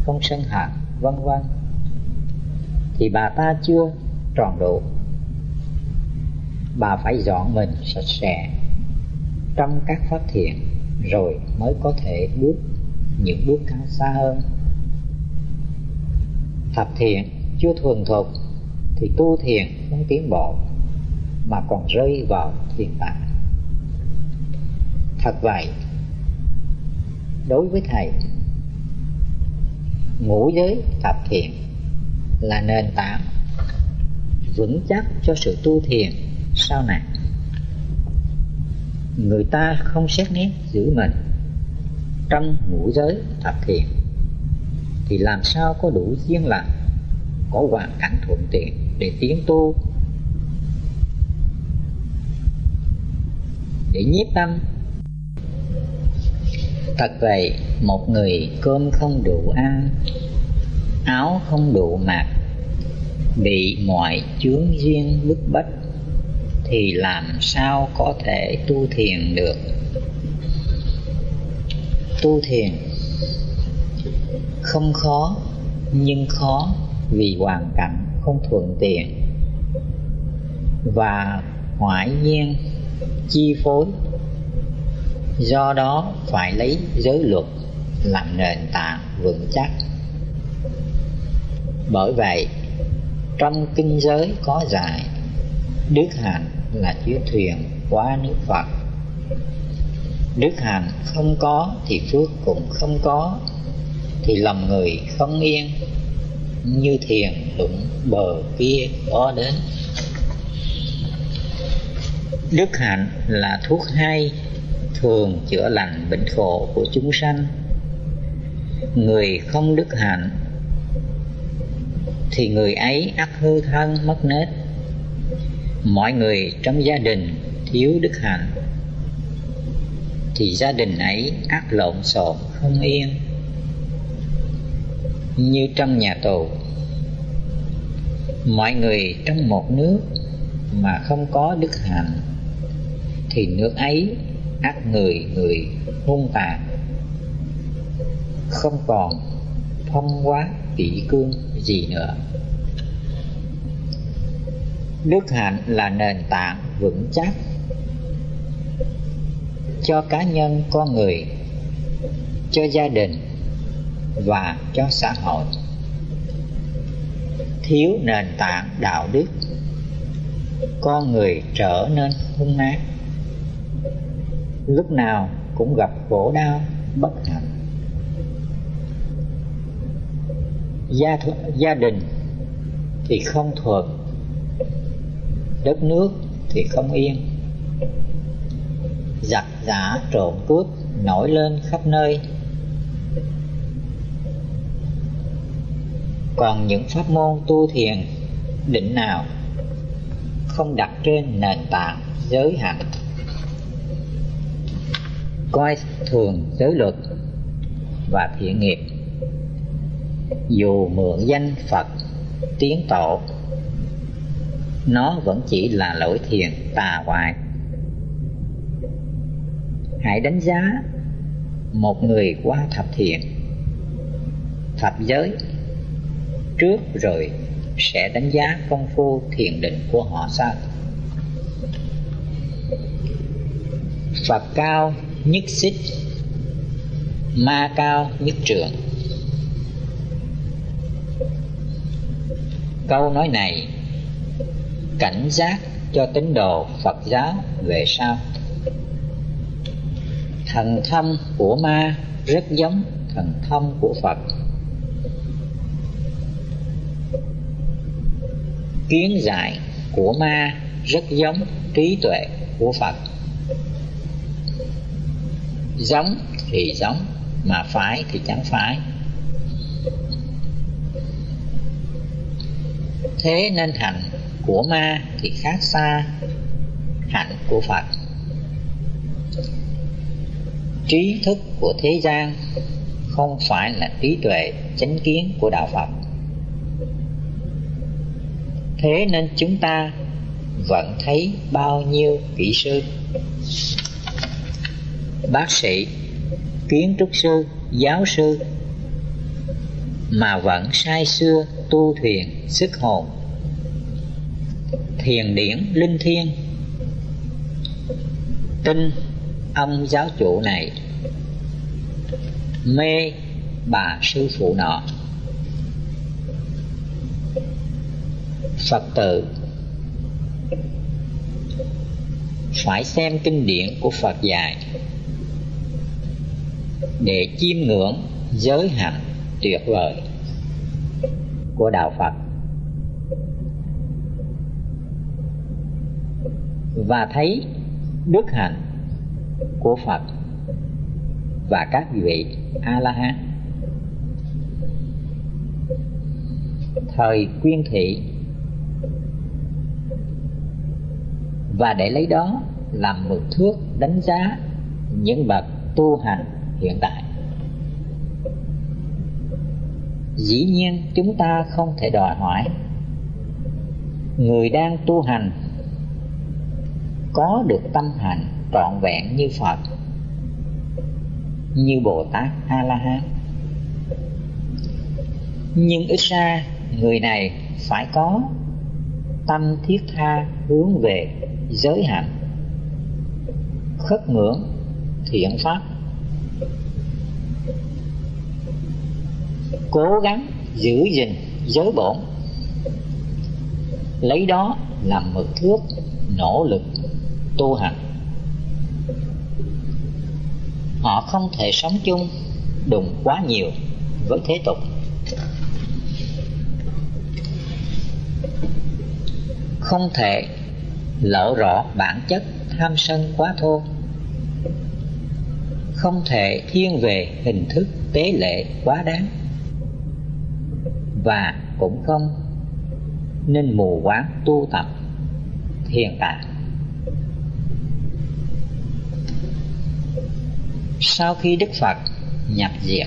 không 0.04 0.18
sân 0.22 0.40
hận, 0.48 0.68
vân 1.00 1.14
vân. 1.22 1.40
Thì 2.98 3.08
bà 3.08 3.28
ta 3.28 3.54
chưa 3.62 3.92
tròn 4.34 4.56
đủ 4.60 4.82
bà 6.78 6.96
phải 6.96 7.22
dọn 7.22 7.54
mình 7.54 7.70
sạch 7.84 8.04
sẽ 8.04 8.50
trong 9.56 9.80
các 9.86 10.00
phát 10.10 10.20
thiện, 10.28 10.54
rồi 11.10 11.40
mới 11.58 11.74
có 11.82 11.92
thể 11.96 12.28
bước 12.40 12.54
những 13.22 13.46
bước 13.46 13.60
cao 13.66 13.86
xa 13.86 14.12
hơn. 14.14 14.40
Thập 16.74 16.88
thiện 16.96 17.28
chưa 17.58 17.72
thuần 17.82 18.04
thục 18.04 18.26
thì 18.96 19.10
tu 19.16 19.36
thiền 19.36 19.66
không 19.90 20.04
tiến 20.08 20.30
bộ, 20.30 20.54
mà 21.48 21.60
còn 21.68 21.86
rơi 21.86 22.26
vào 22.28 22.52
thiền 22.76 22.90
tạng. 22.98 23.20
Thật 25.18 25.34
vậy, 25.42 25.68
đối 27.48 27.68
với 27.68 27.80
thầy 27.80 28.12
ngũ 30.20 30.50
giới 30.54 30.82
thập 31.02 31.16
thiện 31.28 31.52
là 32.40 32.60
nền 32.60 32.86
tảng 32.94 33.20
vững 34.56 34.80
chắc 34.88 35.06
cho 35.22 35.34
sự 35.34 35.58
tu 35.62 35.80
thiền 35.80 36.10
sau 36.54 36.82
này. 36.82 37.00
Người 39.16 39.44
ta 39.44 39.76
không 39.78 40.08
xét 40.08 40.32
nét 40.32 40.50
giữ 40.72 40.92
mình 40.94 41.10
trong 42.30 42.56
ngũ 42.70 42.90
giới 42.92 43.22
thập 43.40 43.54
thiện 43.66 43.86
thì 45.08 45.18
làm 45.18 45.40
sao 45.42 45.74
có 45.82 45.90
đủ 45.90 46.14
duyên 46.26 46.46
lành, 46.46 46.70
có 47.50 47.66
hoàn 47.70 47.90
cảnh 47.98 48.16
thuận 48.26 48.46
tiện 48.50 48.74
để 48.98 49.12
tiến 49.20 49.42
tu? 49.46 49.74
Để 53.92 54.04
nhiếp 54.04 54.26
tâm 54.34 54.58
thật 56.98 57.12
vậy, 57.20 57.54
một 57.80 58.08
người 58.08 58.50
cơm 58.60 58.90
không 58.90 59.22
đủ 59.24 59.52
ăn, 59.56 59.88
áo 61.04 61.40
không 61.50 61.74
đủ 61.74 62.00
mặc, 62.06 62.26
bị 63.36 63.78
mọi 63.86 64.22
chướng 64.38 64.80
duyên 64.80 65.20
bức 65.28 65.38
bách, 65.52 65.66
thì 66.64 66.92
làm 66.92 67.24
sao 67.40 67.88
có 67.94 68.14
thể 68.24 68.58
tu 68.66 68.86
thiền 68.90 69.34
được? 69.34 69.56
Tu 72.22 72.40
thiền 72.40 72.70
không 74.62 74.92
khó, 74.92 75.36
nhưng 75.92 76.26
khó 76.28 76.74
vì 77.10 77.36
hoàn 77.38 77.70
cảnh 77.76 78.06
không 78.20 78.38
thuận 78.50 78.76
tiện 78.80 79.22
và 80.94 81.42
hoại 81.78 82.10
nhiên 82.22 82.54
chi 83.28 83.54
phối 83.64 83.86
do 85.38 85.72
đó 85.72 86.12
phải 86.30 86.52
lấy 86.52 86.78
giới 86.98 87.18
luật 87.18 87.44
làm 88.04 88.36
nền 88.36 88.58
tảng 88.72 89.00
vững 89.22 89.46
chắc. 89.52 89.70
Bởi 91.90 92.12
vậy, 92.12 92.46
trong 93.38 93.66
kinh 93.74 94.00
giới 94.00 94.32
có 94.42 94.64
dạy, 94.68 95.00
đức 95.90 96.08
hạnh 96.22 96.44
là 96.72 96.94
chiếc 97.04 97.18
thuyền 97.32 97.56
qua 97.90 98.18
nước 98.22 98.34
phật. 98.46 98.66
Đức 100.36 100.52
hạnh 100.58 100.88
không 101.04 101.36
có 101.38 101.74
thì 101.86 102.02
phước 102.12 102.30
cũng 102.44 102.68
không 102.70 102.98
có, 103.02 103.38
thì 104.22 104.36
lòng 104.36 104.68
người 104.68 105.00
không 105.18 105.40
yên, 105.40 105.70
như 106.64 106.98
thiền 107.08 107.32
đụng 107.58 107.86
bờ 108.04 108.42
kia 108.58 108.88
có 109.10 109.32
đến. 109.36 109.54
Đức 112.50 112.76
hạnh 112.76 113.08
là 113.28 113.60
thuốc 113.68 113.80
hay 113.94 114.32
thường 115.00 115.40
chữa 115.48 115.68
lành 115.68 116.06
bệnh 116.10 116.24
khổ 116.36 116.68
của 116.74 116.86
chúng 116.92 117.10
sanh. 117.12 117.46
Người 118.94 119.38
không 119.38 119.76
đức 119.76 119.96
hạnh 119.98 120.30
thì 122.30 122.48
người 122.48 122.74
ấy 122.74 123.12
ắt 123.16 123.28
hư 123.40 123.60
thân 123.60 123.96
mất 124.06 124.24
nết. 124.24 124.48
Mọi 125.84 126.12
người 126.12 126.52
trong 126.62 126.84
gia 126.84 126.98
đình 126.98 127.34
thiếu 127.72 127.92
đức 128.00 128.12
hạnh 128.22 128.50
thì 130.34 130.54
gia 130.54 130.72
đình 130.72 130.98
ấy 130.98 131.32
ắt 131.48 131.64
lộn 131.70 132.02
xộn 132.02 132.36
không 132.52 132.80
yên. 132.80 133.08
Như 135.36 135.68
trong 135.76 135.98
nhà 135.98 136.14
tù, 136.22 136.48
mọi 138.44 138.74
người 138.74 139.14
trong 139.26 139.48
một 139.48 139.70
nước 139.70 139.98
mà 140.72 141.02
không 141.04 141.26
có 141.30 141.56
đức 141.60 141.76
hạnh 141.76 142.20
thì 143.30 143.46
nước 143.46 143.76
ấy 143.76 144.16
ác 144.62 144.86
người 144.86 145.26
người 145.34 145.68
hung 146.06 146.30
tàn. 146.32 146.60
Không 148.50 148.78
còn 148.86 149.12
thông 149.86 150.28
quá 150.28 150.48
kỷ 150.76 151.02
cương 151.08 151.32
gì 151.62 151.86
nữa. 151.86 152.14
Đức 155.04 155.30
hạnh 155.30 155.62
là 155.66 155.88
nền 155.88 156.22
tảng 156.30 156.58
vững 156.80 157.06
chắc 157.12 157.34
cho 159.82 160.02
cá 160.02 160.22
nhân, 160.22 160.62
con 160.70 160.94
người, 160.94 161.26
cho 162.50 162.64
gia 162.64 162.88
đình 162.88 163.16
và 164.26 164.56
cho 164.74 164.86
xã 164.90 165.12
hội. 165.22 165.44
Thiếu 167.62 167.90
nền 168.02 168.26
tảng 168.38 168.68
đạo 168.80 169.08
đức, 169.12 169.26
con 170.80 171.12
người 171.12 171.42
trở 171.54 171.88
nên 171.94 172.12
hung 172.38 172.58
ác 172.58 172.78
lúc 174.66 174.90
nào 174.90 175.28
cũng 175.54 175.74
gặp 175.74 175.90
khổ 176.08 176.32
đau, 176.34 176.60
bất 176.96 177.12
hạnh. 177.26 177.48
Gia 180.90 181.18
gia 181.56 181.74
đình 181.74 182.00
thì 183.08 183.20
không 183.20 183.52
thuận, 183.56 183.98
đất 185.64 185.82
nước 185.82 186.10
thì 186.48 186.64
không 186.70 186.92
yên. 186.92 187.16
Giặc 189.22 189.44
giả 189.66 189.98
trộm 190.10 190.34
cướp 190.48 190.66
nổi 191.04 191.30
lên 191.30 191.60
khắp 191.64 191.86
nơi. 191.86 192.20
Còn 196.36 196.66
những 196.66 196.84
pháp 196.88 197.10
môn 197.10 197.40
tu 197.46 197.66
thiền, 197.66 198.06
định 198.66 198.94
nào 198.94 199.24
không 200.46 200.76
đặt 200.76 200.90
trên 201.02 201.40
nền 201.40 201.58
tảng 201.70 202.00
giới 202.28 202.56
hạnh 202.56 202.80
coi 205.52 205.76
thường 206.06 206.44
giới 206.58 206.74
luật 206.74 206.94
và 208.10 208.36
thiện 208.38 208.60
nghiệp. 208.60 208.78
Dù 210.48 210.88
mượn 210.88 211.18
danh 211.26 211.54
phật, 211.68 211.86
tiến 212.58 212.86
tổ, 212.88 213.20
nó 214.86 215.20
vẫn 215.24 215.42
chỉ 215.46 215.68
là 215.68 215.94
lỗi 215.94 216.20
thiền 216.28 216.50
tà 216.74 217.02
hoại 217.06 217.34
hãy 220.06 220.20
đánh 220.20 220.40
giá 220.40 220.82
một 221.72 222.04
người 222.04 222.36
qua 222.42 222.66
thập 222.70 222.86
thiện, 222.92 223.20
thập 224.78 225.00
giới, 225.00 225.32
trước 226.58 226.76
rồi 226.94 227.30
sẽ 227.78 228.08
đánh 228.08 228.30
giá 228.30 228.58
công 228.70 228.86
phu 228.96 229.22
thiền 229.30 229.60
định 229.60 229.78
của 229.92 230.02
họ 230.02 230.28
sao? 230.30 230.54
Phật 234.28 234.42
cao 234.54 234.94
nhất 235.26 235.44
xích, 235.48 235.74
Ma 237.34 237.72
cao 237.76 238.10
nhất 238.18 238.34
trường 238.44 238.70
Câu 242.88 243.12
nói 243.12 243.28
này 243.28 243.68
cảnh 244.98 245.28
giác 245.30 245.58
cho 245.92 246.06
tín 246.14 246.34
đồ 246.34 246.66
Phật 246.82 246.96
giáo 247.06 247.34
về 247.62 247.84
sau. 247.86 248.18
Thần 250.46 250.80
thông 250.90 251.18
của 251.38 251.56
ma 251.56 251.96
rất 252.26 252.44
giống 252.50 252.82
thần 253.14 253.32
thông 253.48 253.78
của 253.80 253.94
Phật. 254.02 254.18
Kiến 258.88 259.18
giải 259.22 259.58
của 259.92 260.14
ma 260.20 260.54
rất 260.84 261.04
giống 261.10 261.46
trí 261.74 261.98
tuệ 262.02 262.26
của 262.58 262.72
phật 262.72 262.94
giống 265.78 266.16
thì 266.50 266.74
giống, 266.74 267.06
mà 267.44 267.62
phái 267.62 268.04
thì 268.12 268.20
chẳng 268.26 268.44
phái 268.44 268.78
thế 273.26 273.50
nên 273.50 273.72
hạnh 273.74 274.02
của 274.46 274.62
ma 274.62 275.02
thì 275.20 275.30
khác 275.30 275.62
xa 275.62 276.06
hạnh 277.08 277.36
của 277.48 277.60
phật. 277.60 277.84
Trí 280.88 281.20
thức 281.24 281.38
của 281.60 281.74
thế 281.78 282.00
gian 282.02 282.34
không 283.08 283.38
phải 283.48 283.72
là 283.72 283.90
trí 284.00 284.18
tuệ 284.22 284.52
chánh 284.76 284.98
kiến 284.98 285.32
của 285.40 285.50
đạo 285.50 285.68
phật. 285.72 285.88
Thế 288.78 289.06
nên 289.10 289.28
chúng 289.36 289.56
ta 289.56 289.92
vẫn 290.68 290.96
thấy 291.04 291.32
bao 291.50 291.82
nhiêu 291.82 292.18
kỹ 292.36 292.52
sư? 292.54 292.82
Bác 295.32 295.50
sĩ, 295.50 295.86
kiến 296.68 296.96
trúc 296.98 297.08
sư, 297.12 297.46
giáo 297.70 298.04
sư 298.06 298.38
mà 300.10 300.38
vẫn 300.38 300.68
say 300.72 301.06
xưa 301.06 301.46
tu 301.70 301.94
thuyền 302.00 302.44
sức 302.48 302.76
hồn. 302.80 303.06
Thiền 304.98 305.34
điển 305.34 305.72
linh 305.74 305.98
thiêng. 306.00 306.32
Tin 308.64 308.90
ông 309.54 309.86
giáo 309.88 310.08
chủ 310.18 310.40
này. 310.40 310.70
Mê 312.64 313.12
bà 313.66 313.98
sư 314.02 314.28
phụ 314.38 314.54
nọ. 314.54 314.82
Phật 318.70 318.82
tử. 318.94 319.24
Phải 322.64 322.84
xem 322.84 323.18
kinh 323.18 323.46
điển 323.46 323.80
của 323.80 323.90
phật 323.90 324.16
dạy 324.22 324.56
để 327.00 327.28
chiêm 327.38 327.56
ngưỡng 327.56 327.96
giới 328.32 328.68
hạnh 328.68 329.00
tuyệt 329.42 329.60
vời 329.66 329.94
của 331.56 331.70
đạo 331.70 331.92
phật. 331.98 332.12
Và 336.86 337.08
thấy 337.12 337.44
đức 338.06 338.30
hạnh 338.30 338.62
của 339.60 339.76
phật 339.86 340.02
và 341.50 341.66
các 341.72 341.88
vị 341.92 342.26
a 342.62 342.80
la 342.80 342.92
hán 342.92 343.14
thời 346.96 347.28
quyên 347.42 347.62
thị. 347.70 348.02
Và 351.58 351.74
để 351.74 351.90
lấy 351.90 352.06
đó 352.06 352.42
làm 352.72 353.08
mực 353.08 353.22
thước 353.36 353.52
đánh 353.78 354.00
giá 354.00 354.38
những 355.02 355.28
bậc 355.28 355.44
tu 355.76 355.96
hành 355.96 356.35
hiện 356.60 356.78
tại. 356.80 357.02
Dĩ 360.16 360.44
nhiên, 360.44 360.82
chúng 360.94 361.16
ta 361.16 361.44
không 361.50 361.74
thể 361.78 361.90
đòi 361.90 362.14
hỏi. 362.14 362.44
Người 364.18 364.48
đang 364.48 364.76
tu 364.86 365.02
hành 365.02 365.30
có 367.12 367.44
được 367.46 367.60
tâm 367.72 367.84
hành 367.98 368.24
trọn 368.52 368.80
vẹn 368.80 369.16
như 369.16 369.28
phật, 369.38 369.58
như 371.54 371.80
bồ 371.84 372.04
tát 372.12 372.28
a 372.48 372.62
la 372.62 372.76
hán 372.76 373.00
nhưng 375.58 375.86
ít 375.86 376.00
ra, 376.00 376.44
người 376.80 377.00
này 377.00 377.32
phải 377.68 377.86
có 377.92 378.22
tâm 379.26 379.56
thiết 379.66 379.78
tha 379.94 380.26
hướng 380.48 380.80
về 380.80 381.08
giới 381.50 381.84
hạnh, 381.84 382.08
khất 383.78 384.08
ngưỡng 384.08 384.42
thiện 385.10 385.36
pháp. 385.44 385.60
Cố 389.76 390.00
gắng 390.02 390.26
giữ 390.54 390.84
gìn, 390.92 391.14
giới 391.46 391.72
bổn. 391.72 391.96
Lấy 394.00 394.26
đó 394.26 394.56
làm 394.84 395.14
mực 395.14 395.36
thước 395.36 395.56
nỗ 396.16 396.46
lực 396.50 396.62
tu 397.38 397.54
hành. 397.54 397.74
Họ 400.82 401.00
không 401.00 401.28
thể 401.38 401.50
sống 401.52 401.78
chung 401.84 402.08
đùng 402.70 402.94
quá 403.04 403.22
nhiều 403.28 403.50
với 404.08 404.18
thế 404.26 404.40
tục. 404.44 404.56
Không 409.60 409.90
thể 409.94 410.22
lộ 411.02 411.34
rõ 411.34 411.64
bản 411.74 412.00
chất 412.08 412.24
tham 412.58 412.76
sân 412.76 413.12
quá 413.16 413.34
thô. 413.38 413.62
Không 415.74 416.02
thể 416.06 416.42
thiên 416.50 416.80
về 416.80 417.08
hình 417.24 417.44
thức 417.50 417.66
tế 417.92 418.12
lệ 418.12 418.44
quá 418.64 418.82
đáng 418.82 419.25
và 421.06 421.34
cũng 421.58 421.82
không 421.86 422.08
nên 423.26 423.56
mù 423.56 423.80
quáng 423.84 424.10
tu 424.24 424.48
tập 424.50 424.66
thiền 425.68 425.96
tạng 426.00 426.36
sau 430.80 431.14
khi 431.14 431.36
đức 431.36 431.50
phật 431.60 431.76
nhập 432.34 432.50
diệt, 432.62 432.86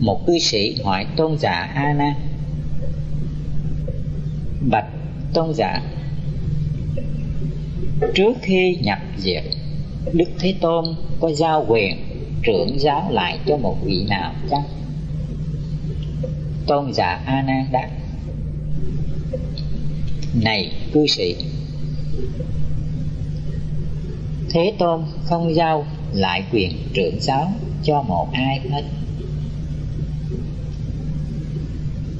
một 0.00 0.26
cư 0.26 0.38
sĩ 0.38 0.76
hỏi 0.84 1.06
tôn 1.16 1.38
giả 1.38 1.70
a 1.74 1.92
nan 1.92 2.14
bạch 4.70 4.86
tôn 5.34 5.54
giả, 5.54 5.82
trước 8.14 8.32
khi 8.42 8.78
nhập 8.82 8.98
diệt, 9.18 9.44
đức 10.12 10.28
thế 10.38 10.54
tôn 10.60 10.84
có 11.20 11.32
giao 11.32 11.64
quyền 11.68 11.96
trưởng 12.42 12.80
giáo 12.80 13.10
lại 13.10 13.38
cho 13.46 13.56
một 13.56 13.76
vị 13.84 14.06
nào 14.08 14.32
chăng? 14.50 14.62
Tôn 16.66 16.92
giả 16.92 17.22
a 17.26 17.42
nan 17.42 17.66
đáp 17.72 17.88
này, 20.42 20.72
cư 20.92 21.06
sĩ. 21.06 21.34
Thế 24.50 24.72
tôn 24.78 25.04
không 25.24 25.54
giao 25.54 25.86
lại 26.12 26.44
quyền 26.52 26.72
trưởng 26.94 27.20
giáo 27.20 27.52
cho 27.82 28.02
một 28.02 28.28
ai 28.32 28.60
hết. 28.70 28.82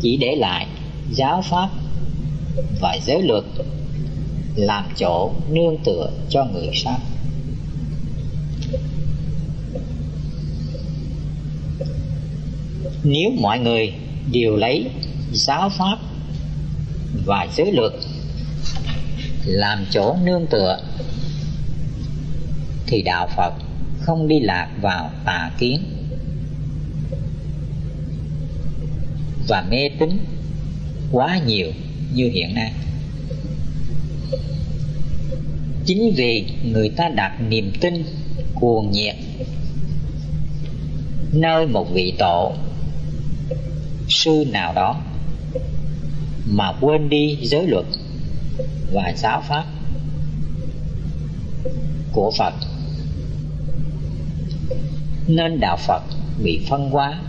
Chỉ 0.01 0.17
để 0.17 0.37
lại 0.37 0.67
giáo 1.13 1.43
pháp 1.43 1.69
và 2.81 2.99
giới 3.07 3.23
luật 3.23 3.45
làm 4.57 4.85
chỗ 4.97 5.31
nương 5.51 5.77
tựa 5.85 6.11
cho 6.29 6.45
người 6.45 6.71
sau. 6.75 6.99
Nếu 13.05 13.31
mọi 13.41 13.59
người 13.59 13.95
điều 14.31 14.57
lấy 14.57 14.91
giáo 15.33 15.71
pháp 15.79 15.99
và 17.25 17.47
giới 17.57 17.73
luật 17.73 17.93
làm 19.45 19.87
chỗ 19.91 20.17
nương 20.25 20.47
tựa, 20.47 20.79
thì 22.87 23.03
đạo 23.03 23.29
phật 23.37 23.53
không 24.01 24.29
đi 24.29 24.41
lạc 24.41 24.71
vào 24.81 25.11
tà 25.25 25.51
kiến 25.59 25.83
và 29.49 29.65
mê 29.71 29.89
tín 29.99 30.19
quá 31.13 31.41
nhiều 31.47 31.73
như 32.15 32.31
hiện 32.35 32.55
nay. 32.55 32.73
Chính 35.87 36.15
vì 36.17 36.47
người 36.65 36.89
ta 36.89 37.09
đặt 37.09 37.41
niềm 37.49 37.73
tin 37.81 38.05
cuồng 38.55 38.91
nhiệt 38.91 39.17
nơi 41.33 41.67
một 41.67 41.95
vị 41.95 42.15
tổ 42.19 42.53
sư 44.09 44.45
nào 44.51 44.73
đó 44.75 44.97
mà 46.47 46.73
quên 46.81 47.09
đi 47.09 47.39
giới 47.43 47.67
luật 47.67 47.87
và 48.93 49.13
giáo 49.17 49.43
pháp 49.49 49.65
của 52.13 52.33
Phật. 52.39 52.55
Nên 55.29 55.61
đạo 55.61 55.77
Phật 55.77 56.03
bị 56.43 56.61
phân 56.69 56.91
hóa 56.91 57.21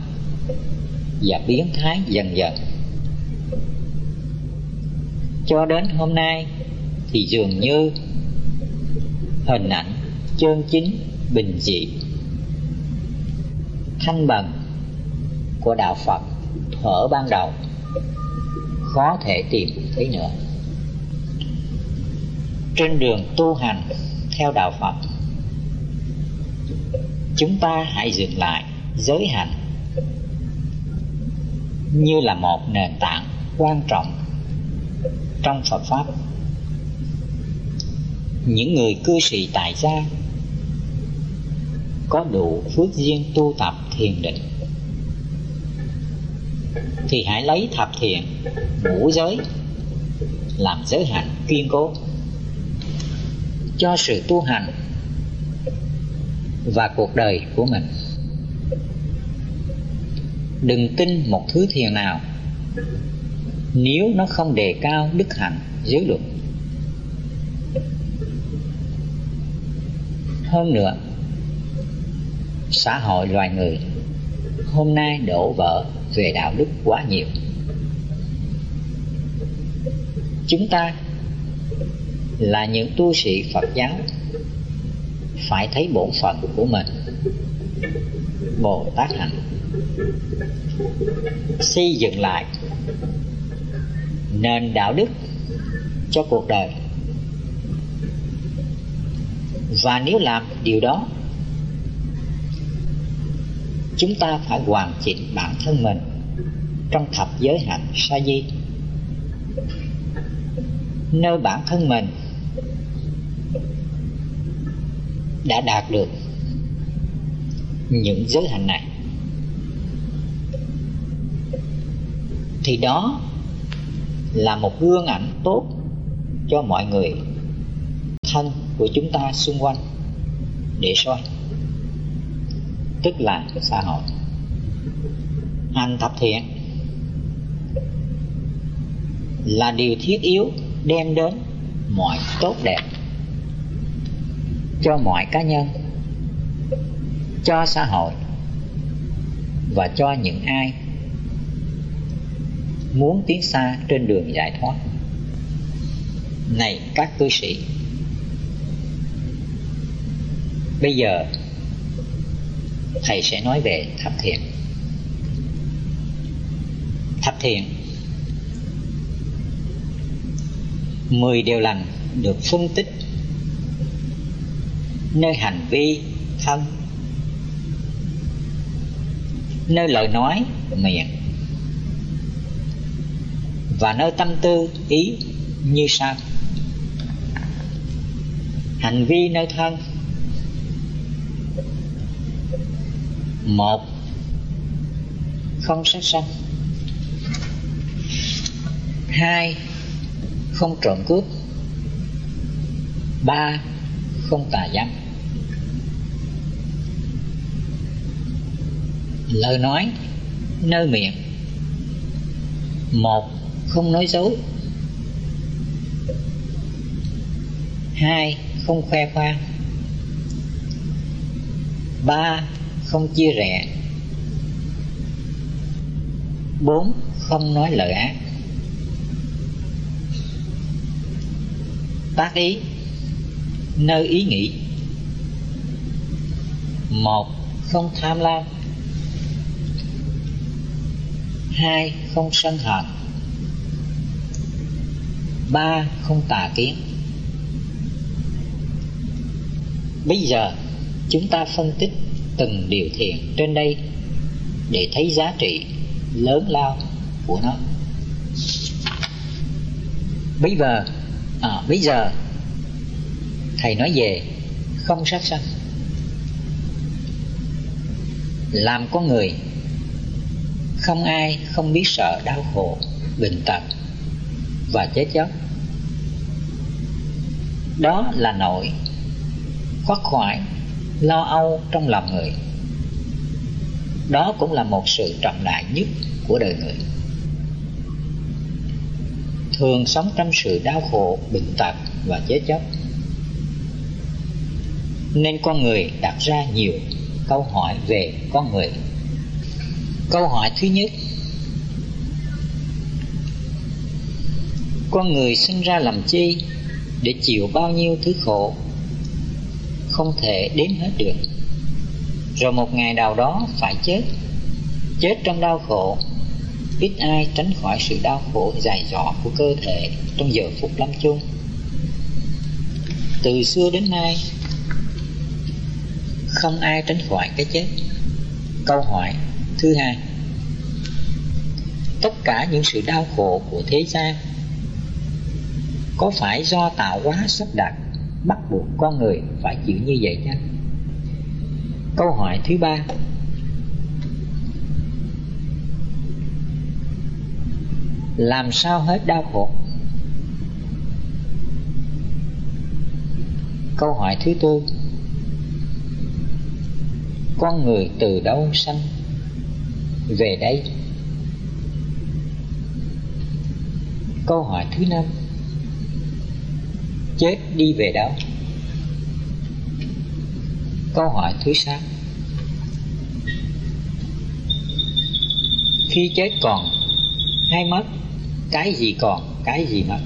và 1.21 1.39
biến 1.47 1.69
thái 1.73 2.01
dần 2.07 2.37
dần. 2.37 2.53
Cho 5.45 5.65
đến 5.65 5.85
hôm 5.97 6.15
nay 6.15 6.45
thì 7.11 7.25
dường 7.29 7.59
như 7.59 7.91
hình 9.45 9.69
ảnh 9.69 9.93
chân 10.37 10.63
chính 10.69 10.97
bình 11.33 11.57
dị, 11.61 11.87
thanh 13.99 14.27
bần 14.27 14.51
của 15.61 15.75
đạo 15.75 15.95
Phật 16.05 16.21
thuở 16.81 17.07
ban 17.07 17.29
đầu. 17.29 17.53
Khó 18.83 19.17
thể 19.21 19.43
tìm 19.49 19.69
thấy 19.95 20.09
nữa. 20.09 20.29
Trên 22.75 22.99
đường 22.99 23.23
tu 23.37 23.53
hành, 23.53 23.81
theo 24.37 24.51
đạo 24.51 24.71
Phật, 24.79 24.95
chúng 27.37 27.57
ta 27.61 27.83
hãy 27.83 28.11
dừng 28.11 28.37
lại 28.37 28.63
giới 28.97 29.27
hạnh 29.27 29.53
như 31.93 32.19
là 32.19 32.33
một 32.33 32.59
nền 32.69 32.91
tảng 32.99 33.25
quan 33.57 33.81
trọng 33.87 34.13
trong 35.43 35.61
Phật 35.69 35.81
Pháp. 35.89 36.05
Những 38.45 38.75
người 38.75 38.97
cư 39.03 39.19
sĩ 39.21 39.49
tại 39.53 39.73
gia 39.77 40.05
có 42.09 42.25
đủ 42.31 42.63
phước 42.75 42.95
duyên 42.95 43.23
tu 43.35 43.53
tập 43.57 43.73
thiền 43.97 44.21
định 44.21 44.37
thì 47.09 47.23
hãy 47.23 47.43
lấy 47.43 47.69
thập 47.75 47.89
thiện, 47.99 48.23
ngũ 48.83 49.11
giới, 49.11 49.37
làm 50.57 50.83
giới 50.85 51.05
hạnh 51.05 51.27
kiên 51.47 51.67
cố. 51.71 51.93
Cho 53.77 53.95
sự 53.97 54.23
tu 54.27 54.41
hành 54.41 54.71
và 56.73 56.87
cuộc 56.95 57.15
đời 57.15 57.41
của 57.55 57.65
mình. 57.65 57.87
Đừng 60.61 60.95
tin 60.97 61.31
một 61.31 61.45
thứ 61.49 61.67
thiền 61.69 61.93
nào 61.93 62.21
nếu 63.73 64.11
nó 64.15 64.25
không 64.25 64.55
đề 64.55 64.75
cao 64.81 65.09
đức 65.13 65.37
hạnh 65.37 65.59
giới 65.85 66.05
luật. 66.05 66.19
Hơn 70.45 70.73
nữa, 70.73 70.95
xã 72.71 72.99
hội 72.99 73.27
loài 73.27 73.49
người 73.49 73.79
hôm 74.73 74.95
nay 74.95 75.17
đổ 75.17 75.53
vỡ 75.57 75.85
về 76.17 76.31
đạo 76.31 76.53
đức 76.57 76.67
quá 76.83 77.03
nhiều. 77.09 77.25
Chúng 80.47 80.67
ta 80.67 80.93
là 82.39 82.65
những 82.65 82.91
tu 82.97 83.13
sĩ 83.13 83.43
phật 83.53 83.65
giáo, 83.73 83.99
phải 85.49 85.67
thấy 85.71 85.89
bổn 85.93 86.09
phận 86.21 86.37
của 86.55 86.65
mình. 86.65 86.87
Bồ 88.61 88.91
tát 88.95 89.09
hạnh. 89.17 89.39
Xây 91.59 91.95
dựng 91.95 92.19
lại 92.19 92.45
nền 94.39 94.73
đạo 94.73 94.93
đức 94.93 95.09
cho 96.11 96.23
cuộc 96.23 96.47
đời. 96.47 96.69
Và 99.83 99.99
nếu 99.99 100.19
làm 100.19 100.43
điều 100.63 100.79
đó 100.79 101.07
chúng 103.97 104.15
ta 104.15 104.39
phải 104.47 104.61
hoàn 104.65 104.93
chỉnh 105.03 105.17
bản 105.35 105.55
thân 105.65 105.83
mình 105.83 105.99
trong 106.91 107.05
thập 107.13 107.39
giới 107.39 107.59
hạnh 107.59 107.87
sa 107.95 108.15
di. 108.25 108.43
Nơi 111.11 111.37
bản 111.37 111.61
thân 111.67 111.89
mình 111.89 112.07
đã 115.43 115.61
đạt 115.61 115.91
được 115.91 116.07
những 117.89 118.25
giới 118.27 118.47
hạnh 118.47 118.67
này, 118.67 118.83
thì 122.63 122.77
đó 122.77 123.21
là 124.33 124.55
một 124.55 124.81
gương 124.81 125.05
ảnh 125.05 125.31
tốt 125.43 125.65
cho 126.49 126.61
mọi 126.61 126.85
người 126.85 127.13
thân 128.33 128.51
của 128.77 128.87
chúng 128.93 129.11
ta 129.11 129.31
xung 129.33 129.63
quanh 129.63 129.77
để 130.79 130.93
soi 130.95 131.19
tức 133.07 133.21
là 133.21 133.43
xã 133.61 133.81
hội. 133.81 134.01
Hành 135.75 135.97
thập 135.99 136.11
thiện 136.19 136.43
là 139.45 139.71
điều 139.71 139.95
thiết 140.01 140.21
yếu 140.21 140.51
đem 140.85 141.15
đến 141.15 141.33
mọi 141.89 142.17
tốt 142.41 142.55
đẹp 142.63 142.81
cho 144.81 144.97
mọi 144.97 145.25
cá 145.31 145.41
nhân, 145.41 145.67
cho 147.43 147.65
xã 147.65 147.85
hội 147.85 148.11
và 149.75 149.87
cho 149.87 150.13
những 150.13 150.41
ai 150.45 150.73
muốn 152.93 153.23
tiến 153.27 153.41
xa 153.41 153.77
trên 153.87 154.07
đường 154.07 154.33
giải 154.33 154.57
thoát. 154.61 154.75
Này 156.57 156.79
các 156.95 157.17
cư 157.19 157.29
sĩ, 157.29 157.57
bây 160.81 160.95
giờ 160.95 161.25
thầy 163.03 163.21
sẽ 163.21 163.41
nói 163.41 163.61
về 163.61 163.87
thập 164.03 164.13
thiện. 164.21 164.39
Thập 167.21 167.35
thiện, 167.39 167.63
mười 171.09 171.41
điều 171.41 171.59
lành 171.59 171.85
được 172.21 172.37
phân 172.43 172.69
tích. 172.75 172.93
Nơi 175.13 175.33
hành 175.33 175.65
vi, 175.69 176.01
thân. 176.45 176.65
Nơi 179.67 179.87
lời 179.87 180.07
nói, 180.07 180.43
miệng. 180.75 181.07
Và 183.79 183.93
nơi 183.93 184.11
tâm 184.11 184.27
tư, 184.41 184.69
ý 184.89 185.17
như 185.65 185.85
sau. 185.89 186.15
Hành 188.79 189.05
vi 189.05 189.29
nơi 189.29 189.47
thân. 189.55 189.77
Một. 193.47 193.81
Không 195.61 195.85
sát 195.85 196.03
sanh. 196.03 196.23
Hai, 199.09 199.55
không 200.53 200.77
trộm 200.81 200.97
cướp. 201.07 201.23
Ba, 203.25 203.61
không 204.29 204.49
tà 204.51 204.67
dâm. 204.73 204.87
Lời 209.29 209.57
nói, 209.57 209.91
nơi 210.61 210.87
miệng. 210.87 211.13
Một, 212.91 213.29
không 213.67 213.91
nói 213.91 214.07
dối 214.07 214.37
hai, 217.97 218.37
không 218.65 218.81
khoe 218.89 219.09
khoang. 219.13 219.37
Ba 222.05 222.43
không 222.87 223.07
chia 223.07 223.31
rẽ. 223.31 223.67
Bốn, 226.61 226.93
không 227.19 227.53
nói 227.53 227.71
lời 227.71 227.91
ác. 227.91 228.15
Tác 232.15 232.33
ý, 232.33 232.57
nơi 233.77 234.07
ý 234.07 234.23
nghĩ. 234.23 234.53
Một, 236.89 237.27
không 237.71 237.89
tham 238.01 238.19
lam. 238.19 238.43
Hai, 241.51 241.93
không 242.15 242.29
sân 242.33 242.57
hận. 242.57 242.85
Ba, 245.51 245.87
không 246.01 246.21
tà 246.27 246.51
kiến. 246.55 246.75
Bây 250.05 250.19
giờ, 250.19 250.55
chúng 251.09 251.27
ta 251.27 251.45
phân 251.55 251.73
tích 251.79 252.06
từng 252.37 252.65
điều 252.69 252.89
thiện 252.97 253.33
trên 253.37 253.53
đây 253.53 253.77
để 254.71 254.89
thấy 254.93 255.11
giá 255.11 255.33
trị 255.37 255.65
lớn 256.15 256.45
lao 256.49 256.77
của 257.27 257.39
nó. 257.43 257.53
Bây 260.41 260.55
giờ 260.59 260.85
à, 261.41 261.61
bây 261.67 261.79
giờ 261.79 262.11
thầy 263.57 263.75
nói 263.75 263.91
về 263.95 264.21
không 264.83 265.05
sát 265.05 265.23
sanh. 265.23 265.41
Làm 268.51 268.87
con 268.91 269.07
người 269.07 269.33
không 270.81 271.03
ai 271.03 271.39
không 271.51 271.73
biết 271.73 271.83
sợ 271.85 272.21
đau 272.25 272.45
khổ 272.53 272.77
bệnh 273.19 273.41
tật 273.45 273.61
và 274.71 274.85
chết 274.95 275.05
chóc. 275.13 275.27
Đó 277.79 278.11
là 278.15 278.31
nội, 278.31 278.71
khoác 279.85 279.99
khoải 280.03 280.41
lo 281.01 281.21
âu 281.21 281.61
trong 281.71 281.89
lòng 281.89 282.15
người. 282.15 282.31
Đó 284.09 284.33
cũng 284.39 284.53
là 284.53 284.63
một 284.63 284.89
sự 284.89 285.15
trọng 285.21 285.43
đại 285.43 285.65
nhất 285.73 285.87
của 286.27 286.39
đời 286.39 286.55
người. 286.59 286.75
Thường 289.57 289.85
sống 289.85 290.11
trong 290.15 290.31
sự 290.33 290.61
đau 290.63 290.81
khổ, 290.91 291.19
bệnh 291.31 291.53
tật 291.57 291.75
và 292.05 292.21
chết 292.27 292.39
chóc. 292.47 292.61
Nên 295.13 295.37
con 295.43 295.63
người 295.63 295.91
đặt 296.01 296.15
ra 296.19 296.45
nhiều 296.53 296.73
câu 297.27 297.43
hỏi 297.43 297.75
về 297.87 298.13
con 298.33 298.51
người. 298.53 298.69
Câu 300.09 300.27
hỏi 300.27 300.51
thứ 300.59 300.67
nhất, 300.67 300.91
con 304.91 305.13
người 305.13 305.35
sinh 305.35 305.61
ra 305.61 305.79
làm 305.79 306.01
chi 306.07 306.37
để 307.01 307.13
chịu 307.21 307.49
bao 307.53 307.69
nhiêu 307.69 307.97
thứ 308.03 308.13
khổ? 308.25 308.53
Không 309.97 310.13
thể 310.21 310.49
đếm 310.55 310.79
hết 310.79 310.91
được. 310.97 311.15
Rồi 312.35 312.51
một 312.51 312.73
ngày 312.73 312.93
nào 312.93 313.15
đó 313.15 313.47
phải 313.59 313.75
chết. 313.83 314.01
Chết 314.99 315.15
trong 315.23 315.41
đau 315.41 315.59
khổ. 315.67 315.97
Ít 316.79 316.91
ai 316.99 317.27
tránh 317.35 317.53
khỏi 317.61 317.77
sự 317.79 317.99
đau 318.03 318.21
khổ 318.33 318.53
dài 318.61 318.85
dọ 318.91 319.13
của 319.23 319.31
cơ 319.37 319.55
thể 319.61 319.89
trong 320.17 320.33
giờ 320.33 320.43
phút 320.61 320.71
lâm 320.77 320.89
chung. 321.01 321.19
Từ 323.23 323.43
xưa 323.43 323.69
đến 323.69 323.89
nay, 323.89 324.17
không 326.29 326.59
ai 326.59 326.83
tránh 326.87 326.99
khỏi 327.09 327.29
cái 327.37 327.45
chết. 327.45 327.65
Câu 328.65 328.81
hỏi 328.81 329.13
thứ 329.57 329.75
hai. 329.75 329.97
Tất 332.01 332.13
cả 332.23 332.47
những 332.51 332.63
sự 332.63 332.81
đau 332.81 333.07
khổ 333.15 333.41
của 333.51 333.61
thế 333.67 333.85
gian 333.87 334.15
có 335.97 336.11
phải 336.11 336.43
do 336.43 336.69
tạo 336.69 337.01
hóa 337.03 337.25
sắp 337.27 337.47
đặt 337.53 337.73
bắt 338.23 338.37
buộc 338.49 338.65
con 338.77 338.99
người 338.99 339.21
phải 339.41 339.57
chịu 339.65 339.77
như 339.85 339.97
vậy 340.01 340.21
chứ? 340.23 340.31
Câu 341.95 342.11
hỏi 342.11 342.39
thứ 342.45 342.57
ba. 342.57 342.77
Làm 348.17 348.51
sao 348.51 348.81
hết 348.81 349.05
đau 349.05 349.23
khổ? 349.33 349.49
Câu 353.77 353.93
hỏi 353.93 354.17
thứ 354.23 354.33
tư. 354.41 354.61
Con 357.37 357.65
người 357.65 357.89
từ 357.99 358.19
đâu 358.19 358.49
sanh? 358.53 358.79
Về 360.07 360.37
đây. 360.41 360.63
Câu 364.25 364.43
hỏi 364.43 364.65
thứ 364.77 364.85
năm 364.85 365.03
chết 367.17 367.37
đi 367.55 367.73
về 367.73 367.91
đâu? 367.91 368.11
Câu 370.93 371.09
hỏi 371.09 371.33
thứ 371.43 371.53
sáu. 371.53 371.79
Khi 375.89 376.11
chết 376.15 376.29
còn 376.41 376.65
hay 377.51 377.65
mất? 377.65 377.83
Cái 378.51 378.73
gì 378.73 378.95
còn, 378.99 379.41
cái 379.43 379.65
gì 379.65 379.83
mất? 379.83 379.99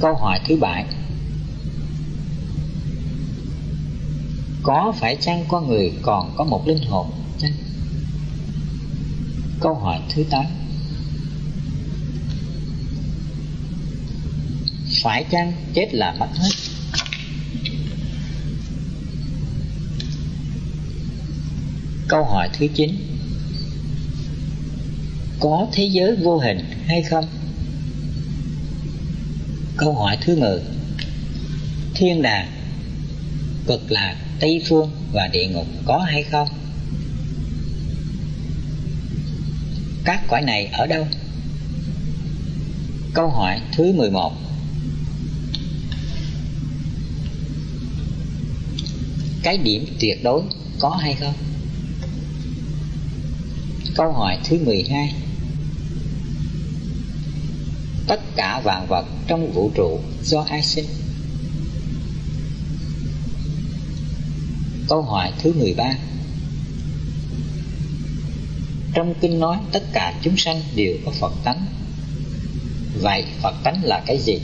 Câu 0.00 0.14
hỏi 0.14 0.40
thứ 0.48 0.56
bảy. 0.56 0.84
Có 4.62 4.92
phải 4.96 5.16
chăng 5.20 5.44
con 5.48 5.68
người 5.68 5.92
còn 6.02 6.34
có 6.36 6.44
một 6.44 6.68
linh 6.68 6.82
hồn 6.88 7.10
chăng? 7.38 7.52
Câu 9.60 9.74
hỏi 9.74 10.00
thứ 10.08 10.24
tám. 10.30 10.44
phải 15.06 15.24
chăng? 15.30 15.52
Chết 15.74 15.94
là 15.94 16.14
mất 16.18 16.26
hết. 16.34 16.50
Câu 22.08 22.24
hỏi 22.24 22.48
thứ 22.52 22.66
chín. 22.74 22.90
Có 25.40 25.66
thế 25.72 25.84
giới 25.92 26.16
vô 26.16 26.38
hình 26.38 26.58
hay 26.86 27.02
không? 27.02 27.26
Câu 29.76 29.94
hỏi 29.94 30.18
thứ 30.20 30.36
10 30.36 30.60
thiên 31.94 32.22
đàng, 32.22 32.48
cực 33.66 33.92
lạc 33.92 34.16
tây 34.40 34.62
phương 34.68 34.90
và 35.12 35.28
địa 35.28 35.46
ngục 35.46 35.66
có 35.84 35.98
hay 35.98 36.22
không? 36.22 36.48
Các 40.04 40.20
cõi 40.28 40.42
này 40.42 40.66
ở 40.72 40.86
đâu? 40.86 41.06
Câu 43.14 43.28
hỏi 43.28 43.60
thứ 43.72 43.92
11 43.92 44.45
cái 49.42 49.58
điểm 49.58 49.86
tuyệt 50.00 50.24
đối 50.24 50.42
có 50.78 50.90
hay 50.90 51.14
không? 51.14 51.34
Câu 53.94 54.12
hỏi 54.12 54.38
thứ 54.44 54.58
mười 54.64 54.84
hai. 54.90 55.14
Tất 58.06 58.20
cả 58.36 58.60
vạn 58.64 58.86
vật 58.88 59.06
trong 59.26 59.52
vũ 59.52 59.70
trụ 59.74 60.00
do 60.22 60.44
ai 60.48 60.62
sinh? 60.62 60.86
Câu 64.88 65.02
hỏi 65.02 65.32
thứ 65.38 65.52
13 65.52 65.94
Trong 68.94 69.14
kinh 69.20 69.40
nói 69.40 69.58
tất 69.72 69.82
cả 69.92 70.14
chúng 70.22 70.36
sanh 70.36 70.62
đều 70.74 70.96
có 71.04 71.12
Phật 71.20 71.32
tánh. 71.44 71.66
Vậy 73.02 73.24
Phật 73.42 73.54
tánh 73.64 73.84
là 73.84 74.02
cái 74.06 74.18
gì? 74.18 74.38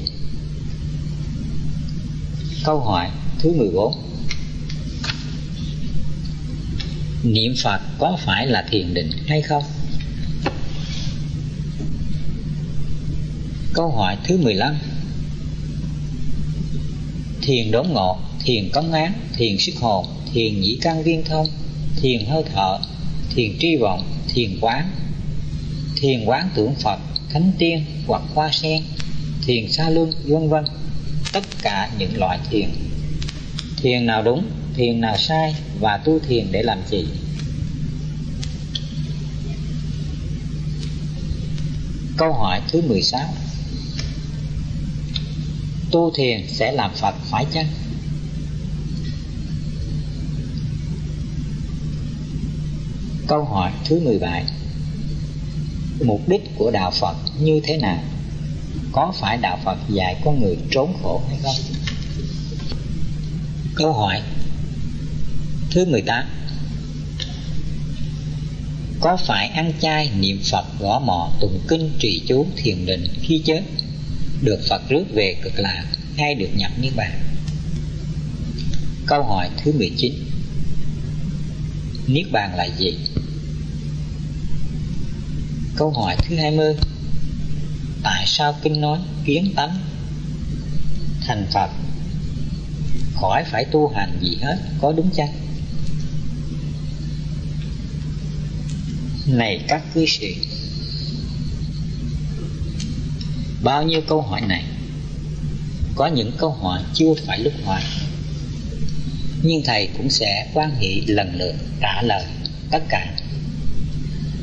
Câu 2.65 2.81
hỏi 2.81 3.11
thứ 3.39 3.53
14 3.53 4.12
Niệm 7.23 7.55
Phật 7.63 7.81
có 7.99 8.19
phải 8.25 8.47
là 8.47 8.65
thiền 8.71 8.95
định 8.95 9.11
hay 9.27 9.43
không? 9.43 9.63
Câu 13.75 13.91
hỏi 13.91 14.17
thứ 14.25 14.37
15 14.37 14.79
Thiền 17.43 17.71
đốn 17.71 17.89
ngộ, 17.89 18.19
thiền 18.45 18.69
công 18.73 18.93
án, 18.93 19.13
thiền 19.37 19.59
sức 19.59 19.73
hồn, 19.81 20.07
thiền 20.33 20.61
nhĩ 20.61 20.79
căn 20.83 21.03
viên 21.03 21.25
thông, 21.25 21.47
thiền 22.01 22.27
hơi 22.27 22.43
thở, 22.55 22.79
thiền 23.35 23.59
tri 23.59 23.77
vọng, 23.77 24.05
thiền 24.29 24.59
quán, 24.61 24.91
thiền 25.97 26.25
quán 26.25 26.49
tưởng 26.55 26.75
Phật, 26.75 26.99
thánh 27.33 27.53
tiên 27.59 27.85
hoặc 28.07 28.23
hoa 28.35 28.51
sen, 28.53 28.83
thiền 29.47 29.73
xa 29.73 29.91
luân, 29.91 30.13
vân 30.25 30.49
vân. 30.49 30.65
Tất 31.33 31.45
cả 31.63 31.91
những 31.99 32.19
loại 32.19 32.39
thiền. 32.51 32.69
Thiền 33.83 34.07
nào 34.07 34.23
đúng, 34.23 34.45
thiền 34.75 35.01
nào 35.01 35.17
sai 35.17 35.55
và 35.81 35.97
tu 35.97 36.19
thiền 36.19 36.53
để 36.53 36.63
làm 36.63 36.79
gì? 36.91 37.07
Câu 42.17 42.33
hỏi 42.33 42.61
thứ 42.69 42.83
16 42.83 43.21
Tu 45.91 46.11
thiền 46.15 46.49
sẽ 46.49 46.73
làm 46.73 46.91
Phật 46.95 47.15
phải 47.31 47.47
chăng? 47.53 47.67
Câu 53.27 53.45
hỏi 53.45 53.73
thứ 53.85 54.01
17 54.01 54.45
Mục 56.05 56.29
đích 56.29 56.43
của 56.59 56.71
Đạo 56.71 56.91
Phật 56.91 57.17
như 57.41 57.61
thế 57.65 57.77
nào? 57.77 58.03
Có 58.93 59.13
phải 59.21 59.37
Đạo 59.37 59.59
Phật 59.65 59.79
dạy 59.89 60.21
con 60.25 60.41
người 60.41 60.57
trốn 60.71 60.95
khổ 61.03 61.23
hay 61.29 61.39
không? 61.43 61.55
Câu 63.75 63.93
hỏi 63.93 64.21
thứ 65.75 65.85
18 65.85 66.25
Có 69.01 69.17
phải 69.17 69.49
ăn 69.49 69.73
chay, 69.81 70.11
niệm 70.19 70.41
Phật, 70.51 70.65
gõ 70.81 70.99
mò, 70.99 71.31
tụng 71.41 71.61
kinh, 71.69 71.91
trì 71.99 72.23
chú, 72.29 72.47
thiền 72.57 72.87
định 72.87 73.07
khi 73.21 73.43
chết 73.45 73.63
Được 74.43 74.61
Phật 74.69 74.83
rước 74.89 75.05
về 75.15 75.37
cực 75.43 75.53
lạc 75.57 75.85
hay 76.17 76.35
được 76.35 76.49
nhập 76.57 76.71
Niết 76.81 76.93
Bàn? 76.97 77.21
Câu 79.07 79.23
hỏi 79.23 79.49
thứ 79.65 79.73
19 79.73 80.15
Niết 82.07 82.27
Bàn 82.33 82.57
là 82.57 82.65
gì? 82.79 82.99
Câu 85.77 85.91
hỏi 85.91 86.17
thứ 86.29 86.37
20 86.37 86.75
Tại 88.03 88.25
sao 88.27 88.55
Kinh 88.63 88.81
nói 88.81 88.99
kiến 89.25 89.53
tánh 89.57 89.79
thành 91.27 91.47
Phật 91.53 91.71
khỏi 93.23 93.45
phải 93.45 93.65
tu 93.65 93.89
hành 93.89 94.19
gì 94.21 94.37
hết 94.43 94.57
có 94.81 94.93
đúng 94.93 95.11
chăng? 95.11 95.52
Này 99.27 99.61
các 99.69 99.83
cư 99.95 100.07
sĩ. 100.07 100.35
Bao 103.63 103.83
nhiêu 103.83 104.01
câu 104.07 104.23
hỏi 104.23 104.41
này? 104.41 104.65
Có 105.95 106.07
những 106.07 106.33
câu 106.39 106.51
hỏi 106.51 106.83
chưa 106.95 107.15
phải 107.27 107.39
lúc 107.39 107.53
hỏi. 107.65 107.81
Nhưng 109.43 109.63
Thầy 109.65 109.89
cũng 109.99 110.11
sẽ 110.11 110.51
quan 110.55 110.71
hệ 110.81 110.89
lần 111.07 111.35
lượt 111.39 111.55
trả 111.81 112.03
lời 112.03 112.25
tất 112.71 112.83
cả. 112.89 113.15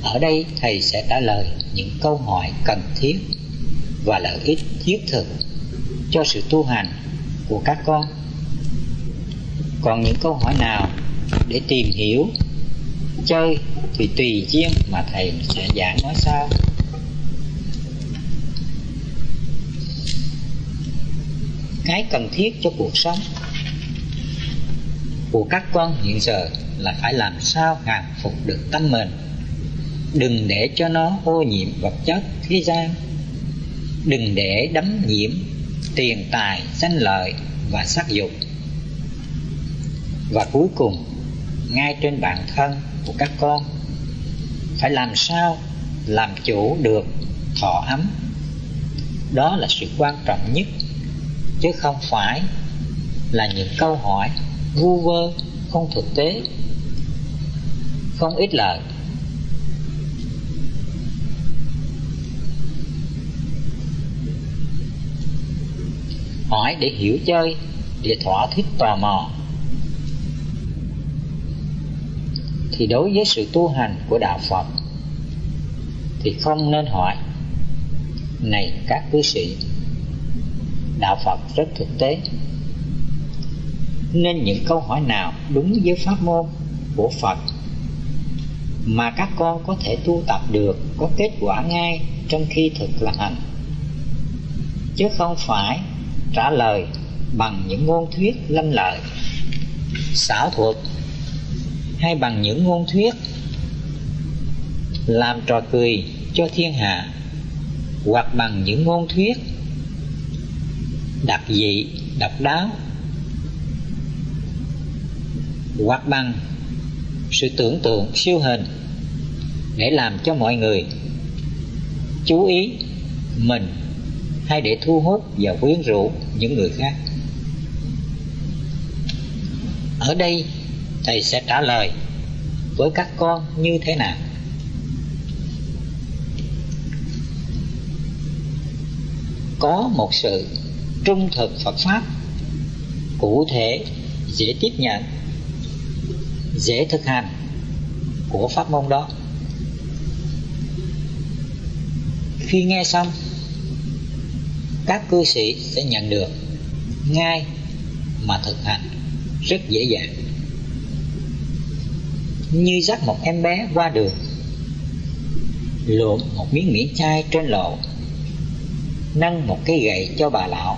Ở 0.04 0.20
đây 0.20 0.46
Thầy 0.62 0.82
sẽ 0.82 1.06
trả 1.10 1.20
lời 1.20 1.46
những 1.74 1.90
câu 2.02 2.18
hỏi 2.18 2.52
cần 2.66 2.82
thiết 2.96 3.20
Và 4.06 4.20
lợi 4.20 4.40
ích 4.44 4.60
thiết 4.84 5.00
thực 5.08 5.26
cho 6.12 6.24
sự 6.24 6.44
tu 6.50 6.64
hành 6.64 6.88
của 7.50 7.62
các 7.66 7.80
con. 7.86 8.06
Còn 9.82 10.02
những 10.02 10.16
câu 10.22 10.34
hỏi 10.34 10.54
nào 10.60 10.90
để 11.48 11.62
tìm 11.68 11.92
hiểu 11.92 12.28
chơi, 13.30 13.58
thì 13.94 14.10
tùy 14.18 14.46
duyên 14.50 14.70
mà 14.92 15.04
thầy 15.12 15.34
sẽ 15.50 15.68
giảng 15.76 15.98
nói 16.04 16.14
sao 16.16 16.50
cái 21.86 22.06
cần 22.12 22.30
thiết 22.32 22.56
cho 22.62 22.70
cuộc 22.78 22.98
sống 22.98 23.20
của 25.32 25.48
các 25.50 25.64
con 25.74 25.96
hiện 26.04 26.20
giờ 26.20 26.50
là 26.78 26.96
phải 27.02 27.14
làm 27.14 27.34
sao 27.40 27.80
hàng 27.86 28.14
phục 28.22 28.34
được 28.46 28.60
tâm 28.72 28.92
mình. 28.92 29.10
Đừng 30.14 30.48
để 30.48 30.70
cho 30.76 30.88
nó 30.88 31.20
ô 31.26 31.42
nhiễm 31.42 31.68
vật 31.82 31.94
chất, 32.06 32.24
thế 32.50 32.64
gian. 32.64 32.94
Đừng 34.06 34.36
để 34.36 34.70
đắm 34.74 35.02
nhiễm 35.08 35.32
tiền 35.96 36.26
tài, 36.32 36.62
danh 36.78 36.98
lợi 36.98 37.34
và 37.72 37.86
sắc 37.86 38.10
dục. 38.10 38.32
Và 40.32 40.46
cuối 40.52 40.68
cùng, 40.76 41.06
ngay 41.72 41.96
trên 42.02 42.22
bản 42.22 42.38
thân 42.56 42.72
của 43.06 43.14
các 43.18 43.32
con. 43.40 43.64
Phải 44.78 44.92
làm 44.92 45.16
sao 45.16 45.58
làm 46.06 46.30
chủ 46.44 46.78
được 46.82 47.06
thọ 47.62 47.84
ấm? 47.88 48.02
Đó 49.34 49.56
là 49.56 49.68
sự 49.70 49.88
quan 49.98 50.18
trọng 50.26 50.54
nhất, 50.54 50.68
chứ 51.62 51.70
không 51.78 51.96
phải 52.10 52.42
là 53.32 53.48
những 53.56 53.70
câu 53.78 53.96
hỏi 53.96 54.30
vu 54.76 55.02
vơ 55.02 55.32
không 55.72 55.90
thực 55.96 56.06
tế. 56.16 56.42
Không 58.18 58.36
ít 58.36 58.54
lời. 58.54 58.80
Hỏi 66.50 66.76
để 66.80 66.90
hiểu 66.98 67.18
chơi, 67.26 67.56
để 68.02 68.18
thỏa 68.24 68.48
thích 68.56 68.66
tò 68.78 68.96
mò. 68.96 69.30
Thì 72.80 72.88
đối 72.88 73.14
với 73.14 73.26
sự 73.26 73.48
tu 73.54 73.68
hành 73.68 73.96
của 74.10 74.18
đạo 74.18 74.40
Phật 74.50 74.66
thì 76.20 76.36
không 76.42 76.72
nên 76.72 76.86
hỏi, 76.86 77.16
này 78.42 78.74
các 78.88 79.04
cư 79.12 79.22
sĩ, 79.22 79.58
đạo 81.00 81.18
Phật 81.26 81.40
rất 81.56 81.68
thực 81.76 81.88
tế. 81.98 82.18
Nên 84.14 84.44
những 84.44 84.64
câu 84.66 84.80
hỏi 84.80 85.02
nào 85.02 85.34
đúng 85.50 85.80
với 85.84 85.96
pháp 85.96 86.22
môn 86.22 86.46
của 86.96 87.12
Phật 87.22 87.38
mà 88.86 89.12
các 89.12 89.30
con 89.36 89.64
có 89.68 89.76
thể 89.80 89.98
tu 90.06 90.24
tập 90.28 90.42
được, 90.52 90.78
có 90.98 91.10
kết 91.18 91.32
quả 91.40 91.62
ngay 91.62 92.02
trong 92.28 92.46
khi 92.50 92.72
thực 92.80 92.90
là 93.02 93.12
hành? 93.18 93.36
Chứ 94.96 95.08
không 95.18 95.36
phải 95.38 95.80
trả 96.34 96.50
lời 96.50 96.86
bằng 97.38 97.64
những 97.68 97.86
ngôn 97.86 98.12
thuyết 98.12 98.36
lanh 98.48 98.74
lợi, 98.74 99.00
xảo 100.14 100.50
thuật 100.50 100.76
hay 102.00 102.16
bằng 102.16 102.42
những 102.42 102.64
ngôn 102.64 102.86
thuyết. 102.92 103.16
Làm 105.06 105.42
trò 105.46 105.62
cười 105.72 106.04
cho 106.34 106.48
thiên 106.56 106.74
hạ, 106.74 107.14
hoặc 108.06 108.36
bằng 108.36 108.64
những 108.64 108.84
ngôn 108.84 109.08
thuyết. 109.08 109.38
Đặc 111.26 111.42
dị 111.50 111.86
độc 112.20 112.42
đáo. 112.42 112.70
Hoặc 115.86 116.08
bằng 116.08 116.34
sự 117.32 117.50
tưởng 117.58 117.80
tượng 117.84 118.12
siêu 118.16 118.40
hình 118.40 118.66
để 119.78 119.92
làm 119.92 120.18
cho 120.24 120.34
mọi 120.34 120.56
người 120.56 120.86
chú 122.26 122.46
ý 122.46 122.72
mình 123.38 123.68
hay 124.46 124.62
để 124.62 124.78
thu 124.82 125.02
hút 125.02 125.26
và 125.38 125.54
quyến 125.62 125.82
rũ 125.82 126.12
những 126.38 126.56
người 126.56 126.70
khác. 126.78 126.96
Ở 130.00 130.14
đây 130.14 130.46
thầy 131.04 131.24
sẽ 131.24 131.42
trả 131.48 131.62
lời, 131.62 131.92
với 132.78 132.90
các 132.96 133.10
con 133.18 133.46
như 133.58 133.80
thế 133.82 133.96
nào? 133.96 134.18
Có 139.60 139.92
một 139.96 140.14
sự 140.14 140.48
trung 141.06 141.30
thực 141.36 141.60
phật 141.64 141.76
pháp, 141.78 142.04
cụ 143.18 143.48
thể, 143.52 143.86
dễ 144.28 144.56
tiếp 144.60 144.72
nhận, 144.78 145.04
dễ 146.58 146.86
thực 146.86 147.06
hành 147.06 147.28
của 148.30 148.48
pháp 148.48 148.72
môn 148.72 148.90
đó. 148.90 149.10
Khi 152.40 152.64
nghe 152.64 152.84
xong, 152.84 153.12
các 154.86 155.10
cư 155.10 155.24
sĩ 155.24 155.56
sẽ 155.60 155.84
nhận 155.84 156.10
được 156.10 156.30
ngay 157.10 157.46
mà 158.26 158.42
thực 158.46 158.64
hành 158.64 158.82
rất 159.42 159.70
dễ 159.70 159.84
dàng 159.84 160.29
như 162.52 162.80
dắt 162.84 163.04
một 163.06 163.18
em 163.24 163.42
bé 163.42 163.68
qua 163.74 163.90
đường, 163.90 164.14
lượm 165.86 166.20
một 166.36 166.48
miếng 166.52 166.74
miễn 166.74 166.88
chai 166.96 167.24
trên 167.32 167.46
lộ 167.46 167.78
nâng 169.16 169.48
một 169.48 169.60
cây 169.66 169.80
gậy 169.80 170.10
cho 170.18 170.30
bà 170.30 170.48
lão. 170.48 170.78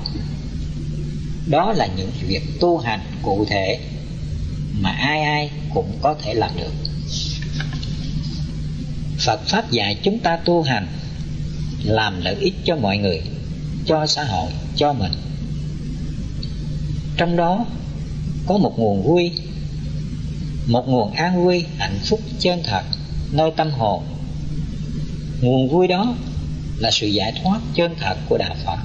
Đó 1.47 1.73
là 1.73 1.87
những 1.97 2.11
việc 2.27 2.41
tu 2.59 2.77
hành 2.77 2.99
cụ 3.21 3.45
thể 3.49 3.79
mà 4.79 4.89
ai 4.89 5.21
ai 5.21 5.49
cũng 5.73 5.97
có 6.01 6.15
thể 6.23 6.33
làm 6.33 6.51
được. 6.57 6.73
Phật 9.25 9.39
pháp 9.47 9.71
dạy 9.71 9.97
chúng 10.03 10.19
ta 10.19 10.37
tu 10.37 10.61
hành, 10.61 10.87
làm 11.83 12.21
lợi 12.21 12.35
ích 12.39 12.53
cho 12.65 12.75
mọi 12.75 12.97
người, 12.97 13.21
cho 13.85 14.07
xã 14.07 14.23
hội, 14.23 14.51
cho 14.75 14.93
mình. 14.93 15.11
Trong 17.17 17.37
đó 17.37 17.65
có 18.47 18.57
một 18.57 18.79
nguồn 18.79 19.03
vui 19.03 19.31
một 20.71 20.87
nguồn 20.87 21.11
an 21.11 21.45
vui 21.45 21.65
hạnh 21.77 21.99
phúc 22.05 22.19
chân 22.39 22.61
thật, 22.63 22.83
nơi 23.31 23.51
tâm 23.57 23.71
hồn. 23.71 24.03
Nguồn 25.41 25.69
vui 25.69 25.87
đó 25.87 26.15
là 26.77 26.91
sự 26.91 27.07
giải 27.07 27.33
thoát 27.43 27.59
chân 27.75 27.95
thật 27.99 28.15
của 28.29 28.37
đạo 28.37 28.55
phật. 28.65 28.77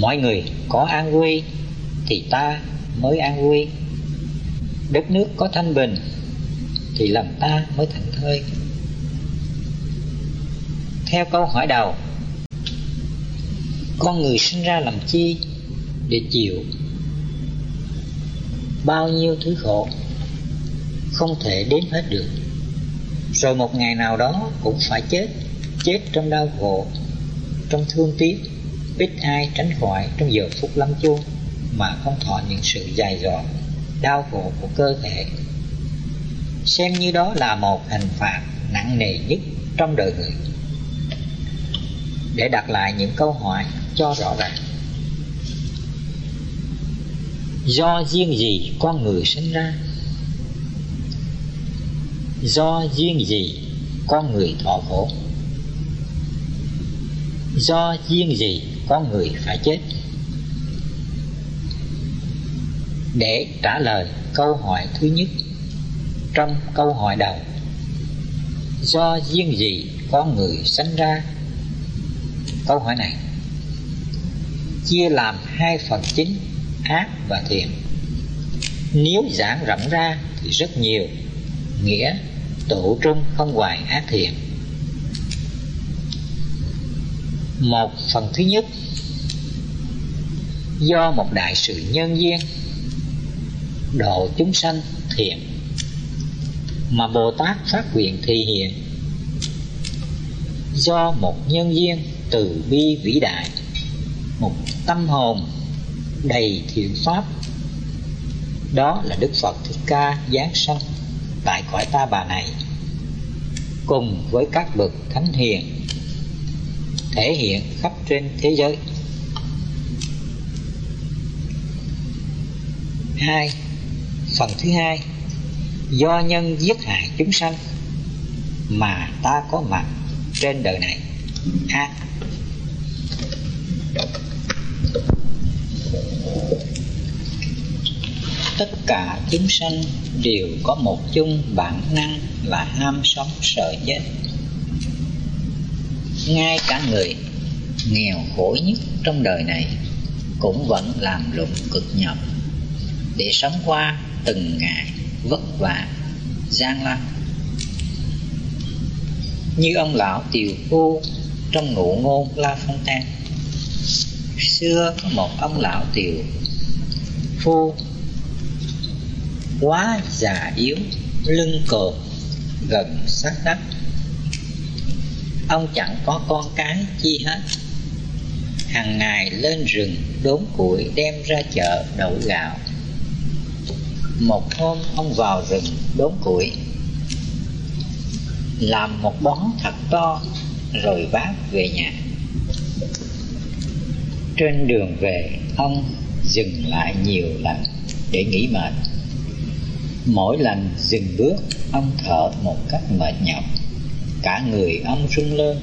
Mọi 0.00 0.16
người 0.16 0.44
có 0.68 0.84
an 0.84 1.12
vui 1.12 1.42
thì 2.06 2.24
ta 2.30 2.60
mới 3.00 3.18
an 3.18 3.42
vui 3.42 3.68
đất 4.90 5.10
nước 5.10 5.26
có 5.36 5.48
thanh 5.52 5.74
bình 5.74 5.96
thì 6.98 7.08
lòng 7.08 7.34
ta 7.40 7.66
mới 7.76 7.86
thảnh 7.86 8.12
thơi. 8.16 8.42
Theo 11.06 11.24
câu 11.24 11.46
hỏi 11.46 11.66
đầu, 11.66 11.94
con 13.98 14.22
người 14.22 14.38
sinh 14.38 14.62
ra 14.62 14.80
làm 14.80 14.94
chi 15.06 15.36
để 16.08 16.20
chịu 16.30 16.54
bao 18.84 19.08
nhiêu 19.08 19.36
thứ 19.44 19.54
khổ, 19.62 19.88
không 21.12 21.36
thể 21.40 21.64
đếm 21.64 21.90
hết 21.90 22.02
được. 22.10 22.26
Rồi 23.34 23.54
một 23.54 23.74
ngày 23.74 23.94
nào 23.94 24.16
đó 24.16 24.50
cũng 24.62 24.78
phải 24.88 25.02
chết 25.10 25.26
chết 25.84 26.00
trong 26.12 26.30
đau 26.30 26.48
khổ, 26.60 26.86
trong 27.70 27.84
thương 27.88 28.14
tiếc, 28.18 28.38
ít 28.98 29.10
ai 29.22 29.50
tránh 29.54 29.70
khỏi 29.80 30.08
trong 30.18 30.32
giờ 30.32 30.48
phút 30.60 30.70
lâm 30.74 30.88
chung 31.02 31.20
mà 31.76 31.96
không 32.04 32.20
thọ 32.20 32.40
những 32.48 32.62
sự 32.62 32.88
dài 32.94 33.18
dò, 33.22 33.42
đau 34.02 34.26
khổ 34.30 34.52
của 34.60 34.68
cơ 34.76 34.94
thể. 35.02 35.26
Xem 36.64 36.92
như 36.92 37.12
đó 37.12 37.34
là 37.36 37.54
một 37.54 37.90
hình 37.90 38.08
phạt 38.18 38.40
nặng 38.72 38.98
nề 38.98 39.18
nhất 39.28 39.38
trong 39.76 39.96
đời 39.96 40.12
người. 40.18 40.32
Để 42.34 42.48
đặt 42.48 42.70
lại 42.70 42.92
những 42.98 43.10
câu 43.16 43.32
hỏi 43.32 43.64
cho 43.94 44.14
rõ 44.18 44.34
ràng 44.38 44.52
do 47.66 48.04
duyên 48.08 48.38
gì 48.38 48.72
con 48.78 49.02
người 49.02 49.24
sinh 49.24 49.52
ra? 49.52 49.74
Do 52.42 52.84
duyên 52.96 53.26
gì 53.26 53.58
con 54.06 54.32
người 54.32 54.54
thọ 54.58 54.82
khổ? 54.88 55.08
Do 57.56 57.96
duyên 58.08 58.36
gì 58.36 58.62
con 58.88 59.10
người 59.12 59.30
phải 59.44 59.58
chết? 59.64 59.78
Để 63.14 63.46
trả 63.62 63.78
lời 63.78 64.06
câu 64.34 64.56
hỏi 64.56 64.86
thứ 65.00 65.06
nhất 65.06 65.28
trong 66.34 66.56
câu 66.74 66.94
hỏi 66.94 67.16
đầu. 67.16 67.36
Do 68.82 69.18
duyên 69.30 69.56
gì 69.58 69.86
con 70.10 70.36
người 70.36 70.58
sinh 70.64 70.96
ra? 70.96 71.22
Câu 72.66 72.78
hỏi 72.78 72.96
này 72.96 73.16
chia 74.86 75.08
làm 75.08 75.36
hai 75.44 75.78
phần 75.88 76.02
chính 76.14 76.51
ác 76.84 77.08
và 77.28 77.42
thiện 77.48 77.68
nếu 78.94 79.22
giảng 79.30 79.64
rộng 79.64 79.88
ra 79.90 80.18
thì 80.42 80.50
rất 80.50 80.78
nhiều, 80.78 81.08
nghĩa 81.84 82.16
tổ 82.68 82.98
trung 83.02 83.24
không 83.36 83.54
hoài 83.54 83.78
ác 83.88 84.04
thiện 84.08 84.34
một 87.60 87.92
phần 88.12 88.28
thứ 88.34 88.44
nhất, 88.44 88.64
do 90.80 91.10
một 91.10 91.32
đại 91.32 91.54
sự 91.54 91.84
nhân 91.92 92.20
duyên, 92.20 92.40
độ 93.92 94.28
chúng 94.36 94.52
sanh 94.52 94.80
thiện 95.16 95.38
mà 96.90 97.08
bồ 97.08 97.30
tát 97.30 97.56
phát 97.66 97.94
nguyện 97.94 98.18
thi 98.22 98.44
hiện 98.44 98.72
do 100.74 101.10
một 101.10 101.34
nhân 101.48 101.76
duyên 101.76 101.98
từ 102.30 102.64
bi 102.70 102.96
vĩ 103.02 103.20
đại, 103.20 103.48
một 104.40 104.52
tâm 104.86 105.08
hồn 105.08 105.46
đầy 106.24 106.62
thiện 106.74 106.94
pháp. 107.04 107.24
Đó 108.74 109.02
là 109.04 109.16
đức 109.20 109.30
phật 109.40 109.56
thích 109.64 109.78
ca 109.86 110.18
giáng 110.32 110.54
sanh 110.54 110.80
tại 111.44 111.62
cõi 111.72 111.86
ta 111.92 112.06
bà 112.06 112.24
này, 112.24 112.48
cùng 113.86 114.28
với 114.30 114.46
các 114.52 114.76
bậc 114.76 114.92
thánh 115.10 115.32
hiền 115.32 115.86
thể 117.12 117.34
hiện 117.34 117.62
khắp 117.80 117.92
trên 118.08 118.28
thế 118.38 118.54
giới. 118.58 118.76
Hai, 123.18 123.50
phần 124.38 124.50
thứ 124.58 124.70
hai, 124.72 125.02
do 125.90 126.20
nhân 126.20 126.56
giết 126.60 126.84
hại 126.84 127.10
chúng 127.18 127.32
sanh 127.32 127.54
mà 128.68 129.10
ta 129.22 129.42
có 129.50 129.60
mặt 129.60 129.84
trên 130.34 130.62
đời 130.62 130.78
này. 130.78 130.98
Ha. 131.68 131.90
Tất 138.62 138.78
cả 138.86 139.18
chúng 139.30 139.48
sanh 139.48 139.82
đều 140.22 140.48
có 140.62 140.74
một 140.74 140.98
chung 141.12 141.42
bản 141.54 141.80
năng 141.92 142.18
là 142.44 142.64
ham 142.64 143.00
sống 143.04 143.28
sợ 143.40 143.74
chết 143.86 144.00
ngay 146.28 146.58
cả 146.68 146.82
người 146.90 147.16
nghèo 147.90 148.18
khổ 148.36 148.56
nhất 148.64 148.78
trong 149.04 149.22
đời 149.22 149.42
này 149.42 149.66
cũng 150.38 150.66
vẫn 150.68 150.92
làm 151.00 151.32
lụng 151.32 151.54
cực 151.70 151.84
nhọc 151.94 152.18
để 153.16 153.30
sống 153.32 153.52
qua 153.64 154.00
từng 154.24 154.58
ngày 154.58 154.86
vất 155.24 155.40
vả, 155.58 155.88
gian 156.50 156.84
lao. 156.84 156.98
như 159.56 159.74
ông 159.74 159.94
lão 159.94 160.22
tiều 160.32 160.50
phu 160.70 161.02
trong 161.52 161.74
ngụ 161.74 161.96
ngôn 162.02 162.28
la 162.36 162.56
phong 162.66 162.78
tan 162.84 163.02
xưa 164.38 164.94
có 165.02 165.08
một 165.08 165.30
ông 165.40 165.60
lão 165.60 165.84
tiều 165.94 166.14
phu 167.40 167.74
quá 169.62 170.00
già 170.18 170.52
yếu, 170.56 170.76
lưng 171.26 171.62
cồn, 171.68 171.94
gần 172.68 172.98
sát 173.06 173.32
đất. 173.44 173.58
Ông 175.48 175.68
chẳng 175.74 175.96
có 176.06 176.20
con 176.28 176.44
cái 176.56 176.86
chi 177.02 177.24
hết. 177.26 177.40
Hàng 178.68 178.98
ngày 178.98 179.30
lên 179.30 179.64
rừng, 179.64 179.94
đốn 180.22 180.44
củi 180.56 180.90
đem 180.94 181.14
ra 181.26 181.42
chợ 181.54 181.84
đậu 181.96 182.18
gạo. 182.24 182.56
Một 184.20 184.54
hôm 184.54 184.78
ông 184.96 185.14
vào 185.14 185.44
rừng, 185.50 185.64
đốn 185.96 186.12
củi, 186.24 186.52
làm 188.60 189.02
một 189.02 189.22
bón 189.22 189.38
thật 189.62 189.74
to, 189.90 190.22
rồi 190.82 191.08
vác 191.12 191.34
về 191.52 191.68
nhà. 191.68 191.92
Trên 194.36 194.68
đường 194.68 194.96
về, 195.00 195.38
ông 195.56 195.94
dừng 196.24 196.66
lại 196.66 196.94
nhiều 197.04 197.26
lần 197.40 197.56
để 198.10 198.24
nghỉ 198.24 198.48
mệt 198.52 198.72
mỗi 200.06 200.38
lần 200.38 200.70
dừng 200.78 201.16
bước, 201.18 201.36
ông 201.72 201.92
thở 202.04 202.30
một 202.42 202.56
cách 202.68 202.82
mệt 202.98 203.14
nhọc. 203.22 203.44
Cả 204.22 204.44
người 204.50 204.80
ông 204.84 205.08
rung 205.16 205.34
lên. 205.34 205.58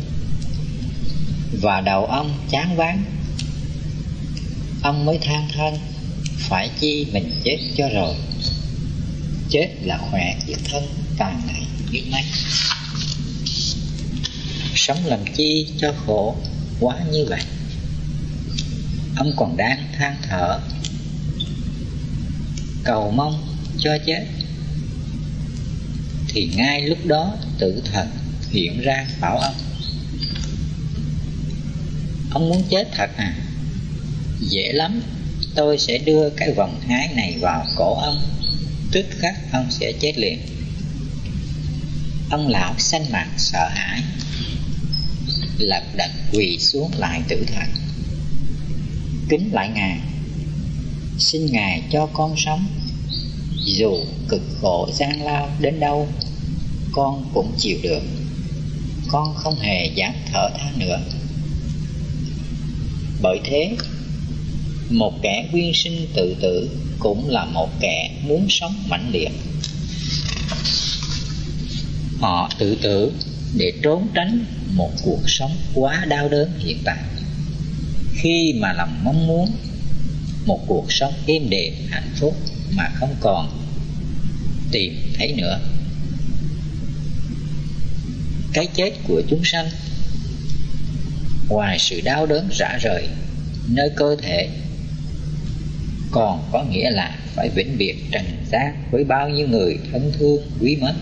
Và 1.61 1.82
đầu 1.82 2.06
ông 2.06 2.34
chán 2.49 2.76
ván. 2.76 3.03
Ông 4.82 5.06
mới 5.06 5.18
than 5.18 5.48
thân, 5.53 5.74
phải 6.38 6.70
chi 6.80 7.07
mình 7.11 7.41
chết 7.44 7.57
cho 7.78 7.90
rồi. 7.90 8.16
Chết 9.49 9.70
là 9.84 9.98
khỏe 10.11 10.36
chứ 10.48 10.53
thân 10.72 10.84
Tàn 11.18 11.41
này 11.48 11.66
biết 11.91 12.03
mấy 12.11 12.24
sống 14.76 15.06
làm 15.06 15.20
chi 15.36 15.68
cho 15.78 15.94
khổ 16.06 16.36
quá 16.80 16.95
như 17.11 17.26
vậy? 17.30 17.41
Ông 19.16 19.32
còn 19.38 19.57
đang 19.57 19.88
than 19.98 20.16
thở. 20.30 20.60
Cầu 22.84 23.11
mong 23.11 23.48
cho 23.84 23.97
chết. 24.06 24.26
Thì 26.27 26.49
ngay 26.56 26.81
lúc 26.81 27.06
đó 27.06 27.38
tử 27.60 27.81
thần 27.91 28.07
hiện 28.51 28.81
ra 28.81 29.07
bảo 29.22 29.38
ông. 29.38 29.56
Ông 32.31 32.49
muốn 32.49 32.64
chết 32.69 32.88
thật 32.95 33.10
à? 33.18 33.35
Dễ 34.39 34.72
lắm, 34.73 35.01
tôi 35.56 35.77
sẽ 35.77 35.97
đưa 35.97 36.30
cái 36.30 36.51
vòng 36.51 36.81
hái 36.88 37.10
này 37.15 37.38
vào 37.39 37.65
cổ 37.76 37.95
ông, 37.95 38.23
tức 38.91 39.06
khắc 39.19 39.35
ông 39.51 39.68
sẽ 39.69 39.91
chết 39.99 40.14
liền. 40.18 40.39
Ông 42.30 42.47
lão 42.47 42.73
xanh 42.77 43.06
mặt 43.11 43.27
sợ 43.38 43.69
hãi 43.73 44.01
lật 45.60 45.84
đật 45.95 46.11
quỳ 46.31 46.57
xuống 46.60 46.91
lại 46.97 47.22
tử 47.27 47.45
thần. 47.47 47.69
Kính 49.30 49.49
lại 49.53 49.69
ngài, 49.69 49.99
xin 51.18 51.45
ngài 51.45 51.84
cho 51.91 52.10
con 52.14 52.35
sống 52.38 52.68
dù 53.78 54.04
cực 54.30 54.41
khổ 54.62 54.90
gian 54.94 55.22
lao 55.22 55.50
đến 55.60 55.80
đâu, 55.80 56.08
con 56.91 57.30
cũng 57.34 57.52
chịu 57.58 57.78
được. 57.84 58.04
Con 59.08 59.36
không 59.36 59.56
hề 59.56 59.86
dám 59.86 60.14
thở 60.32 60.50
than 60.58 60.80
nữa. 60.80 61.00
Bởi 63.22 63.40
thế, 63.44 63.76
một 64.90 65.14
kẻ 65.22 65.48
quyên 65.52 65.72
sinh 65.74 66.08
tự 66.14 66.36
tử 66.41 66.70
cũng 67.00 67.30
là 67.30 67.46
một 67.46 67.70
kẻ 67.80 68.12
muốn 68.28 68.46
sống 68.50 68.76
mãnh 68.90 69.10
liệt. 69.12 69.32
Họ 72.20 72.52
tự 72.60 72.76
tử 72.82 73.12
để 73.58 73.72
trốn 73.84 74.08
tránh 74.14 74.46
một 74.74 74.91
cuộc 75.04 75.22
sống 75.28 75.52
quá 75.74 76.06
đau 76.06 76.30
đớn 76.30 76.52
hiện 76.60 76.78
tại. 76.84 77.04
Khi 78.16 78.54
mà 78.60 78.74
lòng 78.74 79.04
mong 79.04 79.28
muốn 79.28 79.52
một 80.46 80.60
cuộc 80.68 80.91
sống 80.91 81.14
êm 81.26 81.50
đềm, 81.50 81.74
hạnh 81.90 82.12
phúc 82.16 82.36
mà 82.76 82.90
không 82.96 83.16
còn 83.20 83.50
tìm 84.72 84.94
thấy 85.18 85.34
nữa. 85.38 85.60
Cái 88.54 88.68
chết 88.76 88.91
của 89.08 89.22
chúng 89.30 89.41
sanh, 89.44 89.70
ngoài 91.50 91.80
sự 91.80 92.02
đau 92.04 92.26
đớn 92.26 92.50
rã 92.52 92.78
rời 92.82 93.08
nơi 93.68 93.90
cơ 93.96 94.16
thể, 94.22 94.50
còn 96.12 96.50
có 96.52 96.64
nghĩa 96.64 96.91
là 96.91 97.18
phải 97.36 97.50
vĩnh 97.50 97.78
biệt 97.78 97.96
trần 98.12 98.26
gian 98.52 98.84
với 98.91 99.04
bao 99.04 99.30
nhiêu 99.30 99.48
người 99.48 99.80
thân 99.91 100.12
thương, 100.20 100.41
quý 100.62 100.78
mến. 100.82 100.96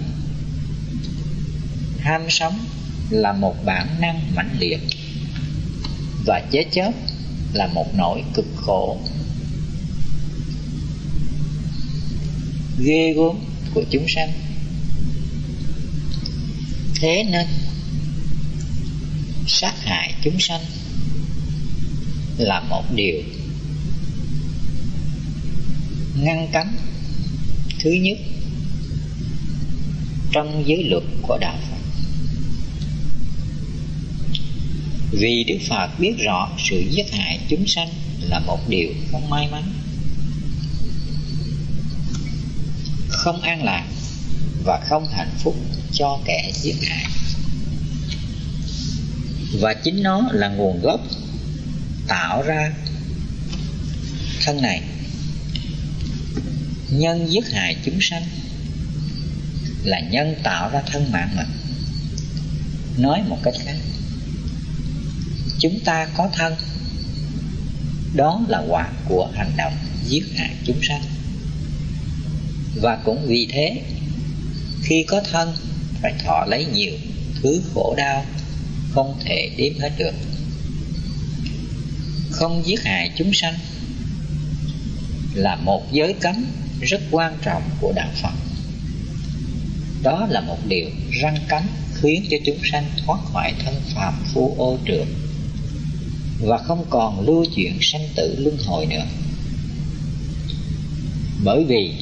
Ham 2.00 2.22
sống 2.30 2.60
là 3.10 3.34
một 3.34 3.56
bản 3.66 3.88
năng 4.00 4.22
mãnh 4.36 4.56
liệt 4.60 4.80
và 6.26 6.42
chết 6.52 6.66
chóc 6.72 6.94
là 7.54 7.68
một 7.68 7.96
nỗi 7.96 8.24
cực 8.34 8.46
khổ. 8.56 8.98
Ghê 12.80 13.14
gớm 13.14 13.36
của 13.74 13.84
chúng 13.92 14.06
sanh. 14.08 14.32
Thế 16.96 17.24
nên, 17.32 17.48
sát 19.48 19.74
hại 19.84 20.14
chúng 20.24 20.40
sanh 20.40 20.62
là 22.38 22.60
một 22.60 22.84
điều 22.96 23.22
ngăn 26.16 26.48
cấm 26.54 26.68
thứ 27.80 27.92
nhất 27.92 28.18
trong 30.32 30.64
giới 30.68 30.84
luật 30.84 31.04
của 31.22 31.38
đạo 31.42 31.58
Phật. 31.70 31.78
Vì 35.12 35.44
Đức 35.44 35.58
Phật 35.70 36.00
biết 36.00 36.14
rõ 36.18 36.50
sự 36.70 36.84
giết 36.92 37.12
hại 37.12 37.40
chúng 37.50 37.68
sanh 37.68 37.90
là 38.22 38.40
một 38.40 38.70
điều 38.70 38.90
không 39.12 39.30
may 39.30 39.48
mắn. 39.52 39.74
Không 43.18 43.42
an 43.42 43.64
lạc 43.64 43.86
và 44.64 44.80
không 44.90 45.08
hạnh 45.12 45.32
phúc 45.44 45.56
cho 45.94 46.20
kẻ 46.26 46.52
giết 46.54 46.76
hại. 46.88 47.06
Và 49.62 49.74
chính 49.74 50.04
nó 50.04 50.30
là 50.32 50.48
nguồn 50.48 50.82
gốc 50.82 51.02
tạo 52.08 52.42
ra 52.42 52.74
thân 54.46 54.62
này. 54.62 54.82
Nhân 56.90 57.32
giết 57.32 57.52
hại 57.52 57.78
chúng 57.86 57.98
sanh 58.02 58.24
là 59.84 60.00
nhân 60.00 60.36
tạo 60.44 60.70
ra 60.70 60.82
thân 60.82 61.12
mạng 61.12 61.30
mình 61.38 61.48
nói 62.98 63.24
một 63.28 63.38
cách 63.44 63.54
khác, 63.66 63.78
chúng 65.60 65.80
ta 65.86 66.08
có 66.18 66.30
thân, 66.34 66.56
đó 68.16 68.42
là 68.48 68.64
quả 68.68 68.92
của 69.06 69.32
hành 69.36 69.52
động 69.58 69.74
giết 70.08 70.24
hại 70.36 70.52
chúng 70.66 70.80
sanh 70.84 71.02
và 72.82 72.96
cũng 73.06 73.26
vì 73.28 73.48
thế, 73.52 73.82
khi 74.84 75.04
có 75.08 75.22
thân, 75.32 75.54
phải 76.02 76.14
thọ 76.24 76.46
lấy 76.46 76.66
nhiều 76.66 76.94
thứ 77.42 77.62
khổ 77.74 77.94
đau, 77.98 78.26
không 78.92 79.16
thể 79.26 79.50
đếm 79.58 79.80
hết 79.80 79.92
được. 79.98 80.14
Không 82.32 82.64
giết 82.66 82.84
hại 82.84 83.12
chúng 83.18 83.34
sanh 83.34 83.54
là 85.34 85.56
một 85.56 85.92
giới 85.92 86.14
cấm 86.14 86.46
rất 86.82 87.02
quan 87.12 87.38
trọng 87.44 87.64
của 87.82 87.94
đạo 87.96 88.10
Phật. 88.22 88.34
Đó 90.04 90.28
là 90.30 90.42
một 90.42 90.58
điều 90.68 90.90
răng 91.12 91.38
cấm 91.48 91.64
khiến 91.94 92.26
cho 92.30 92.38
chúng 92.46 92.58
sanh 92.72 92.86
thoát 93.06 93.20
khỏi 93.34 93.54
thân 93.66 93.76
phàm 93.96 94.14
phu 94.34 94.56
ô 94.58 94.78
trượt 94.88 95.08
và 96.42 96.58
không 96.58 96.86
còn 96.90 97.26
lưu 97.28 97.46
chuyện 97.56 97.78
sanh 97.82 98.08
tử 98.16 98.36
luân 98.40 98.58
hồi 98.66 98.86
nữa. 98.86 99.06
Bởi 101.44 101.64
vì 101.64 101.94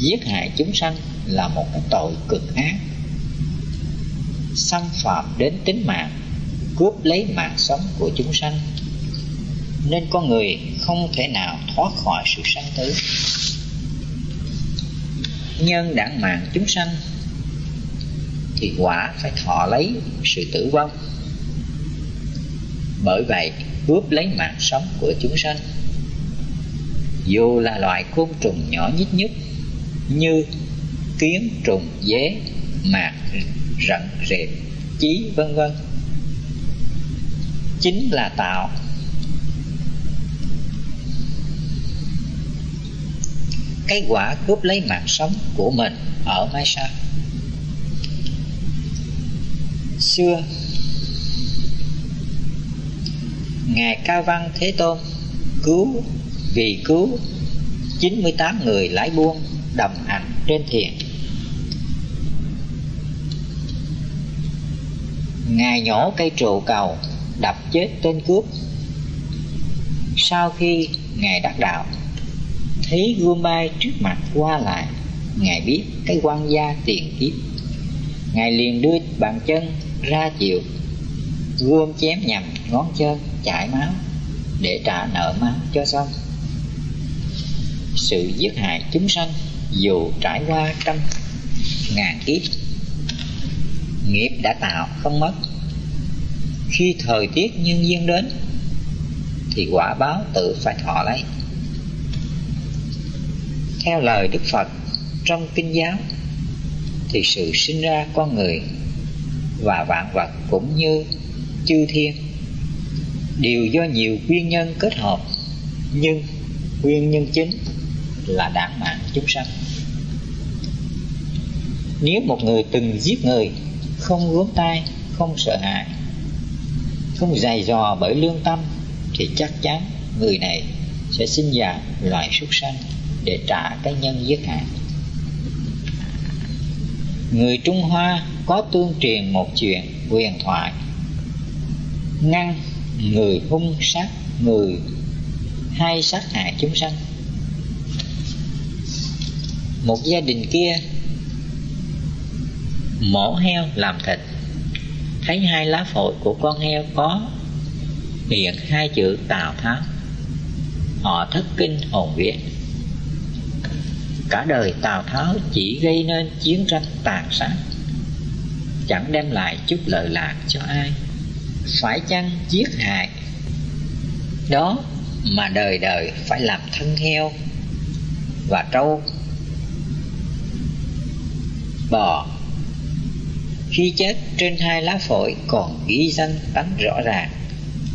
giết 0.00 0.26
hại 0.26 0.50
chúng 0.56 0.74
sanh 0.74 0.96
là 1.26 1.48
một 1.48 1.66
cái 1.72 1.82
tội 1.90 2.12
cực 2.28 2.54
ác. 2.56 2.74
Xâm 4.56 4.82
phạm 5.02 5.34
đến 5.38 5.54
tính 5.64 5.86
mạng, 5.86 6.10
cướp 6.76 7.04
lấy 7.04 7.26
mạng 7.34 7.54
sống 7.56 7.80
của 7.98 8.10
chúng 8.16 8.32
sanh. 8.32 8.60
Nên 9.90 10.06
con 10.10 10.28
người 10.28 10.58
không 10.80 11.12
thể 11.12 11.28
nào 11.28 11.58
thoát 11.76 11.92
khỏi 12.04 12.24
sự 12.26 12.42
sanh 12.44 12.64
tử. 12.76 12.94
Nhân 15.60 15.94
đảng 15.94 16.20
mạng 16.20 16.46
chúng 16.54 16.66
sanh, 16.66 16.88
thì 18.56 18.72
quả 18.78 19.14
phải 19.22 19.32
thọ 19.44 19.66
lấy 19.66 19.94
sự 20.24 20.50
tử 20.52 20.70
vong. 20.72 20.90
Bởi 23.04 23.22
vậy, 23.28 23.52
cướp 23.86 24.10
lấy 24.10 24.26
mạng 24.26 24.56
sống 24.58 24.88
của 25.00 25.12
chúng 25.20 25.36
sanh, 25.36 25.56
dù 27.26 27.60
là 27.60 27.78
loại 27.78 28.04
côn 28.16 28.28
trùng 28.40 28.70
nhỏ 28.70 28.90
nhất 28.98 29.08
nhất 29.12 29.30
như 30.14 30.44
kiến 31.18 31.50
trùng 31.64 31.88
dế, 32.02 32.36
mạc 32.84 33.12
rận 33.88 34.00
rệp, 34.28 34.48
chí, 34.98 35.30
vân 35.36 35.54
vân. 35.54 35.70
Chính 37.80 38.10
là 38.10 38.28
tạo. 38.36 38.70
Cái 43.86 44.04
quả 44.08 44.34
cướp 44.46 44.64
lấy 44.64 44.82
mạng 44.88 45.04
sống 45.06 45.34
của 45.56 45.70
mình 45.70 45.96
ở 46.24 46.50
mai 46.52 46.62
sau 46.66 46.88
xưa, 50.00 50.42
ngài 53.74 53.98
cao 54.04 54.22
văn 54.22 54.50
thế 54.54 54.72
tôn 54.76 54.98
cứu 55.62 56.04
vì 56.54 56.82
cứu 56.84 57.18
98 58.00 58.60
người 58.64 58.88
lái 58.88 59.10
buôn 59.10 59.40
đồng 59.76 59.94
hành 60.06 60.32
trên 60.46 60.62
thuyền 60.70 60.92
ngài 65.60 65.80
nhổ 65.80 66.12
cây 66.16 66.30
trụ 66.36 66.60
cầu, 66.60 66.96
đập 67.40 67.56
chết 67.72 67.88
tên 68.02 68.20
cướp. 68.20 68.44
Sau 70.16 70.50
khi 70.50 70.88
ngài 71.16 71.40
đắc 71.40 71.58
đạo, 71.58 71.86
thấy 72.82 73.16
gươm 73.20 73.42
bay 73.42 73.70
trước 73.80 73.90
mặt 74.00 74.18
qua 74.34 74.58
lại, 74.58 74.86
ngài 75.40 75.60
biết 75.60 75.82
cái 76.06 76.20
quan 76.22 76.50
gia 76.50 76.76
tiền 76.84 77.12
kiếp. 77.20 77.32
Ngài 78.34 78.52
liền 78.52 78.82
đưa 78.82 78.98
bàn 79.18 79.40
chân 79.46 79.72
ra 80.02 80.30
chịu. 80.38 80.60
Gươm 81.58 81.92
chém 81.98 82.26
nhằm 82.26 82.42
ngón 82.70 82.92
chân, 82.98 83.18
chảy 83.44 83.68
máu, 83.68 83.92
để 84.60 84.80
trả 84.84 85.06
nợ 85.14 85.34
máu 85.40 85.54
cho 85.72 85.84
xong. 85.84 86.08
Sự 87.96 88.32
giết 88.36 88.56
hại 88.56 88.82
chúng 88.92 89.08
sanh 89.08 89.28
dù 89.72 90.12
trải 90.20 90.42
qua 90.46 90.74
trăm 90.84 90.96
ngàn 91.94 92.18
kiếp, 92.26 92.42
nghiệp 94.08 94.30
đã 94.42 94.54
tạo 94.60 94.88
không 95.02 95.20
mất. 95.20 95.32
Khi 96.70 96.94
thời 96.98 97.26
tiết 97.34 97.48
nhân 97.58 97.88
duyên 97.88 98.06
đến, 98.06 98.30
thì 99.54 99.68
quả 99.72 99.94
báo 99.94 100.24
tự 100.34 100.56
phải 100.60 100.76
thọ 100.84 101.02
lấy. 101.02 101.22
Theo 103.84 104.00
lời 104.00 104.28
đức 104.28 104.42
phật 104.52 104.68
trong 105.24 105.48
kinh 105.54 105.74
giáo, 105.74 105.98
thì 107.08 107.22
sự 107.24 107.50
sinh 107.54 107.80
ra 107.80 108.06
con 108.14 108.34
người 108.34 108.62
và 109.62 109.84
vạn 109.88 110.10
vật 110.14 110.30
cũng 110.50 110.76
như 110.76 111.04
chư 111.66 111.86
thiên 111.88 112.14
đều 113.40 113.64
do 113.64 113.84
nhiều 113.84 114.16
nguyên 114.28 114.48
nhân 114.48 114.74
kết 114.78 114.94
hợp. 114.94 115.20
Nhưng 115.94 116.22
nguyên 116.82 117.10
nhân 117.10 117.26
chính 117.32 117.50
là 118.30 118.48
đảng 118.54 118.80
mạng 118.80 118.98
chúng 119.14 119.24
sanh. 119.28 119.46
Nếu 122.00 122.20
một 122.20 122.44
người 122.44 122.62
từng 122.70 123.00
giết 123.00 123.24
người, 123.24 123.50
không 123.98 124.36
gớm 124.36 124.46
tay 124.54 124.82
không 125.12 125.34
sợ 125.38 125.56
hãi, 125.62 125.86
không 127.16 127.38
dày 127.38 127.62
dò 127.62 127.96
bởi 128.00 128.14
lương 128.14 128.40
tâm, 128.44 128.58
thì 129.14 129.30
chắc 129.36 129.62
chắn 129.62 129.82
người 130.18 130.38
này 130.38 130.62
sẽ 131.12 131.26
sinh 131.26 131.52
ra 131.52 131.78
loài 132.02 132.28
súc 132.40 132.48
sanh 132.54 132.74
để 133.24 133.38
trả 133.46 133.76
cái 133.82 133.94
nhân 134.00 134.24
giết 134.26 134.46
hại. 134.46 134.64
Người 137.32 137.58
trung 137.58 137.82
hoa 137.82 138.26
có 138.46 138.62
tương 138.72 138.94
truyền 139.00 139.32
một 139.32 139.48
chuyện 139.56 139.82
huyền 140.10 140.32
thoại. 140.44 140.72
Ngăn 142.22 142.58
người 143.02 143.40
hung 143.50 143.76
sát 143.80 144.08
người, 144.44 144.78
hay 145.72 146.02
sát 146.02 146.32
hại 146.32 146.54
chúng 146.58 146.74
sanh 146.74 146.92
một 149.84 149.98
gia 150.04 150.20
đình 150.20 150.46
kia. 150.50 150.72
Mổ 153.00 153.34
heo 153.34 153.68
làm 153.74 153.98
thịt. 154.06 154.18
Thấy 155.26 155.38
hai 155.40 155.66
lá 155.66 155.84
phổi 155.84 156.14
của 156.20 156.36
con 156.40 156.60
heo 156.60 156.84
có 156.94 157.28
hiện 158.30 158.54
hai 158.68 158.88
chữ 158.88 159.18
tào 159.28 159.54
tháo. 159.62 159.76
Họ 161.02 161.28
thất 161.32 161.44
kinh 161.56 161.78
hồn 161.90 162.14
vía. 162.16 162.32
Cả 164.30 164.44
đời 164.48 164.74
tào 164.82 165.02
tháo 165.02 165.34
chỉ 165.52 165.78
gây 165.82 166.02
nên 166.02 166.30
chiến 166.40 166.64
tranh 166.68 166.84
tàn 167.04 167.28
sát. 167.30 167.56
Chẳng 168.88 169.12
đem 169.12 169.30
lại 169.30 169.56
chút 169.66 169.78
lợi 169.86 170.08
lạc 170.08 170.36
cho 170.48 170.60
ai. 170.68 170.92
Phải 171.80 172.00
chăng 172.08 172.30
giết 172.48 172.68
hại? 172.78 173.08
Đó 174.50 174.78
mà 175.32 175.48
đời 175.48 175.78
đời 175.78 176.12
phải 176.26 176.40
làm 176.40 176.60
thân 176.78 176.96
heo 176.96 177.32
và 178.48 178.64
trâu 178.72 179.02
bò. 181.90 182.26
Khi 183.70 183.92
chết, 183.96 184.16
trên 184.36 184.56
hai 184.56 184.82
lá 184.82 184.98
phổi 184.98 185.36
còn 185.46 185.84
ghi 185.86 186.10
danh 186.10 186.38
tánh 186.54 186.76
rõ 186.78 187.00
ràng 187.04 187.30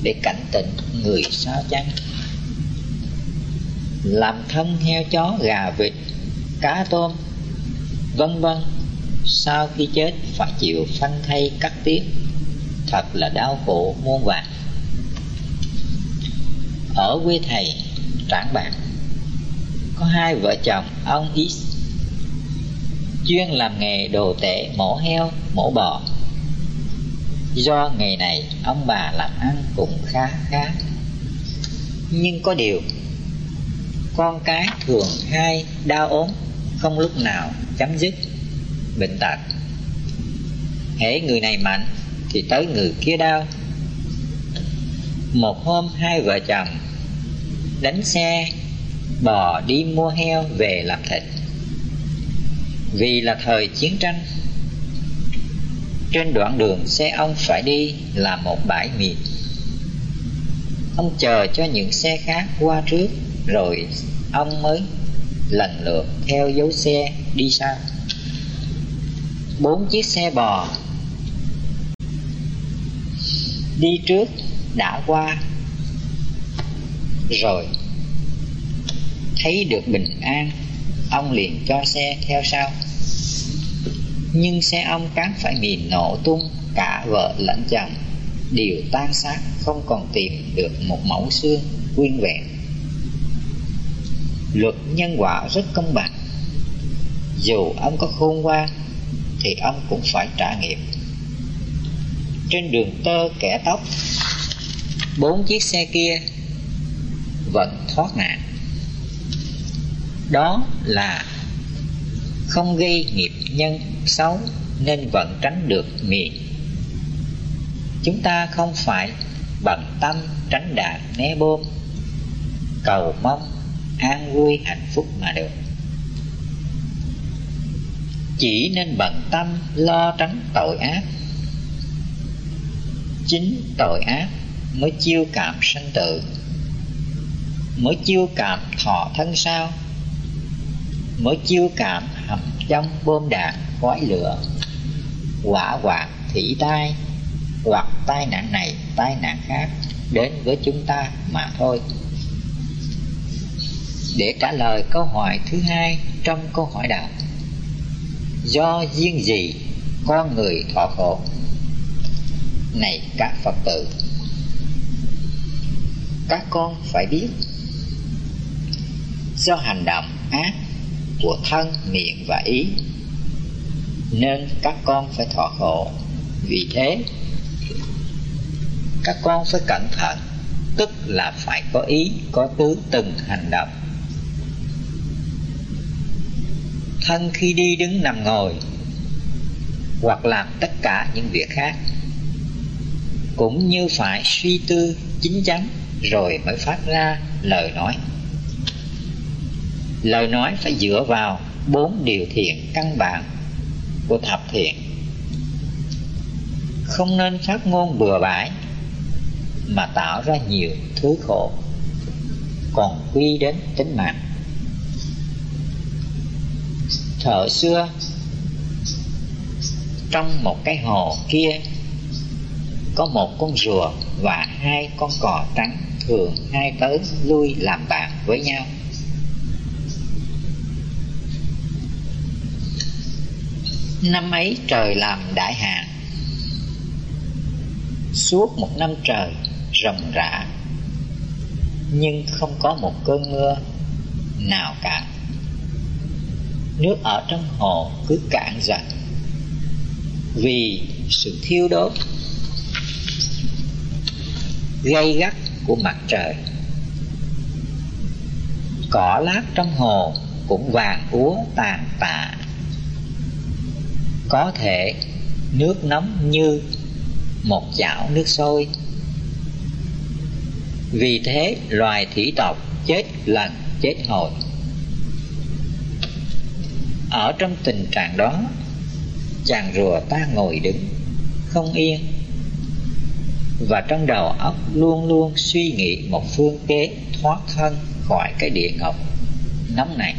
để 0.03 0.15
cảnh 0.23 0.45
tỉnh 0.51 0.69
người 1.03 1.23
sao 1.31 1.63
chăng. 1.69 1.85
Làm 4.03 4.43
thân 4.49 4.77
heo 4.81 5.03
chó, 5.03 5.37
gà 5.41 5.71
vịt, 5.77 5.93
cá 6.61 6.85
tôm, 6.89 7.11
vân 8.17 8.41
vân, 8.41 8.57
sau 9.25 9.69
khi 9.77 9.89
chết 9.93 10.13
phải 10.37 10.51
chịu 10.59 10.85
phân 10.99 11.11
thay 11.27 11.51
cắt 11.59 11.73
tiết. 11.83 12.03
Thật 12.87 13.05
là 13.13 13.29
đau 13.29 13.59
khổ 13.65 13.95
muôn 14.03 14.23
vàn. 14.25 14.45
Ở 16.95 17.19
quê 17.23 17.39
thầy, 17.49 17.73
trảng 18.29 18.53
bạc 18.53 18.71
có 19.95 20.05
hai 20.05 20.35
vợ 20.35 20.55
chồng, 20.63 20.85
ông 21.05 21.29
Is 21.35 21.74
chuyên 23.27 23.49
làm 23.49 23.79
nghề 23.79 24.07
đồ 24.07 24.35
tể 24.41 24.69
mổ 24.77 24.95
heo, 24.95 25.31
mổ 25.53 25.71
bò. 25.71 26.01
Do 27.55 27.91
nghề 27.97 28.15
này, 28.17 28.43
ông 28.63 28.83
bà 28.87 29.11
làm 29.11 29.31
ăn 29.39 29.63
cũng 29.75 29.97
khá 30.05 30.27
khá. 30.49 30.73
Nhưng 32.11 32.41
có 32.41 32.53
điều, 32.53 32.81
con 34.17 34.39
cái 34.43 34.67
thường 34.85 35.07
hay 35.29 35.65
đau 35.85 36.09
ốm, 36.09 36.29
không 36.79 36.99
lúc 36.99 37.11
nào 37.17 37.51
chấm 37.77 37.97
dứt 37.97 38.13
bệnh 38.99 39.17
tật. 39.19 39.39
Hễ 40.97 41.19
người 41.19 41.39
này 41.39 41.57
mạnh 41.57 41.85
thì 42.29 42.43
tới 42.49 42.65
người 42.65 42.93
kia 43.01 43.17
đau. 43.17 43.47
Một 45.33 45.65
hôm 45.65 45.87
hai 45.95 46.21
vợ 46.21 46.39
chồng 46.39 46.67
đánh 47.81 48.03
xe 48.03 48.49
bò 49.23 49.61
đi 49.61 49.83
mua 49.83 50.09
heo 50.09 50.43
về 50.57 50.81
làm 50.85 50.99
thịt 51.09 51.23
vì 52.97 53.21
là 53.21 53.37
thời 53.43 53.67
chiến 53.67 53.97
tranh, 53.99 54.19
trên 56.11 56.33
đoạn 56.33 56.57
đường 56.57 56.87
xe 56.87 57.09
ông 57.09 57.35
phải 57.37 57.61
đi 57.61 57.93
là 58.15 58.35
một 58.35 58.57
bãi 58.67 58.89
mìn. 58.99 59.15
Ông 60.97 61.15
chờ 61.17 61.47
cho 61.53 61.65
những 61.65 61.91
xe 61.91 62.17
khác 62.17 62.47
qua 62.59 62.81
trước, 62.85 63.07
rồi 63.47 63.87
ông 64.31 64.61
mới 64.61 64.81
lần 65.49 65.71
lượt 65.83 66.05
theo 66.27 66.49
dấu 66.49 66.71
xe 66.71 67.13
đi 67.35 67.49
sau 67.49 67.75
bốn 69.59 69.87
chiếc 69.91 70.05
xe 70.05 70.31
bò 70.31 70.67
đi 73.79 73.99
trước 74.05 74.25
đã 74.75 75.01
qua, 75.07 75.37
rồi 77.29 77.65
thấy 79.43 79.63
được 79.63 79.87
bình 79.87 80.21
an 80.21 80.51
ông 81.15 81.31
liền 81.31 81.59
cho 81.67 81.85
xe 81.85 82.17
theo 82.21 82.41
sau. 82.43 82.71
Nhưng 84.33 84.61
xe 84.61 84.81
ông 84.81 85.09
cán 85.15 85.33
phải 85.37 85.55
mìn 85.59 85.89
nổ 85.89 86.17
tung, 86.23 86.49
cả 86.75 87.05
vợ 87.07 87.35
lẫn 87.37 87.63
chồng 87.69 87.91
đều 88.51 88.81
tan 88.91 89.13
xác, 89.13 89.39
không 89.59 89.83
còn 89.85 90.07
tìm 90.13 90.51
được 90.55 90.71
một 90.87 90.99
mẫu 91.05 91.27
xương 91.31 91.59
nguyên 91.95 92.19
vẹn. 92.21 92.43
Luật 94.53 94.75
nhân 94.95 95.15
quả 95.17 95.47
rất 95.53 95.65
công 95.73 95.93
bằng. 95.93 96.11
Dù 97.41 97.73
ông 97.81 97.97
có 97.97 98.07
khôn 98.07 98.41
ngoan, 98.41 98.69
thì 99.43 99.55
ông 99.61 99.81
cũng 99.89 100.01
phải 100.13 100.27
trả 100.37 100.59
nghiệp. 100.61 100.77
Trên 102.49 102.71
đường 102.71 102.91
tơ 103.03 103.29
kẻ 103.39 103.59
tóc, 103.65 103.83
bốn 105.19 105.43
chiếc 105.43 105.63
xe 105.63 105.85
kia 105.85 106.21
vẫn 107.51 107.85
thoát 107.95 108.17
nạn 108.17 108.44
đó 110.29 110.65
là 110.83 111.25
không 112.47 112.77
gây 112.77 113.05
nghiệp 113.13 113.31
nhân 113.51 113.79
xấu 114.05 114.39
nên 114.79 115.09
vẫn 115.11 115.39
tránh 115.41 115.67
được 115.67 115.85
miệng. 116.01 116.33
chúng 118.03 118.21
ta 118.21 118.45
không 118.45 118.73
phải 118.75 119.11
bằng 119.63 119.97
tâm 120.01 120.15
tránh 120.49 120.75
đạn 120.75 121.01
né 121.17 121.35
bom, 121.35 121.61
cầu 122.83 123.15
mong 123.23 123.51
an 123.99 124.33
vui 124.33 124.59
hạnh 124.65 124.87
phúc 124.93 125.05
mà 125.21 125.31
được. 125.31 125.49
Chỉ 128.37 128.71
nên 128.75 128.97
bận 128.97 129.21
tâm 129.31 129.47
lo 129.75 130.15
tránh 130.17 130.39
tội 130.53 130.77
ác. 130.77 131.03
Chính 133.27 133.73
tội 133.77 134.01
ác 134.07 134.27
mới 134.73 134.91
chiêu 134.99 135.25
cảm 135.33 135.55
sanh 135.61 135.89
tử, 135.93 136.21
mới 137.77 137.95
chiêu 138.05 138.29
cảm 138.35 138.59
thọ 138.83 139.11
thân 139.15 139.35
sao 139.35 139.73
mới 141.19 141.37
chiêu 141.45 141.69
cảm 141.75 142.07
hầm 142.27 142.39
trong 142.67 142.89
bom 143.05 143.29
đạn, 143.29 143.53
khói 143.81 144.01
lửa. 144.01 144.37
Quả 145.43 145.77
quạt 145.81 146.07
thủy 146.33 146.55
tai, 146.59 146.95
hoặc 147.63 147.87
tai 148.07 148.25
nạn 148.25 148.51
này, 148.51 148.75
tai 148.95 149.15
nạn 149.21 149.37
khác, 149.47 149.69
đến 150.11 150.31
với 150.43 150.57
chúng 150.63 150.83
ta 150.87 151.11
mà 151.31 151.49
thôi. 151.57 151.81
Để 154.17 154.35
trả 154.39 154.51
lời 154.51 154.83
câu 154.91 155.05
hỏi 155.05 155.39
thứ 155.51 155.59
hai 155.61 155.99
trong 156.23 156.39
câu 156.53 156.65
hỏi 156.73 156.87
đạo 156.87 157.09
do 158.45 158.83
duyên 158.95 159.23
gì 159.23 159.53
con 160.07 160.35
người 160.35 160.63
thọ 160.73 160.87
khổ? 160.97 161.19
Này 162.73 163.01
các 163.17 163.33
phật 163.43 163.55
tử, 163.65 163.87
các 166.29 166.45
con 166.49 166.75
phải 166.83 167.05
biết. 167.11 167.27
Do 169.37 169.55
hành 169.55 169.85
động 169.85 170.05
ác 170.31 170.53
của 171.21 171.37
thân, 171.49 171.73
miệng 171.91 172.25
và 172.27 172.41
ý. 172.45 172.67
Nên 174.11 174.49
các 174.61 174.75
con 174.83 175.11
phải 175.11 175.25
thọ 175.33 175.53
khổ. 175.59 175.91
Vì 176.47 176.67
thế, 176.73 176.97
các 179.03 179.17
con 179.21 179.45
phải 179.45 179.61
cẩn 179.67 179.87
thận, 179.91 180.17
tức 180.77 180.89
là 181.05 181.31
phải 181.37 181.63
có 181.73 181.81
ý, 181.81 182.11
có 182.31 182.47
tứ 182.57 182.77
từng 182.91 183.13
hành 183.27 183.47
động. 183.51 183.69
Thân 187.01 187.29
khi 187.33 187.53
đi 187.53 187.75
đứng 187.75 188.03
nằm 188.03 188.23
ngồi, 188.23 188.53
hoặc 190.01 190.25
làm 190.25 190.47
tất 190.59 190.71
cả 190.81 191.07
những 191.15 191.29
việc 191.31 191.49
khác, 191.49 191.75
cũng 193.35 193.69
như 193.69 193.87
phải 193.91 194.21
suy 194.25 194.61
tư 194.67 194.97
chính 195.21 195.43
chắn 195.43 195.67
rồi 196.01 196.39
mới 196.45 196.55
phát 196.57 196.77
ra 196.87 197.19
lời 197.41 197.71
nói 197.75 197.95
lời 200.05 200.27
nói 200.27 200.55
phải 200.61 200.75
dựa 200.75 201.03
vào 201.07 201.39
bốn 201.67 202.01
điều 202.03 202.25
thiện 202.29 202.71
căn 202.73 202.97
bản 202.97 203.23
của 204.07 204.17
thập 204.17 204.41
thiện. 204.51 204.75
Không 206.83 207.17
nên 207.17 207.37
phát 207.37 207.67
ngôn 207.67 207.99
bừa 207.99 208.19
bãi 208.19 208.51
mà 209.67 209.85
tạo 209.85 210.21
ra 210.25 210.37
nhiều 210.49 210.69
thứ 210.95 211.15
khổ, 211.27 211.51
còn 212.73 212.99
quy 213.13 213.37
đến 213.37 213.55
tính 213.75 213.97
mạng. 213.97 214.19
Thợ 217.19 217.49
xưa, 217.49 217.89
trong 220.11 220.43
một 220.43 220.57
cái 220.63 220.77
hồ 220.77 221.15
kia, 221.29 221.59
có 222.95 223.05
một 223.05 223.29
con 223.39 223.57
rùa 223.57 223.91
và 224.21 224.47
hai 224.59 224.89
con 224.97 225.09
cò 225.19 225.45
trắng 225.55 225.77
thường 226.07 226.35
hai 226.51 226.73
tới 226.79 226.99
lui 227.23 227.55
làm 227.55 227.85
bạn 227.89 228.11
với 228.25 228.39
nhau. 228.39 228.65
Năm 234.01 234.31
ấy 234.31 234.57
trời 234.67 234.95
làm 234.95 235.19
đại 235.35 235.53
hạn. 235.53 235.85
Suốt 238.13 238.57
một 238.57 238.77
năm 238.77 238.93
trời 239.03 239.31
rầm 239.83 240.11
rã, 240.13 240.45
nhưng 241.91 242.25
không 242.31 242.55
có 242.59 242.75
một 242.75 242.93
cơn 243.05 243.31
mưa 243.31 243.57
nào 244.39 244.75
cả. 244.81 245.07
Nước 246.77 246.95
ở 247.03 247.23
trong 247.27 247.47
hồ 247.57 247.91
cứ 248.07 248.21
cạn 248.29 248.59
dần 248.61 248.81
vì 250.35 250.81
sự 251.09 251.39
thiêu 251.43 251.67
đốt 251.67 251.91
gây 254.83 255.17
gắt 255.17 255.35
của 255.67 255.75
mặt 255.75 255.95
trời. 256.07 256.35
Cỏ 258.89 259.21
lát 259.23 259.41
trong 259.55 259.75
hồ 259.75 260.13
cũng 260.47 260.71
vàng 260.71 261.07
úa 261.11 261.37
tàn 261.55 261.89
tạ 261.99 262.31
có 264.29 264.51
thể 264.55 264.93
nước 265.51 265.83
nóng 265.83 266.29
như 266.29 266.61
một 267.43 267.63
chảo 267.77 268.09
nước 268.13 268.27
sôi. 268.27 268.67
Vì 270.91 271.21
thế, 271.25 271.57
loài 271.69 272.07
thủy 272.15 272.33
tộc 272.35 272.57
chết 272.85 273.03
lần 273.25 273.51
chết 273.81 273.95
hồi. 274.07 274.29
Ở 277.09 277.31
trong 277.39 277.55
tình 277.63 277.85
trạng 277.91 278.17
đó, 278.17 278.41
chàng 279.45 279.71
rùa 279.75 279.99
ta 280.09 280.27
ngồi 280.33 280.59
đứng, 280.59 280.87
không 281.47 281.73
yên. 281.73 281.99
Và 283.69 283.81
trong 283.87 284.05
đầu 284.05 284.27
óc 284.27 284.55
luôn 284.73 285.07
luôn 285.07 285.33
suy 285.35 285.71
nghĩ 285.71 286.07
một 286.09 286.23
phương 286.35 286.57
kế 286.67 286.89
thoát 287.21 287.39
thân 287.55 287.77
khỏi 288.03 288.31
cái 288.39 288.49
địa 288.49 288.69
ngục 288.79 288.95
nóng 289.75 289.97
này. 289.97 290.15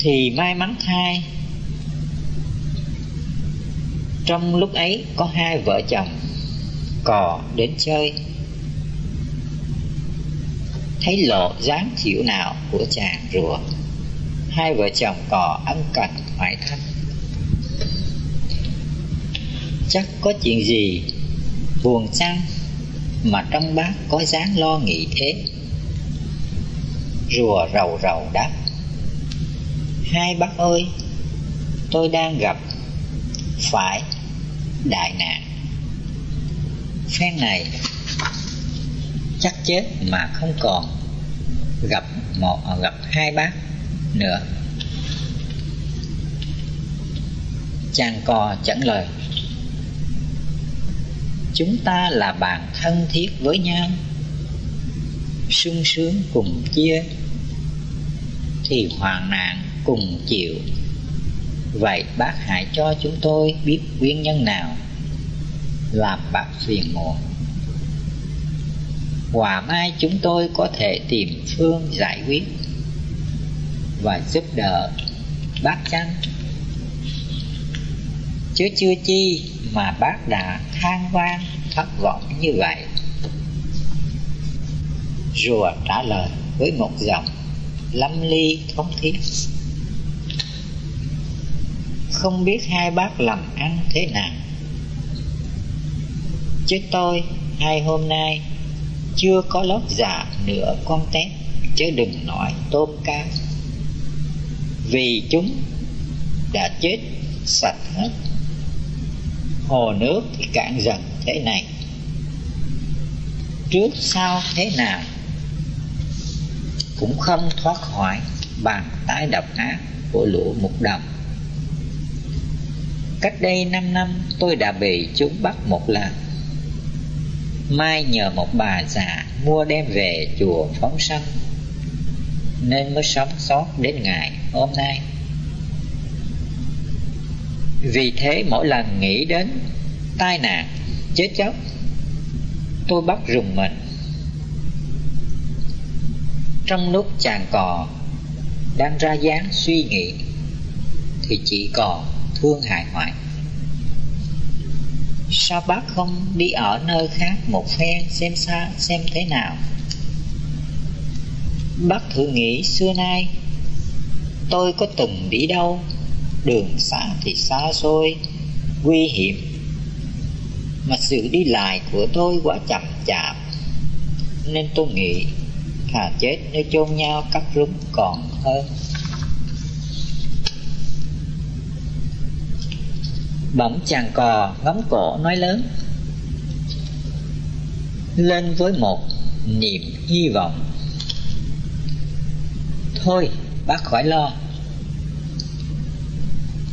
Thì 0.00 0.30
may 0.30 0.54
mắn 0.54 0.74
thay. 0.86 1.24
Trong 4.24 4.56
lúc 4.56 4.74
ấy, 4.74 5.04
có 5.16 5.24
hai 5.24 5.58
vợ 5.58 5.80
chồng, 5.88 6.08
cò 7.04 7.40
đến 7.56 7.74
chơi. 7.78 8.12
Thấy 11.00 11.16
lộ 11.16 11.52
dáng 11.60 11.90
chịu 11.96 12.22
nào 12.22 12.56
của 12.72 12.84
chàng 12.90 13.26
rùa, 13.32 13.58
hai 14.50 14.74
vợ 14.74 14.88
chồng 14.94 15.16
cò 15.28 15.60
ân 15.66 15.84
cần 15.92 16.10
hỏi 16.38 16.56
thăm. 16.68 16.78
Chắc 19.88 20.06
có 20.20 20.32
chuyện 20.42 20.64
gì 20.64 21.02
buồn 21.82 22.08
chăng 22.12 22.40
mà 23.24 23.46
trong 23.50 23.74
bác 23.74 23.92
có 24.08 24.24
dáng 24.24 24.58
lo 24.58 24.78
nghĩ 24.78 25.06
thế? 25.16 25.44
Rùa 27.36 27.66
rầu 27.74 27.98
rầu 28.02 28.26
đáp 28.32 28.50
hai, 30.12 30.34
bác 30.34 30.56
ơi. 30.56 30.86
Tôi 31.90 32.08
đang 32.08 32.38
gặp 32.38 32.56
phải 33.70 34.02
đại 34.84 35.14
nạn. 35.18 35.42
Phen 37.08 37.36
này 37.40 37.66
chắc 39.40 39.54
chết 39.64 39.84
mà 40.10 40.30
không 40.32 40.52
còn 40.60 40.86
gặp 41.88 42.04
một 42.38 42.60
à, 42.66 42.76
gặp 42.82 42.94
hai 43.02 43.32
bác 43.32 43.50
nữa. 44.14 44.40
Chàng 47.92 48.20
cò 48.24 48.56
chẳng 48.64 48.84
lời. 48.84 49.06
Chúng 51.54 51.76
ta 51.84 52.10
là 52.10 52.32
bạn 52.32 52.68
thân 52.82 53.06
thiết 53.12 53.28
với 53.40 53.58
nhau, 53.58 53.90
sung 55.50 55.82
sướng 55.84 56.22
cùng 56.34 56.62
chia, 56.74 57.02
thì 58.64 58.88
hoạn 58.98 59.30
nạn 59.30 59.67
cùng 59.88 60.20
chịu. 60.26 60.54
Vậy 61.72 62.04
bác 62.18 62.34
hãy 62.38 62.66
cho 62.72 62.94
chúng 63.02 63.16
tôi 63.22 63.54
biết 63.64 63.80
nguyên 64.00 64.22
nhân 64.22 64.44
nào 64.44 64.76
làm 65.92 66.20
bác 66.32 66.46
phiền 66.66 66.94
muộn. 66.94 67.16
Hòa 69.32 69.60
mai 69.60 69.92
chúng 69.98 70.18
tôi 70.22 70.48
có 70.54 70.68
thể 70.78 71.00
tìm 71.08 71.44
phương 71.56 71.88
giải 71.92 72.22
quyết 72.26 72.42
và 74.02 74.20
giúp 74.32 74.44
đỡ 74.54 74.90
bác 75.62 75.78
chăng? 75.90 76.14
Chứ 78.54 78.68
chưa 78.76 78.94
chi 79.04 79.50
mà 79.72 79.90
bác 80.00 80.28
đã 80.28 80.60
than 80.80 81.08
van 81.12 81.40
thất 81.74 81.88
vọng 82.00 82.22
như 82.40 82.52
vậy. 82.56 82.76
Rùa 85.36 85.70
trả 85.88 86.02
lời 86.02 86.28
với 86.58 86.72
một 86.72 86.90
giọng 86.98 87.26
lâm 87.92 88.22
ly 88.22 88.58
thống 88.76 88.92
thiết 89.00 89.20
không 92.12 92.44
biết 92.44 92.66
hai 92.66 92.90
bác 92.90 93.20
làm 93.20 93.54
ăn 93.56 93.78
thế 93.90 94.06
nào. 94.06 94.30
Chứ 96.66 96.76
tôi, 96.90 97.22
hai 97.58 97.82
hôm 97.82 98.08
nay, 98.08 98.40
chưa 99.16 99.42
có 99.48 99.62
lót 99.62 99.82
dạ 99.88 100.26
nửa 100.46 100.76
con 100.84 101.06
tép 101.12 101.28
chứ 101.76 101.90
đừng 101.90 102.26
nói 102.26 102.52
tôm 102.70 102.90
cá. 103.04 103.26
Vì 104.90 105.22
chúng 105.30 105.62
đã 106.52 106.70
chết 106.80 106.98
sạch 107.44 107.76
hết. 107.94 108.10
Hồ 109.68 109.92
nước 109.92 110.22
thì 110.38 110.44
cạn 110.52 110.78
dần 110.80 111.02
thế 111.26 111.40
này. 111.44 111.64
Trước 113.70 113.88
sau 113.94 114.42
thế 114.54 114.70
nào? 114.76 115.00
Cũng 117.00 117.18
không 117.18 117.48
thoát 117.62 117.80
khỏi 117.80 118.18
bàn 118.62 118.88
tay 119.06 119.26
độc 119.26 119.44
ác 119.56 119.78
của 120.12 120.24
lũ 120.24 120.54
mục 120.60 120.80
đồng 120.80 121.02
cách 123.20 123.34
đây 123.40 123.64
năm 123.64 123.92
năm, 123.92 124.20
tôi 124.38 124.56
đã 124.56 124.72
bị 124.72 125.08
chúng 125.14 125.42
bắt 125.42 125.56
một 125.66 125.90
lần. 125.90 126.12
Mai 127.70 128.04
nhờ 128.04 128.30
một 128.30 128.48
bà 128.52 128.82
già 128.88 129.26
mua 129.44 129.64
đem 129.64 129.86
về 129.88 130.28
chùa 130.38 130.66
phóng 130.80 130.98
sanh, 130.98 131.22
nên 132.62 132.94
mới 132.94 133.04
sống 133.04 133.28
sót 133.38 133.66
đến 133.78 134.02
ngày 134.02 134.32
hôm 134.52 134.70
nay. 134.76 135.00
Vì 137.82 138.12
thế 138.16 138.44
mỗi 138.50 138.66
lần 138.66 139.00
nghĩ 139.00 139.24
đến 139.24 139.48
tai 140.18 140.38
nạn, 140.38 140.68
chết 141.14 141.28
chóc, 141.36 141.54
tôi 142.88 143.02
bắt 143.02 143.18
rùng 143.26 143.56
mình. 143.56 143.78
Trong 146.66 146.92
lúc 146.92 147.10
chàng 147.18 147.46
cò, 147.50 147.88
đang 148.76 148.98
ra 148.98 149.12
dáng 149.12 149.48
suy 149.52 149.82
nghĩ, 149.82 150.14
thì 151.28 151.40
chỉ 151.44 151.70
còn 151.72 152.17
thương 152.40 152.62
hại 152.62 152.84
hoại 152.92 153.12
sao 155.30 155.62
bác 155.66 155.82
không 155.86 156.26
đi 156.36 156.50
ở 156.50 156.80
nơi 156.86 157.08
khác 157.08 157.36
một 157.46 157.64
phen 157.78 158.02
xem 158.10 158.36
xa, 158.36 158.70
xem 158.78 159.00
thế 159.12 159.24
nào? 159.24 159.56
Bác 161.88 162.00
thử 162.10 162.26
nghĩ, 162.26 162.62
xưa 162.62 162.92
nay 162.92 163.28
tôi 164.50 164.72
có 164.72 164.86
từng 164.96 165.26
đi 165.30 165.46
đâu? 165.46 165.80
Đường 166.44 166.78
xa 166.78 167.14
thì 167.22 167.34
xa 167.34 167.72
xôi, 167.72 168.16
nguy 168.82 169.08
hiểm. 169.08 169.36
Mà 170.88 170.96
sự 171.00 171.28
đi 171.32 171.44
lại 171.44 171.80
của 171.92 172.06
tôi 172.12 172.40
quá 172.44 172.58
chậm 172.68 172.82
chạp, 173.06 173.36
nên 174.46 174.68
tôi 174.74 174.86
nghĩ 174.86 175.26
thà 175.92 176.10
chết 176.18 176.38
nơi 176.52 176.64
chôn 176.72 176.96
nhau 176.96 177.24
cắt 177.32 177.42
rúng 177.54 177.72
còn 177.92 178.28
hơn. 178.44 178.66
Bỗng 183.54 183.80
chàng 183.86 184.10
cò, 184.14 184.54
ngóng 184.64 184.82
cổ, 184.90 185.18
nói 185.22 185.36
lớn. 185.36 185.62
Lên 188.16 188.54
với 188.54 188.72
một 188.72 189.00
niềm 189.46 189.82
hy 190.06 190.28
vọng. 190.28 190.64
Thôi, 193.04 193.28
bác 193.66 193.84
khỏi 193.84 194.04
lo. 194.04 194.32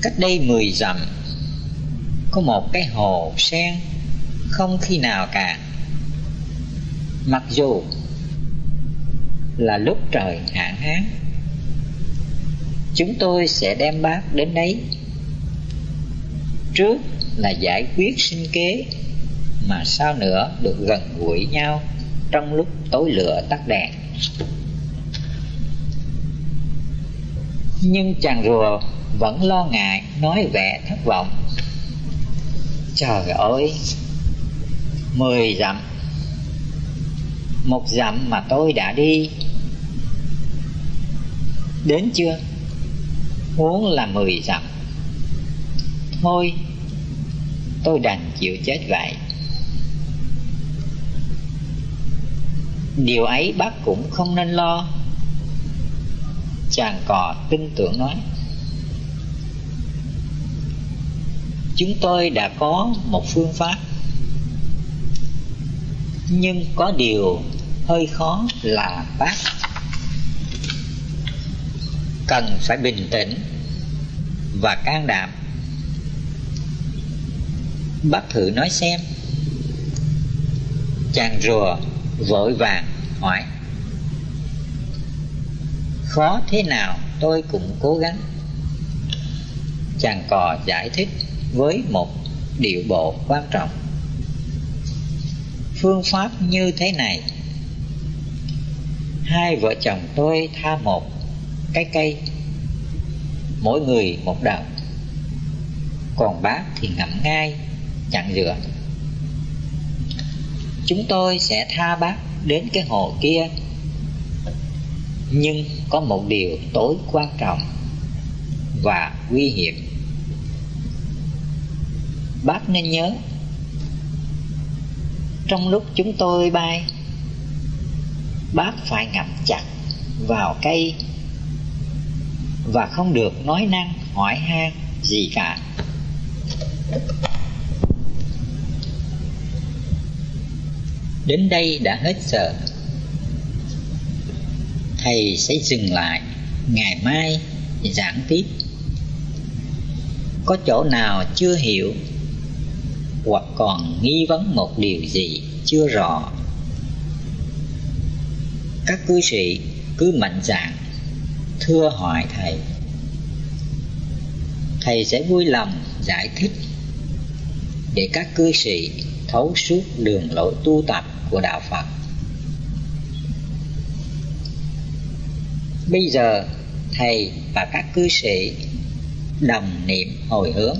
Cách 0.01 0.13
đây 0.17 0.39
mười 0.39 0.71
dặm, 0.71 0.97
có 2.31 2.41
một 2.41 2.69
cái 2.73 2.85
hồ 2.85 3.33
sen 3.37 3.75
không 4.49 4.77
khi 4.81 4.97
nào 4.97 5.27
cả 5.31 5.59
mặc 7.25 7.43
dù 7.49 7.83
là 9.57 9.77
lúc 9.77 9.97
trời 10.11 10.39
hạn 10.53 10.75
hán, 10.75 11.03
chúng 12.95 13.15
tôi 13.19 13.47
sẽ 13.47 13.75
đem 13.75 14.01
bác 14.01 14.21
đến 14.35 14.53
đấy 14.53 14.81
trước 16.75 16.97
là 17.35 17.49
giải 17.49 17.85
quyết 17.97 18.21
sinh 18.21 18.47
kế 18.51 18.85
mà 19.67 19.83
sao 19.85 20.13
nữa 20.13 20.51
được 20.61 20.75
gần 20.79 21.01
gũi 21.19 21.47
nhau 21.51 21.81
trong 22.31 22.53
lúc 22.53 22.67
tối 22.91 23.11
lửa 23.11 23.41
tắt 23.49 23.67
đèn. 23.67 23.91
Nhưng 27.81 28.15
chàng 28.21 28.43
rùa 28.45 28.79
vẫn 29.19 29.43
lo 29.43 29.67
ngại, 29.71 30.03
nói 30.21 30.47
vẻ 30.53 30.81
thất 30.89 30.99
vọng. 31.05 31.29
Trời 32.95 33.29
ơi, 33.29 33.73
mười 35.15 35.55
dặm, 35.59 35.81
một 37.65 37.83
dặm 37.87 38.29
mà 38.29 38.41
tôi 38.49 38.73
đã 38.73 38.91
đi. 38.91 39.29
Đến 41.85 42.09
chưa? 42.13 42.39
Muốn 43.57 43.91
là 43.91 44.05
mười 44.05 44.41
dặm 44.43 44.63
thôi. 46.25 46.53
Tôi 47.83 47.99
đành 47.99 48.31
chịu 48.39 48.57
chết 48.65 48.79
vậy. 48.89 49.13
Điều 52.97 53.23
ấy 53.23 53.53
bác 53.57 53.71
cũng 53.85 54.09
không 54.11 54.35
nên 54.35 54.49
lo. 54.49 54.87
Chàng 56.71 57.01
cò 57.07 57.35
tin 57.49 57.69
tưởng 57.75 57.97
nói. 57.97 58.15
Chúng 61.75 61.93
tôi 62.01 62.29
đã 62.29 62.49
có 62.59 62.93
một 63.05 63.25
phương 63.27 63.53
pháp. 63.53 63.75
Nhưng 66.29 66.65
có 66.75 66.93
điều 66.97 67.41
hơi 67.87 68.07
khó 68.07 68.47
là 68.61 69.05
bác 69.19 69.35
cần 72.27 72.57
phải 72.61 72.77
bình 72.77 73.07
tĩnh 73.11 73.39
và 74.61 74.75
can 74.75 75.07
đảm 75.07 75.29
bác 78.09 78.29
thử 78.29 78.51
nói 78.55 78.69
xem. 78.69 78.99
Chàng 81.13 81.39
rùa 81.41 81.77
vội 82.27 82.53
vàng 82.53 82.85
hỏi. 83.19 83.43
Khó 86.05 86.41
thế 86.49 86.63
nào 86.63 86.97
tôi 87.19 87.41
cũng 87.51 87.75
cố 87.79 87.97
gắng. 87.97 88.17
Chàng 89.99 90.23
cò 90.29 90.57
giải 90.65 90.89
thích 90.89 91.09
với 91.53 91.83
một 91.89 92.09
điệu 92.59 92.81
bộ 92.87 93.15
quan 93.27 93.43
trọng. 93.51 93.69
Phương 95.75 96.03
pháp 96.03 96.31
như 96.41 96.71
thế 96.77 96.91
này. 96.91 97.21
Hai 99.23 99.55
vợ 99.55 99.73
chồng 99.81 99.99
tôi 100.15 100.49
tha 100.61 100.77
một 100.77 101.11
cái 101.73 101.85
cây, 101.93 102.17
mỗi 103.61 103.81
người 103.81 104.17
một 104.23 104.43
đầu 104.43 104.63
còn 106.15 106.41
bác 106.41 106.63
thì 106.81 106.89
ngậm 106.97 107.09
ngay 107.23 107.55
chặn 108.11 108.31
rửa. 108.35 108.55
chúng 110.85 111.05
tôi 111.09 111.39
sẽ 111.39 111.67
tha 111.75 111.95
bác 111.95 112.15
đến 112.45 112.67
cái 112.73 112.83
hồ 112.83 113.15
kia. 113.21 113.47
Nhưng 115.31 115.65
có 115.89 115.99
một 115.99 116.23
điều 116.27 116.49
tối 116.73 116.95
quan 117.11 117.29
trọng 117.37 117.59
và 118.83 119.15
nguy 119.29 119.49
hiểm. 119.49 119.75
Bác 122.43 122.69
nên 122.69 122.89
nhớ, 122.91 123.11
trong 125.47 125.69
lúc 125.69 125.85
chúng 125.95 126.13
tôi 126.17 126.49
bay, 126.49 126.83
bác 128.53 128.71
phải 128.85 129.07
ngậm 129.13 129.27
chặt 129.45 129.61
vào 130.27 130.55
cây 130.61 130.95
và 132.71 132.85
không 132.85 133.13
được 133.13 133.45
nói 133.45 133.65
năng 133.65 133.93
hỏi 134.13 134.35
han 134.35 134.71
gì 135.03 135.31
cả. 135.35 135.59
Đến 141.27 141.49
đây 141.49 141.79
đã 141.79 141.99
hết 142.03 142.15
giờ. 142.27 142.53
Thầy 144.97 145.37
sẽ 145.37 145.55
dừng 145.63 145.93
lại, 145.93 146.21
ngày 146.71 146.99
mai 147.03 147.39
giảng 147.93 148.21
tiếp. 148.27 148.45
Có 150.45 150.57
chỗ 150.65 150.83
nào 150.83 151.23
chưa 151.35 151.55
hiểu 151.55 151.93
hoặc 153.25 153.43
còn 153.55 153.99
nghi 154.01 154.25
vấn 154.29 154.55
một 154.55 154.79
điều 154.79 155.01
gì 155.05 155.41
chưa 155.65 155.87
rõ, 155.87 156.31
các 158.85 158.99
cư 159.07 159.21
sĩ 159.21 159.59
cứ 159.97 160.15
mạnh 160.17 160.39
dạn 160.43 160.73
thưa 161.59 161.89
hỏi 161.89 162.23
thầy. 162.35 162.53
Thầy 164.81 165.05
sẽ 165.05 165.21
vui 165.21 165.45
lòng 165.45 165.73
giải 166.01 166.29
thích 166.35 166.51
để 167.95 168.09
các 168.13 168.35
cư 168.35 168.51
sĩ 168.51 168.91
thấu 169.27 169.53
suốt 169.55 169.81
đường 169.97 170.33
lối 170.33 170.53
tu 170.63 170.83
tập 170.87 171.14
của 171.29 171.41
đạo 171.41 171.61
phật. 171.69 171.85
Bây 175.91 176.09
giờ, 176.09 176.43
thầy 176.93 177.31
và 177.53 177.65
các 177.73 177.85
cư 177.93 178.07
sĩ 178.07 178.51
đồng 179.39 179.87
niệm 179.87 180.07
hồi 180.29 180.51
hướng. 180.51 180.77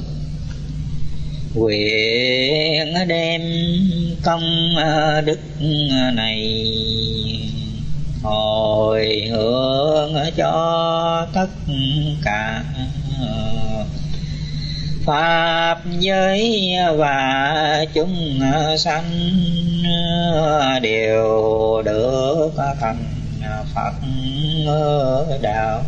Nguyện 1.54 2.94
đem 3.08 3.42
công 4.24 4.76
ờ, 4.78 5.22
đức 5.22 5.40
này 6.14 6.66
hồi 8.24 9.28
hướng 9.32 10.14
cho 10.36 11.28
tất 11.34 11.48
cả 12.24 12.64
pháp 15.06 15.78
giới 16.00 16.72
và 16.98 17.86
chúng 17.94 18.40
sanh 18.78 19.04
đều 20.82 21.82
được 21.86 22.50
thành 22.80 22.98
phật 23.74 23.94
đạo 25.42 25.84